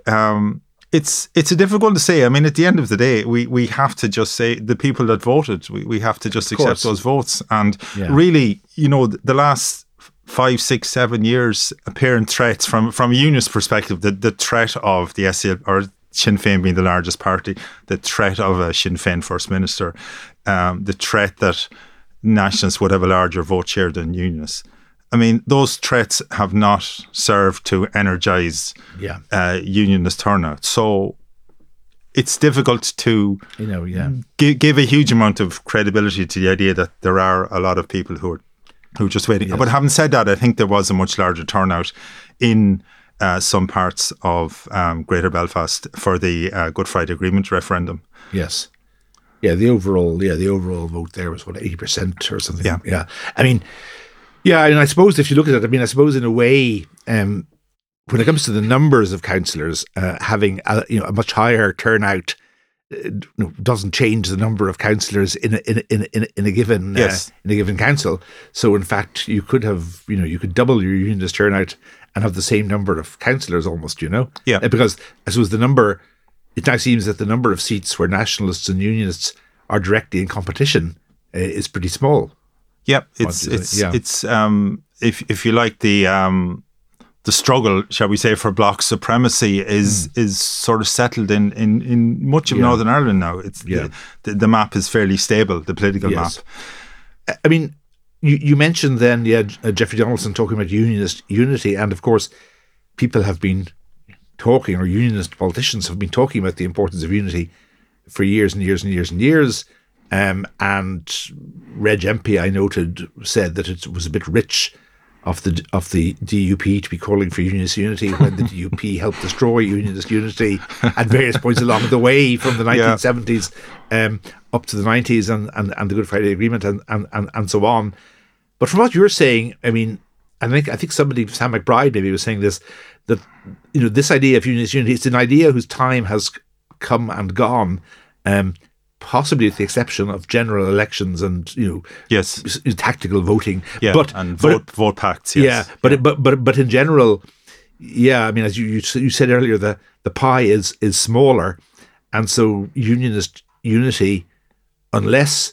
Um, 0.06 0.62
it's 0.90 1.28
it's 1.34 1.52
a 1.52 1.56
difficult 1.56 1.92
to 1.94 2.00
say. 2.00 2.24
I 2.24 2.30
mean, 2.30 2.46
at 2.46 2.54
the 2.54 2.64
end 2.64 2.78
of 2.78 2.88
the 2.88 2.96
day, 2.96 3.22
we, 3.24 3.46
we 3.46 3.66
have 3.66 3.94
to 3.96 4.08
just 4.08 4.34
say 4.34 4.54
the 4.54 4.74
people 4.74 5.04
that 5.06 5.22
voted. 5.22 5.68
We, 5.68 5.84
we 5.84 6.00
have 6.00 6.18
to 6.20 6.30
just 6.30 6.50
accept 6.50 6.82
those 6.82 7.00
votes. 7.00 7.42
And 7.50 7.76
Yeah. 7.94 8.06
really, 8.08 8.62
you 8.74 8.88
know, 8.88 9.06
the 9.06 9.34
last 9.34 9.84
five, 10.24 10.62
six, 10.62 10.88
seven 10.88 11.26
years, 11.26 11.74
apparent 11.86 12.30
threats 12.30 12.64
from 12.64 12.90
from 12.90 13.10
a 13.12 13.14
unionist 13.14 13.52
perspective, 13.52 14.00
the 14.00 14.12
the 14.12 14.30
threat 14.30 14.76
of 14.78 15.12
the 15.12 15.24
SCL 15.24 15.60
or 15.66 15.82
Sinn 16.10 16.38
Féin 16.38 16.62
being 16.62 16.74
the 16.74 16.82
largest 16.82 17.18
party, 17.18 17.56
the 17.86 17.96
threat 17.96 18.40
of 18.40 18.60
a 18.60 18.72
Sinn 18.74 18.96
Féin 18.96 19.22
first 19.22 19.50
minister, 19.50 19.94
um, 20.46 20.84
the 20.84 20.92
threat 20.92 21.36
that 21.38 21.68
nationalists 22.22 22.80
would 22.80 22.90
have 22.90 23.02
a 23.02 23.06
larger 23.06 23.42
vote 23.42 23.68
share 23.68 23.92
than 23.92 24.14
unionists. 24.14 24.62
I 25.12 25.16
mean, 25.16 25.42
those 25.46 25.76
threats 25.76 26.20
have 26.32 26.52
not 26.52 26.82
served 27.12 27.64
to 27.66 27.86
energize 27.94 28.74
Yeah. 28.98 29.18
uh, 29.32 29.58
unionist 29.62 30.20
turnout. 30.20 30.64
So 30.64 31.16
it's 32.14 32.36
difficult 32.36 32.92
to 32.96 33.38
You 33.58 33.66
know, 33.66 33.84
yeah. 33.84 34.10
gi- 34.38 34.54
give 34.54 34.76
a 34.78 34.82
huge 34.84 35.12
amount 35.12 35.40
of 35.40 35.64
credibility 35.64 36.26
to 36.26 36.40
the 36.40 36.48
idea 36.50 36.74
that 36.74 36.90
there 37.02 37.18
are 37.20 37.46
a 37.54 37.60
lot 37.60 37.78
of 37.78 37.86
people 37.88 38.16
who 38.16 38.32
are 38.32 38.40
who 38.98 39.04
are 39.06 39.10
just 39.10 39.28
waiting. 39.28 39.50
But 39.56 39.68
having 39.68 39.90
said 39.90 40.10
that, 40.12 40.28
I 40.28 40.34
think 40.34 40.56
there 40.56 40.66
was 40.66 40.90
a 40.90 40.94
much 40.94 41.18
larger 41.18 41.44
turnout 41.44 41.92
in 42.40 42.82
uh, 43.20 43.40
some 43.40 43.66
parts 43.66 44.12
of 44.22 44.68
um, 44.70 45.02
Greater 45.02 45.30
Belfast 45.30 45.86
for 45.96 46.18
the 46.18 46.52
uh, 46.52 46.70
Good 46.70 46.88
Friday 46.88 47.12
Agreement 47.12 47.50
referendum. 47.50 48.02
Yes. 48.32 48.68
Yeah, 49.40 49.54
the 49.54 49.68
overall 49.70 50.22
yeah, 50.22 50.34
the 50.34 50.48
overall 50.48 50.88
vote 50.88 51.12
there 51.12 51.30
was 51.30 51.46
what, 51.46 51.56
eighty 51.58 51.76
percent 51.76 52.30
or 52.32 52.40
something. 52.40 52.66
Yeah. 52.66 52.78
Yeah. 52.84 53.06
I 53.36 53.42
mean 53.42 53.62
yeah, 54.44 54.64
and 54.66 54.78
I 54.78 54.84
suppose 54.84 55.18
if 55.18 55.30
you 55.30 55.36
look 55.36 55.48
at 55.48 55.54
it, 55.54 55.64
I 55.64 55.66
mean, 55.66 55.82
I 55.82 55.84
suppose 55.84 56.16
in 56.16 56.24
a 56.24 56.30
way, 56.30 56.86
um, 57.06 57.46
when 58.08 58.20
it 58.20 58.24
comes 58.24 58.44
to 58.44 58.52
the 58.52 58.62
numbers 58.62 59.12
of 59.12 59.20
councillors, 59.20 59.84
uh, 59.96 60.16
having 60.22 60.60
a, 60.64 60.84
you 60.88 60.98
know 61.00 61.06
a 61.06 61.12
much 61.12 61.32
higher 61.32 61.72
turnout 61.72 62.34
uh, 62.94 63.10
doesn't 63.62 63.92
change 63.92 64.28
the 64.28 64.36
number 64.36 64.68
of 64.68 64.78
councillors 64.78 65.36
in 65.36 65.54
a, 65.54 65.58
in 65.70 65.78
a, 65.78 65.82
in 65.92 66.02
a, 66.14 66.26
in 66.38 66.46
a, 66.46 66.50
given 66.52 66.96
uh, 66.96 67.00
Yes. 67.00 67.30
in 67.44 67.50
a 67.50 67.56
given 67.56 67.76
council. 67.76 68.22
So 68.52 68.74
in 68.74 68.82
fact, 68.84 69.28
you 69.28 69.42
could 69.42 69.64
have 69.64 70.02
you 70.08 70.16
know 70.16 70.24
you 70.24 70.38
could 70.38 70.54
double 70.54 70.82
your 70.82 70.94
unionist 70.94 71.34
turnout 71.34 71.74
and 72.14 72.24
have 72.24 72.34
the 72.34 72.42
same 72.42 72.66
number 72.68 72.98
of 72.98 73.18
councillors 73.18 73.66
almost. 73.66 74.02
You 74.02 74.08
know, 74.08 74.30
Yeah. 74.46 74.58
Uh, 74.62 74.68
because 74.68 74.96
I 75.26 75.30
suppose 75.30 75.50
the 75.50 75.58
number 75.58 76.00
it 76.56 76.66
now 76.66 76.76
seems 76.76 77.04
that 77.06 77.18
the 77.18 77.26
number 77.26 77.52
of 77.52 77.60
seats 77.60 77.98
where 77.98 78.08
nationalists 78.08 78.68
and 78.68 78.80
unionists 78.82 79.32
are 79.70 79.78
directly 79.80 80.20
in 80.20 80.28
competition 80.28 80.96
uh, 81.34 81.38
is 81.38 81.68
pretty 81.68 81.88
small. 81.88 82.30
Yeah, 82.84 83.02
it's 83.18 83.42
do 83.42 83.50
you 83.50 83.58
think? 83.58 83.60
it's 83.60 83.78
Yeah. 83.80 83.92
it's 83.94 84.24
um 84.24 84.82
if 85.00 85.22
if 85.30 85.44
you 85.46 85.52
like 85.52 85.78
the 85.80 86.06
um 86.06 86.64
the 87.24 87.32
struggle, 87.32 87.82
shall 87.90 88.08
we 88.08 88.16
say, 88.16 88.34
for 88.34 88.50
bloc 88.50 88.80
supremacy 88.82 89.60
is 89.60 90.08
is 90.14 90.38
sort 90.40 90.80
of 90.80 90.88
settled 90.88 91.30
in 91.30 91.52
in, 91.52 91.82
in 91.82 92.26
much 92.26 92.50
of. 92.52 92.58
Yeah. 92.58 92.64
Northern 92.64 92.88
Ireland 92.88 93.20
now. 93.20 93.38
It's 93.38 93.62
Yeah. 93.66 93.88
the, 94.22 94.32
the 94.32 94.34
the 94.38 94.48
map 94.48 94.74
is 94.76 94.88
fairly 94.88 95.16
stable, 95.18 95.60
the 95.60 95.74
political 95.74 96.10
Yes. 96.10 96.42
map. 97.28 97.38
I 97.44 97.48
mean, 97.48 97.74
you, 98.20 98.36
you 98.36 98.56
mentioned 98.56 98.98
then, 98.98 99.24
yeah, 99.24 99.44
uh, 99.62 99.70
Jeffrey 99.70 99.98
Donaldson 99.98 100.34
talking 100.34 100.56
about 100.56 100.70
unionist 100.70 101.22
unity, 101.28 101.74
and 101.74 101.92
of 101.92 102.02
course, 102.02 102.30
people 102.96 103.22
have 103.22 103.40
been 103.40 103.68
talking, 104.38 104.76
or 104.76 104.86
unionist 104.86 105.38
politicians 105.38 105.88
have 105.88 105.98
been 105.98 106.08
talking 106.08 106.40
about 106.40 106.56
the 106.56 106.64
importance 106.64 107.02
of 107.02 107.12
unity 107.12 107.50
for 108.08 108.24
years 108.24 108.54
and 108.54 108.62
years 108.62 108.82
and 108.82 108.92
years 108.92 109.10
and 109.10 109.20
years. 109.20 109.64
Um, 110.10 110.46
and 110.58 111.08
Reg 111.74 112.04
Empey, 112.04 112.38
I 112.38 112.48
noted, 112.48 113.08
said 113.22 113.54
that 113.56 113.68
it 113.68 113.86
was 113.86 114.06
a 114.06 114.10
bit 114.10 114.26
rich 114.26 114.74
of 115.24 115.42
the 115.42 115.62
of 115.72 115.90
the 115.90 116.14
DUP 116.14 116.82
to 116.82 116.88
be 116.88 116.96
calling 116.98 117.28
for 117.30 117.42
unionist 117.42 117.76
unity 117.76 118.10
when 118.12 118.36
the 118.36 118.42
DUP 118.44 118.98
helped 118.98 119.20
destroy 119.20 119.58
unionist 119.58 120.10
unity 120.10 120.58
at 120.82 121.06
various 121.08 121.36
points 121.36 121.60
along 121.60 121.88
the 121.90 121.98
way 121.98 122.36
from 122.36 122.56
the 122.56 122.64
Yeah. 122.72 122.94
1970s 122.94 123.52
um, 123.90 124.20
up 124.52 124.66
to 124.66 124.76
the 124.76 124.82
90s 124.82 125.28
and, 125.32 125.50
and, 125.54 125.74
and 125.76 125.90
the 125.90 125.94
Good 125.94 126.08
Friday 126.08 126.32
Agreement 126.32 126.64
and, 126.64 126.80
and, 126.88 127.06
and, 127.12 127.30
and 127.34 127.50
so 127.50 127.64
on. 127.66 127.94
But 128.58 128.68
from 128.68 128.80
what 128.80 128.94
you're 128.94 129.08
saying, 129.08 129.54
I 129.62 129.70
mean, 129.70 129.98
I 130.40 130.48
think 130.48 130.68
I 130.68 130.76
think 130.76 130.92
somebody, 130.92 131.26
Sam 131.26 131.52
McBride, 131.52 131.94
maybe 131.94 132.10
was 132.12 132.22
saying 132.22 132.40
this 132.40 132.60
that 133.06 133.18
you 133.72 133.80
know 133.80 133.88
this 133.88 134.10
idea 134.10 134.36
of 134.36 134.46
unionist 134.46 134.72
unity, 134.74 134.94
it's 134.94 135.06
an 135.06 135.14
idea 135.14 135.50
whose 135.52 135.66
time 135.66 136.04
has 136.04 136.30
come 136.78 137.10
and 137.10 137.34
gone, 137.34 137.80
um, 138.24 138.54
possibly 139.00 139.46
with 139.46 139.56
the 139.56 139.64
exception 139.64 140.10
of 140.10 140.26
general 140.28 140.66
elections 140.68 141.22
and 141.22 141.54
you 141.56 141.68
know 141.68 141.82
Yes. 142.08 142.58
tactical 142.76 143.20
voting. 143.22 143.62
Yeah, 143.80 143.92
but 143.92 144.12
and 144.14 144.38
but- 144.38 144.50
vote 144.52 144.70
vote 144.70 144.96
pacts. 144.96 145.36
Yes. 145.36 145.44
yeah, 145.68 145.74
but 145.82 145.92
it- 145.92 146.02
but 146.02 146.22
but 146.22 146.42
but 146.44 146.58
in 146.58 146.68
general, 146.68 147.22
yeah. 147.78 148.26
I 148.26 148.32
mean, 148.32 148.44
as 148.44 148.56
you 148.58 148.66
you, 148.66 148.82
you 148.94 149.10
said 149.10 149.30
earlier, 149.30 149.56
the 149.58 149.78
the 150.02 150.10
pie 150.10 150.42
is 150.42 150.76
is 150.80 150.98
smaller, 150.98 151.58
and 152.12 152.28
so 152.30 152.68
unionist 152.74 153.42
unity, 153.62 154.26
unless 154.92 155.52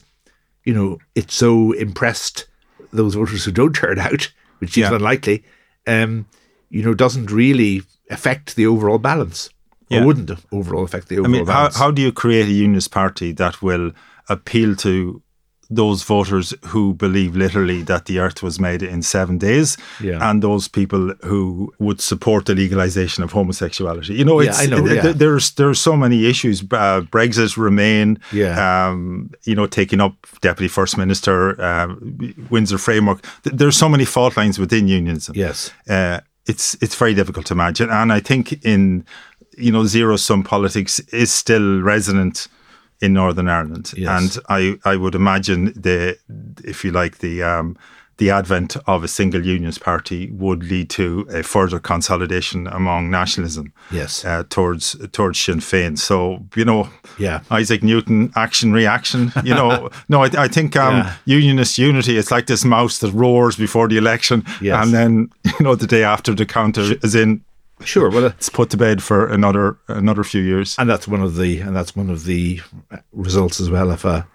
you 0.64 0.74
know 0.74 0.98
it 1.16 1.32
so 1.32 1.72
impressed 1.74 2.48
those 2.94 3.16
voters 3.16 3.44
who 3.46 3.52
don't 3.52 3.74
turn 3.76 4.00
out, 4.00 4.32
which 4.60 4.72
is 4.78 4.78
Yeah. 4.90 4.96
unlikely, 4.96 5.44
um, 5.88 6.26
you 6.70 6.82
know, 6.84 6.94
doesn't 6.94 7.30
really 7.32 7.84
affect 8.10 8.56
the 8.56 8.66
overall 8.68 8.98
balance, 9.00 9.50
Yeah. 9.90 10.02
or 10.02 10.06
wouldn't 10.08 10.32
overall 10.52 10.84
affect 10.84 11.08
the 11.10 11.20
overall. 11.20 11.36
I 11.36 11.38
mean, 11.40 11.48
how, 11.48 11.70
how 11.72 11.92
do 11.92 12.02
you 12.02 12.12
create 12.12 12.48
a 12.48 12.52
unionist 12.52 12.92
party 12.92 13.32
that 13.34 13.62
will 13.62 13.92
appeal 14.30 14.76
to 14.78 15.22
those 15.68 16.04
voters 16.04 16.54
who 16.68 16.94
believe 16.94 17.36
literally 17.36 17.82
that 17.82 18.06
the 18.06 18.20
earth 18.20 18.44
was 18.44 18.60
made 18.60 18.84
in 18.84 19.02
seven 19.02 19.40
days 19.40 19.78
Yeah. 20.00 20.20
and 20.30 20.44
those 20.44 20.68
people 20.68 21.14
who 21.24 21.74
would 21.80 22.00
support 22.02 22.46
the 22.46 22.54
legalization 22.54 23.24
of 23.24 23.32
homosexuality? 23.32 24.14
You 24.14 24.26
know, 24.26 24.42
Yeah, 24.42 24.54
I 24.56 24.68
know, 24.68 24.82
th- 24.86 24.96
yeah. 24.96 25.02
th- 25.02 25.16
there's 25.16 25.52
there's 25.56 25.80
so 25.80 25.96
many 25.98 26.26
issues. 26.26 26.62
Uh, 26.62 27.02
Brexit, 27.12 27.58
Remain, 27.58 28.20
Yeah. 28.32 28.54
um, 28.90 29.32
you 29.44 29.56
know, 29.56 29.66
taking 29.68 30.02
up 30.02 30.14
Deputy 30.42 30.68
First 30.68 30.98
Minister, 30.98 31.60
uh, 31.60 31.96
Windsor 32.52 32.78
Framework. 32.78 33.26
Th- 33.44 33.56
There's 33.56 33.76
so 33.78 33.90
many 33.90 34.06
fault 34.06 34.38
lines 34.38 34.60
within 34.60 34.88
unionism 34.88 35.34
yes, 35.36 35.72
uh, 35.90 36.20
it's 36.48 36.76
it's 36.80 36.96
very 36.96 37.16
difficult 37.16 37.48
to 37.48 37.54
imagine. 37.54 37.90
And 37.90 38.14
I 38.14 38.20
think 38.20 38.64
in 38.64 39.04
you 39.58 39.72
know 39.72 39.86
zero 39.86 40.18
sum 40.18 40.44
politics 40.44 41.00
is 41.12 41.32
still 41.32 41.82
resonant 41.82 42.48
in 43.02 43.14
Northern 43.14 43.50
Ireland, 43.50 43.94
Yes. 43.98 44.10
and 44.38 44.44
I 44.50 44.78
I 44.86 44.96
would 44.96 45.16
imagine 45.16 45.74
the 45.76 46.18
if 46.64 46.84
you 46.86 46.92
like 46.92 47.18
the 47.20 47.44
um, 47.44 47.76
the 48.18 48.32
advent 48.32 48.78
of 48.88 49.04
a 49.04 49.08
single 49.10 49.46
unionist 49.46 49.82
party 49.82 50.32
would 50.32 50.64
lead 50.64 50.90
to 50.90 51.28
a 51.34 51.44
further 51.44 51.80
consolidation 51.80 52.66
among 52.68 53.10
nationalism 53.12 53.74
yes, 53.92 54.24
uh, 54.24 54.44
towards 54.50 54.96
towards 55.12 55.38
Sinn 55.40 55.60
Féin. 55.60 55.98
So 55.98 56.40
you 56.56 56.64
know. 56.64 56.88
yeah. 57.20 57.40
Isaac 57.52 57.84
Newton, 57.84 58.32
action, 58.36 58.72
reaction. 58.74 59.34
You 59.44 59.54
know, 59.56 59.90
no, 60.08 60.24
I, 60.24 60.30
I 60.46 60.48
think 60.48 60.76
um, 60.78 60.94
Yeah. 60.96 61.14
unionist 61.26 61.78
unity. 61.78 62.18
It's 62.18 62.32
like 62.32 62.46
this 62.46 62.64
mouse 62.64 63.00
that 63.00 63.12
roars 63.14 63.58
before 63.58 63.90
the 63.90 63.98
election, 63.98 64.44
Yes. 64.62 64.82
and 64.86 64.94
then 64.94 65.30
you 65.60 65.66
know 65.66 65.76
the 65.76 65.88
day 65.88 66.04
after 66.06 66.34
the 66.36 66.46
counter 66.46 66.96
is 67.04 67.16
in, 67.16 67.42
Sure. 67.84 68.10
Well, 68.10 68.26
uh, 68.26 68.30
it's 68.30 68.50
put 68.50 68.70
to 68.72 68.78
bed 68.78 69.04
for 69.04 69.28
another 69.28 69.78
another 69.88 70.24
few 70.24 70.42
years. 70.42 70.76
and 70.80 70.90
that's 70.90 71.08
one 71.08 71.22
of 71.22 71.36
the 71.36 71.60
and 71.60 71.76
that's 71.76 71.96
one 71.96 72.10
of 72.10 72.26
the 72.26 72.62
results 73.12 73.60
as 73.60 73.70
well 73.70 73.92
of 73.92 74.06
a 74.06 74.28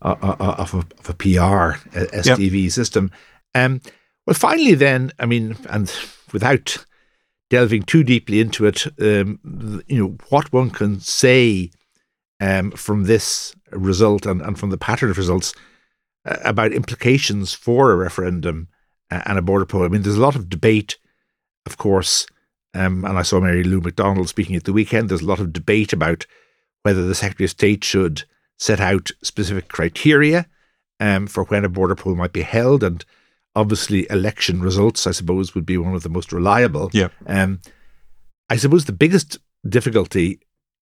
of 0.00 0.22
a, 0.22 0.44
of 0.44 0.74
a, 0.74 0.78
of 0.78 1.08
a 1.08 1.14
PR 1.14 1.76
uh, 1.98 2.06
STV 2.12 2.70
system. 2.70 3.10
Um, 3.54 3.80
well, 4.26 4.34
finally, 4.34 4.74
then, 4.74 5.12
I 5.18 5.26
mean, 5.26 5.56
and 5.70 5.92
without 6.32 6.84
delving 7.50 7.82
too 7.82 8.04
deeply 8.04 8.40
into 8.40 8.66
it, 8.66 8.86
um, 9.00 9.82
you 9.88 9.98
know, 9.98 10.16
what 10.28 10.52
one 10.52 10.70
can 10.70 11.00
say 11.00 11.70
um, 12.40 12.70
from 12.72 13.04
this 13.04 13.54
result 13.72 14.26
and, 14.26 14.42
and 14.42 14.58
from 14.58 14.70
the 14.70 14.78
pattern 14.78 15.10
of 15.10 15.18
results 15.18 15.54
uh, 16.26 16.36
about 16.44 16.72
implications 16.72 17.54
for 17.54 17.90
a 17.90 17.96
referendum 17.96 18.68
uh, 19.10 19.22
and 19.26 19.38
a 19.38 19.42
border 19.42 19.66
poll. 19.66 19.84
I 19.84 19.88
mean, 19.88 20.02
there's 20.02 20.16
a 20.16 20.20
lot 20.20 20.36
of 20.36 20.48
debate, 20.48 20.98
of 21.66 21.78
course, 21.78 22.26
um, 22.74 23.04
and 23.04 23.18
I 23.18 23.22
saw 23.22 23.40
Mary 23.40 23.64
Lou 23.64 23.80
McDonald 23.80 24.28
speaking 24.28 24.56
at 24.56 24.64
the 24.64 24.72
weekend. 24.72 25.08
There's 25.08 25.22
a 25.22 25.26
lot 25.26 25.40
of 25.40 25.52
debate 25.52 25.92
about 25.92 26.26
whether 26.82 27.06
the 27.06 27.14
Secretary 27.14 27.46
of 27.46 27.50
State 27.50 27.84
should 27.84 28.24
set 28.58 28.80
out 28.80 29.10
specific 29.22 29.68
criteria 29.68 30.46
um, 31.00 31.26
for 31.26 31.44
when 31.44 31.64
a 31.64 31.68
border 31.68 31.94
poll 31.94 32.14
might 32.14 32.32
be 32.32 32.42
held. 32.42 32.82
And 32.82 33.04
obviously, 33.54 34.08
election 34.10 34.60
results, 34.60 35.06
I 35.06 35.12
suppose, 35.12 35.54
would 35.54 35.66
be 35.66 35.78
one 35.78 35.94
of 35.94 36.02
the 36.02 36.08
most 36.08 36.32
reliable. 36.32 36.90
Yeah. 36.92 37.08
Um, 37.26 37.60
I 38.50 38.56
suppose 38.56 38.84
the 38.84 38.92
biggest 38.92 39.38
difficulty 39.68 40.40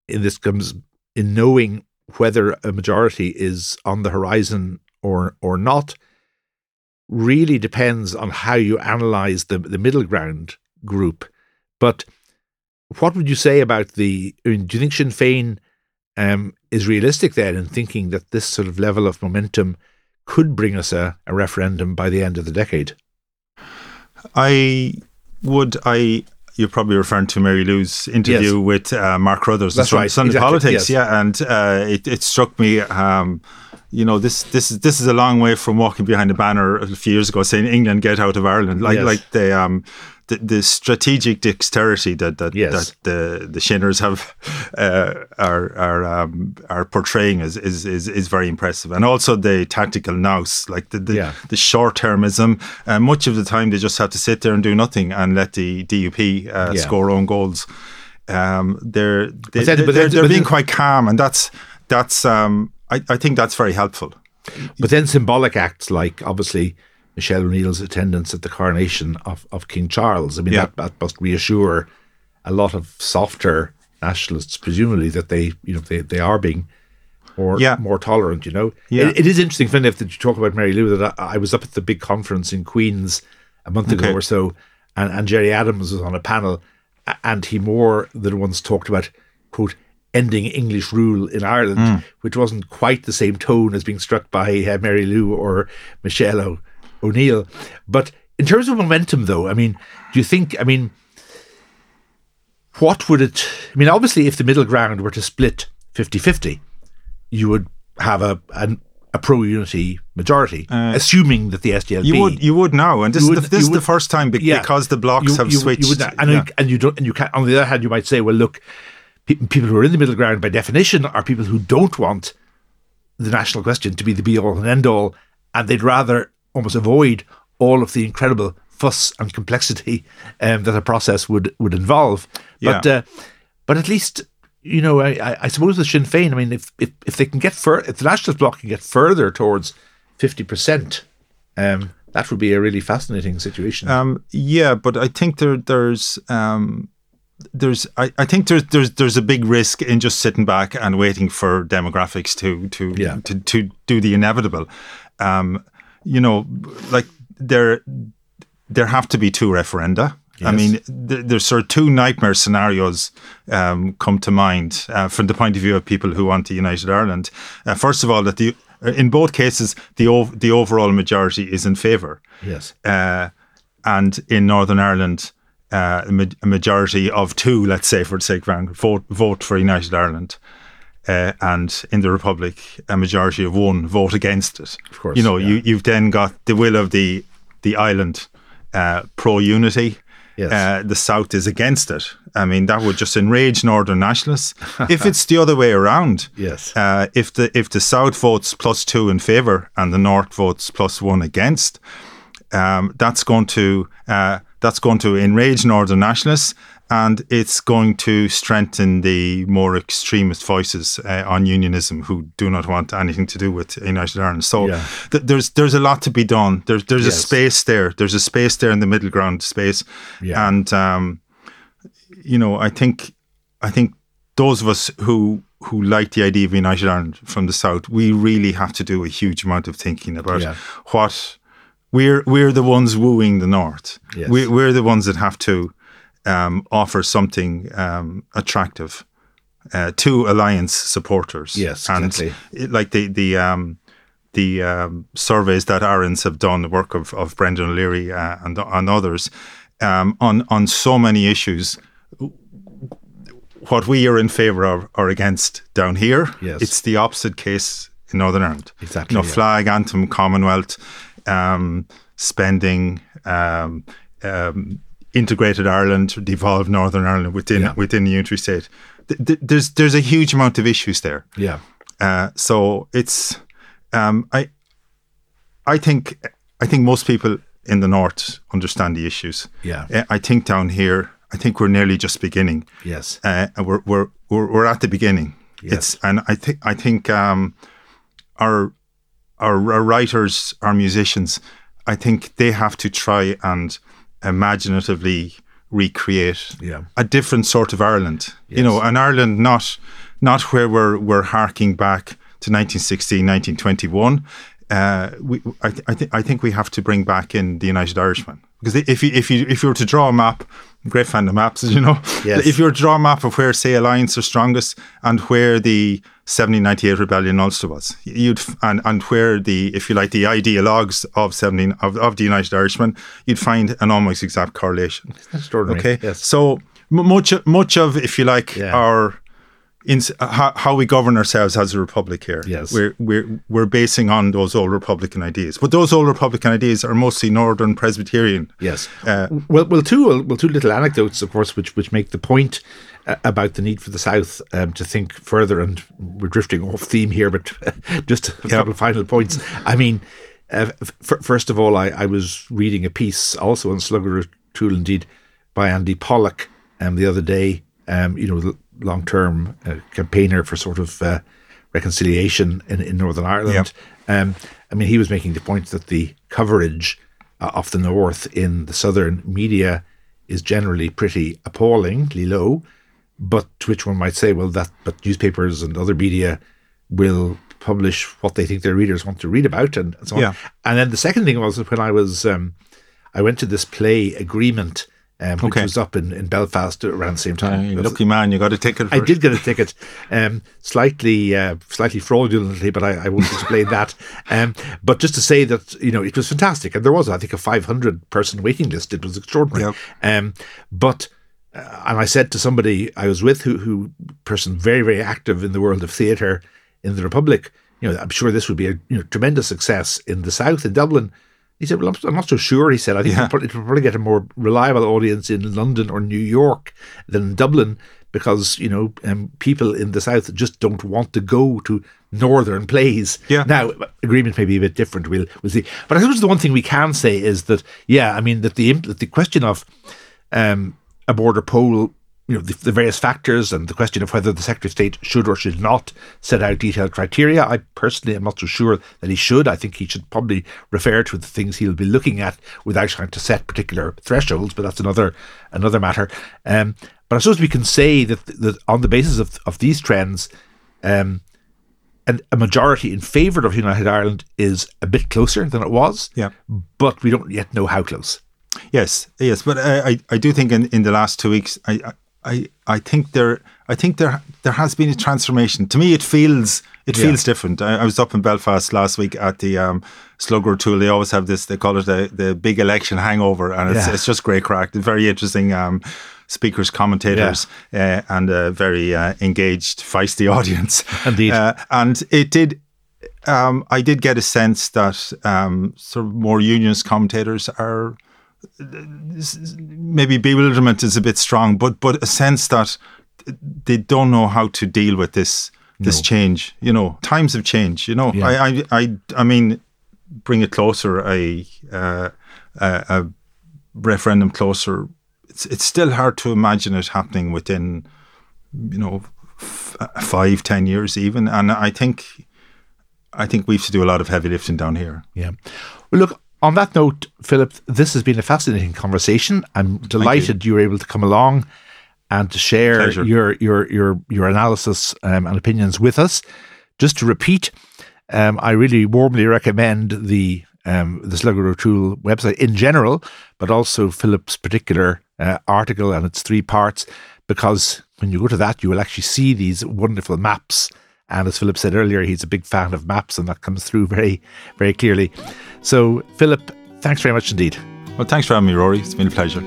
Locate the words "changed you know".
497.44-498.12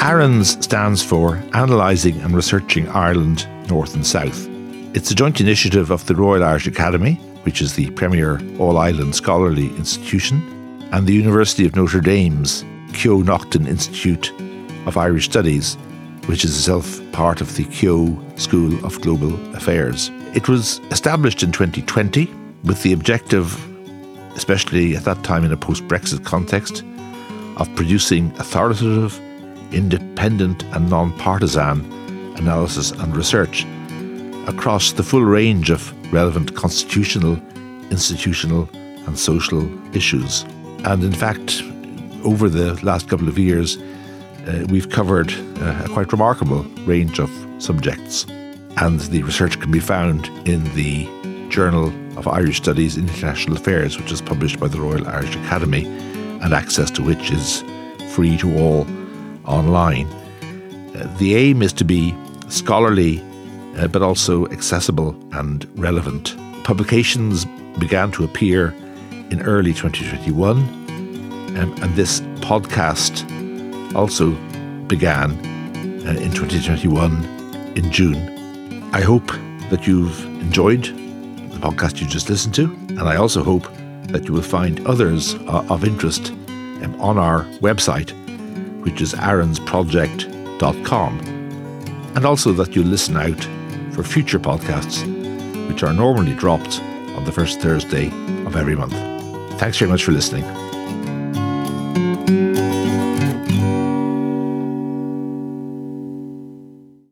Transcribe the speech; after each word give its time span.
ARINS 0.00 0.62
stands 0.62 1.02
for 1.02 1.42
Analysing 1.54 2.20
and 2.20 2.34
Researching 2.34 2.88
Ireland 2.90 3.48
North 3.70 3.94
and 3.94 4.06
South. 4.06 4.46
It's 4.94 5.10
a 5.10 5.14
joint 5.14 5.40
initiative 5.40 5.90
of 5.90 6.04
the 6.06 6.14
Royal 6.14 6.44
Irish 6.44 6.66
Academy, 6.66 7.14
which 7.44 7.62
is 7.62 7.74
the 7.74 7.90
premier 7.92 8.38
all 8.58 8.76
Ireland 8.76 9.14
scholarly 9.14 9.68
institution, 9.76 10.86
and 10.92 11.06
the 11.06 11.14
University 11.14 11.64
of 11.64 11.74
Notre 11.74 12.00
Dame's 12.00 12.64
Keough 12.92 13.24
Naughton 13.24 13.66
Institute 13.66 14.30
of 14.86 14.96
Irish 14.96 15.24
Studies, 15.24 15.76
which 16.26 16.44
is 16.44 16.56
itself 16.56 17.00
part 17.12 17.40
of 17.40 17.56
the 17.56 17.64
Keough 17.64 18.38
School 18.38 18.84
of 18.84 19.00
Global 19.00 19.34
Affairs. 19.56 20.10
It 20.34 20.48
was 20.48 20.80
established 20.90 21.44
in 21.44 21.52
2020 21.52 22.28
with 22.64 22.82
the 22.82 22.92
objective, 22.92 23.56
especially 24.34 24.96
at 24.96 25.04
that 25.04 25.22
time 25.22 25.44
in 25.44 25.52
a 25.52 25.56
post 25.56 25.86
Brexit 25.86 26.24
context, 26.24 26.82
of 27.56 27.72
producing 27.76 28.32
authoritative, 28.38 29.20
independent, 29.72 30.64
and 30.74 30.90
non 30.90 31.16
partisan 31.18 31.84
analysis 32.36 32.90
and 32.90 33.16
research 33.16 33.64
across 34.48 34.90
the 34.90 35.04
full 35.04 35.22
range 35.22 35.70
of 35.70 35.94
relevant 36.12 36.56
constitutional, 36.56 37.40
institutional, 37.92 38.68
and 39.06 39.16
social 39.16 39.62
issues. 39.94 40.42
And 40.84 41.04
in 41.04 41.12
fact, 41.12 41.62
over 42.24 42.48
the 42.48 42.74
last 42.84 43.08
couple 43.08 43.28
of 43.28 43.38
years, 43.38 43.78
uh, 44.48 44.66
we've 44.68 44.90
covered 44.90 45.32
uh, 45.60 45.82
a 45.84 45.88
quite 45.90 46.10
remarkable 46.10 46.64
range 46.86 47.20
of 47.20 47.30
subjects. 47.58 48.26
And 48.76 49.00
the 49.00 49.22
research 49.22 49.60
can 49.60 49.70
be 49.70 49.80
found 49.80 50.26
in 50.48 50.64
the 50.74 51.08
Journal 51.48 51.92
of 52.18 52.26
Irish 52.26 52.56
Studies 52.56 52.96
in 52.96 53.08
International 53.08 53.56
Affairs, 53.56 53.98
which 53.98 54.10
is 54.10 54.20
published 54.20 54.58
by 54.58 54.68
the 54.68 54.80
Royal 54.80 55.06
Irish 55.06 55.36
Academy, 55.36 55.86
and 56.42 56.52
access 56.52 56.90
to 56.92 57.02
which 57.02 57.30
is 57.30 57.62
free 58.10 58.36
to 58.38 58.58
all 58.58 58.86
online. 59.46 60.06
Uh, 60.94 61.16
the 61.18 61.34
aim 61.34 61.62
is 61.62 61.72
to 61.74 61.84
be 61.84 62.14
scholarly 62.48 63.22
uh, 63.76 63.88
but 63.88 64.02
also 64.02 64.46
accessible 64.48 65.16
and 65.32 65.66
relevant. 65.78 66.36
Publications 66.64 67.44
began 67.78 68.10
to 68.12 68.24
appear 68.24 68.74
in 69.30 69.42
early 69.42 69.72
2021, 69.72 70.56
um, 70.56 71.56
and 71.56 71.94
this 71.96 72.20
podcast 72.40 73.24
also 73.94 74.30
began 74.86 75.32
uh, 76.06 76.10
in 76.20 76.30
2021 76.32 77.24
in 77.76 77.90
June. 77.90 78.33
I 78.94 79.00
hope 79.00 79.26
that 79.70 79.86
you've 79.88 80.24
enjoyed 80.40 80.84
the 80.84 81.58
podcast 81.58 82.00
you 82.00 82.06
just 82.06 82.30
listened 82.30 82.54
to, 82.54 82.66
and 82.90 83.00
I 83.00 83.16
also 83.16 83.42
hope 83.42 83.66
that 84.10 84.24
you 84.24 84.32
will 84.32 84.40
find 84.40 84.86
others 84.86 85.34
uh, 85.34 85.66
of 85.68 85.84
interest 85.84 86.30
um, 86.30 86.94
on 87.00 87.18
our 87.18 87.42
website, 87.58 88.12
which 88.84 89.00
is 89.00 89.12
arinsproject.com, 89.14 91.18
and 92.14 92.24
also 92.24 92.52
that 92.52 92.76
you 92.76 92.84
listen 92.84 93.16
out 93.16 93.42
for 93.92 94.04
future 94.04 94.38
podcasts, 94.38 95.02
which 95.66 95.82
are 95.82 95.92
normally 95.92 96.34
dropped 96.34 96.80
on 97.16 97.24
the 97.24 97.32
first 97.32 97.60
Thursday 97.60 98.06
of 98.46 98.54
every 98.54 98.76
month. 98.76 98.94
Thanks 99.58 99.76
very 99.76 99.90
much 99.90 100.04
for 100.04 100.12
listening. 100.12 100.44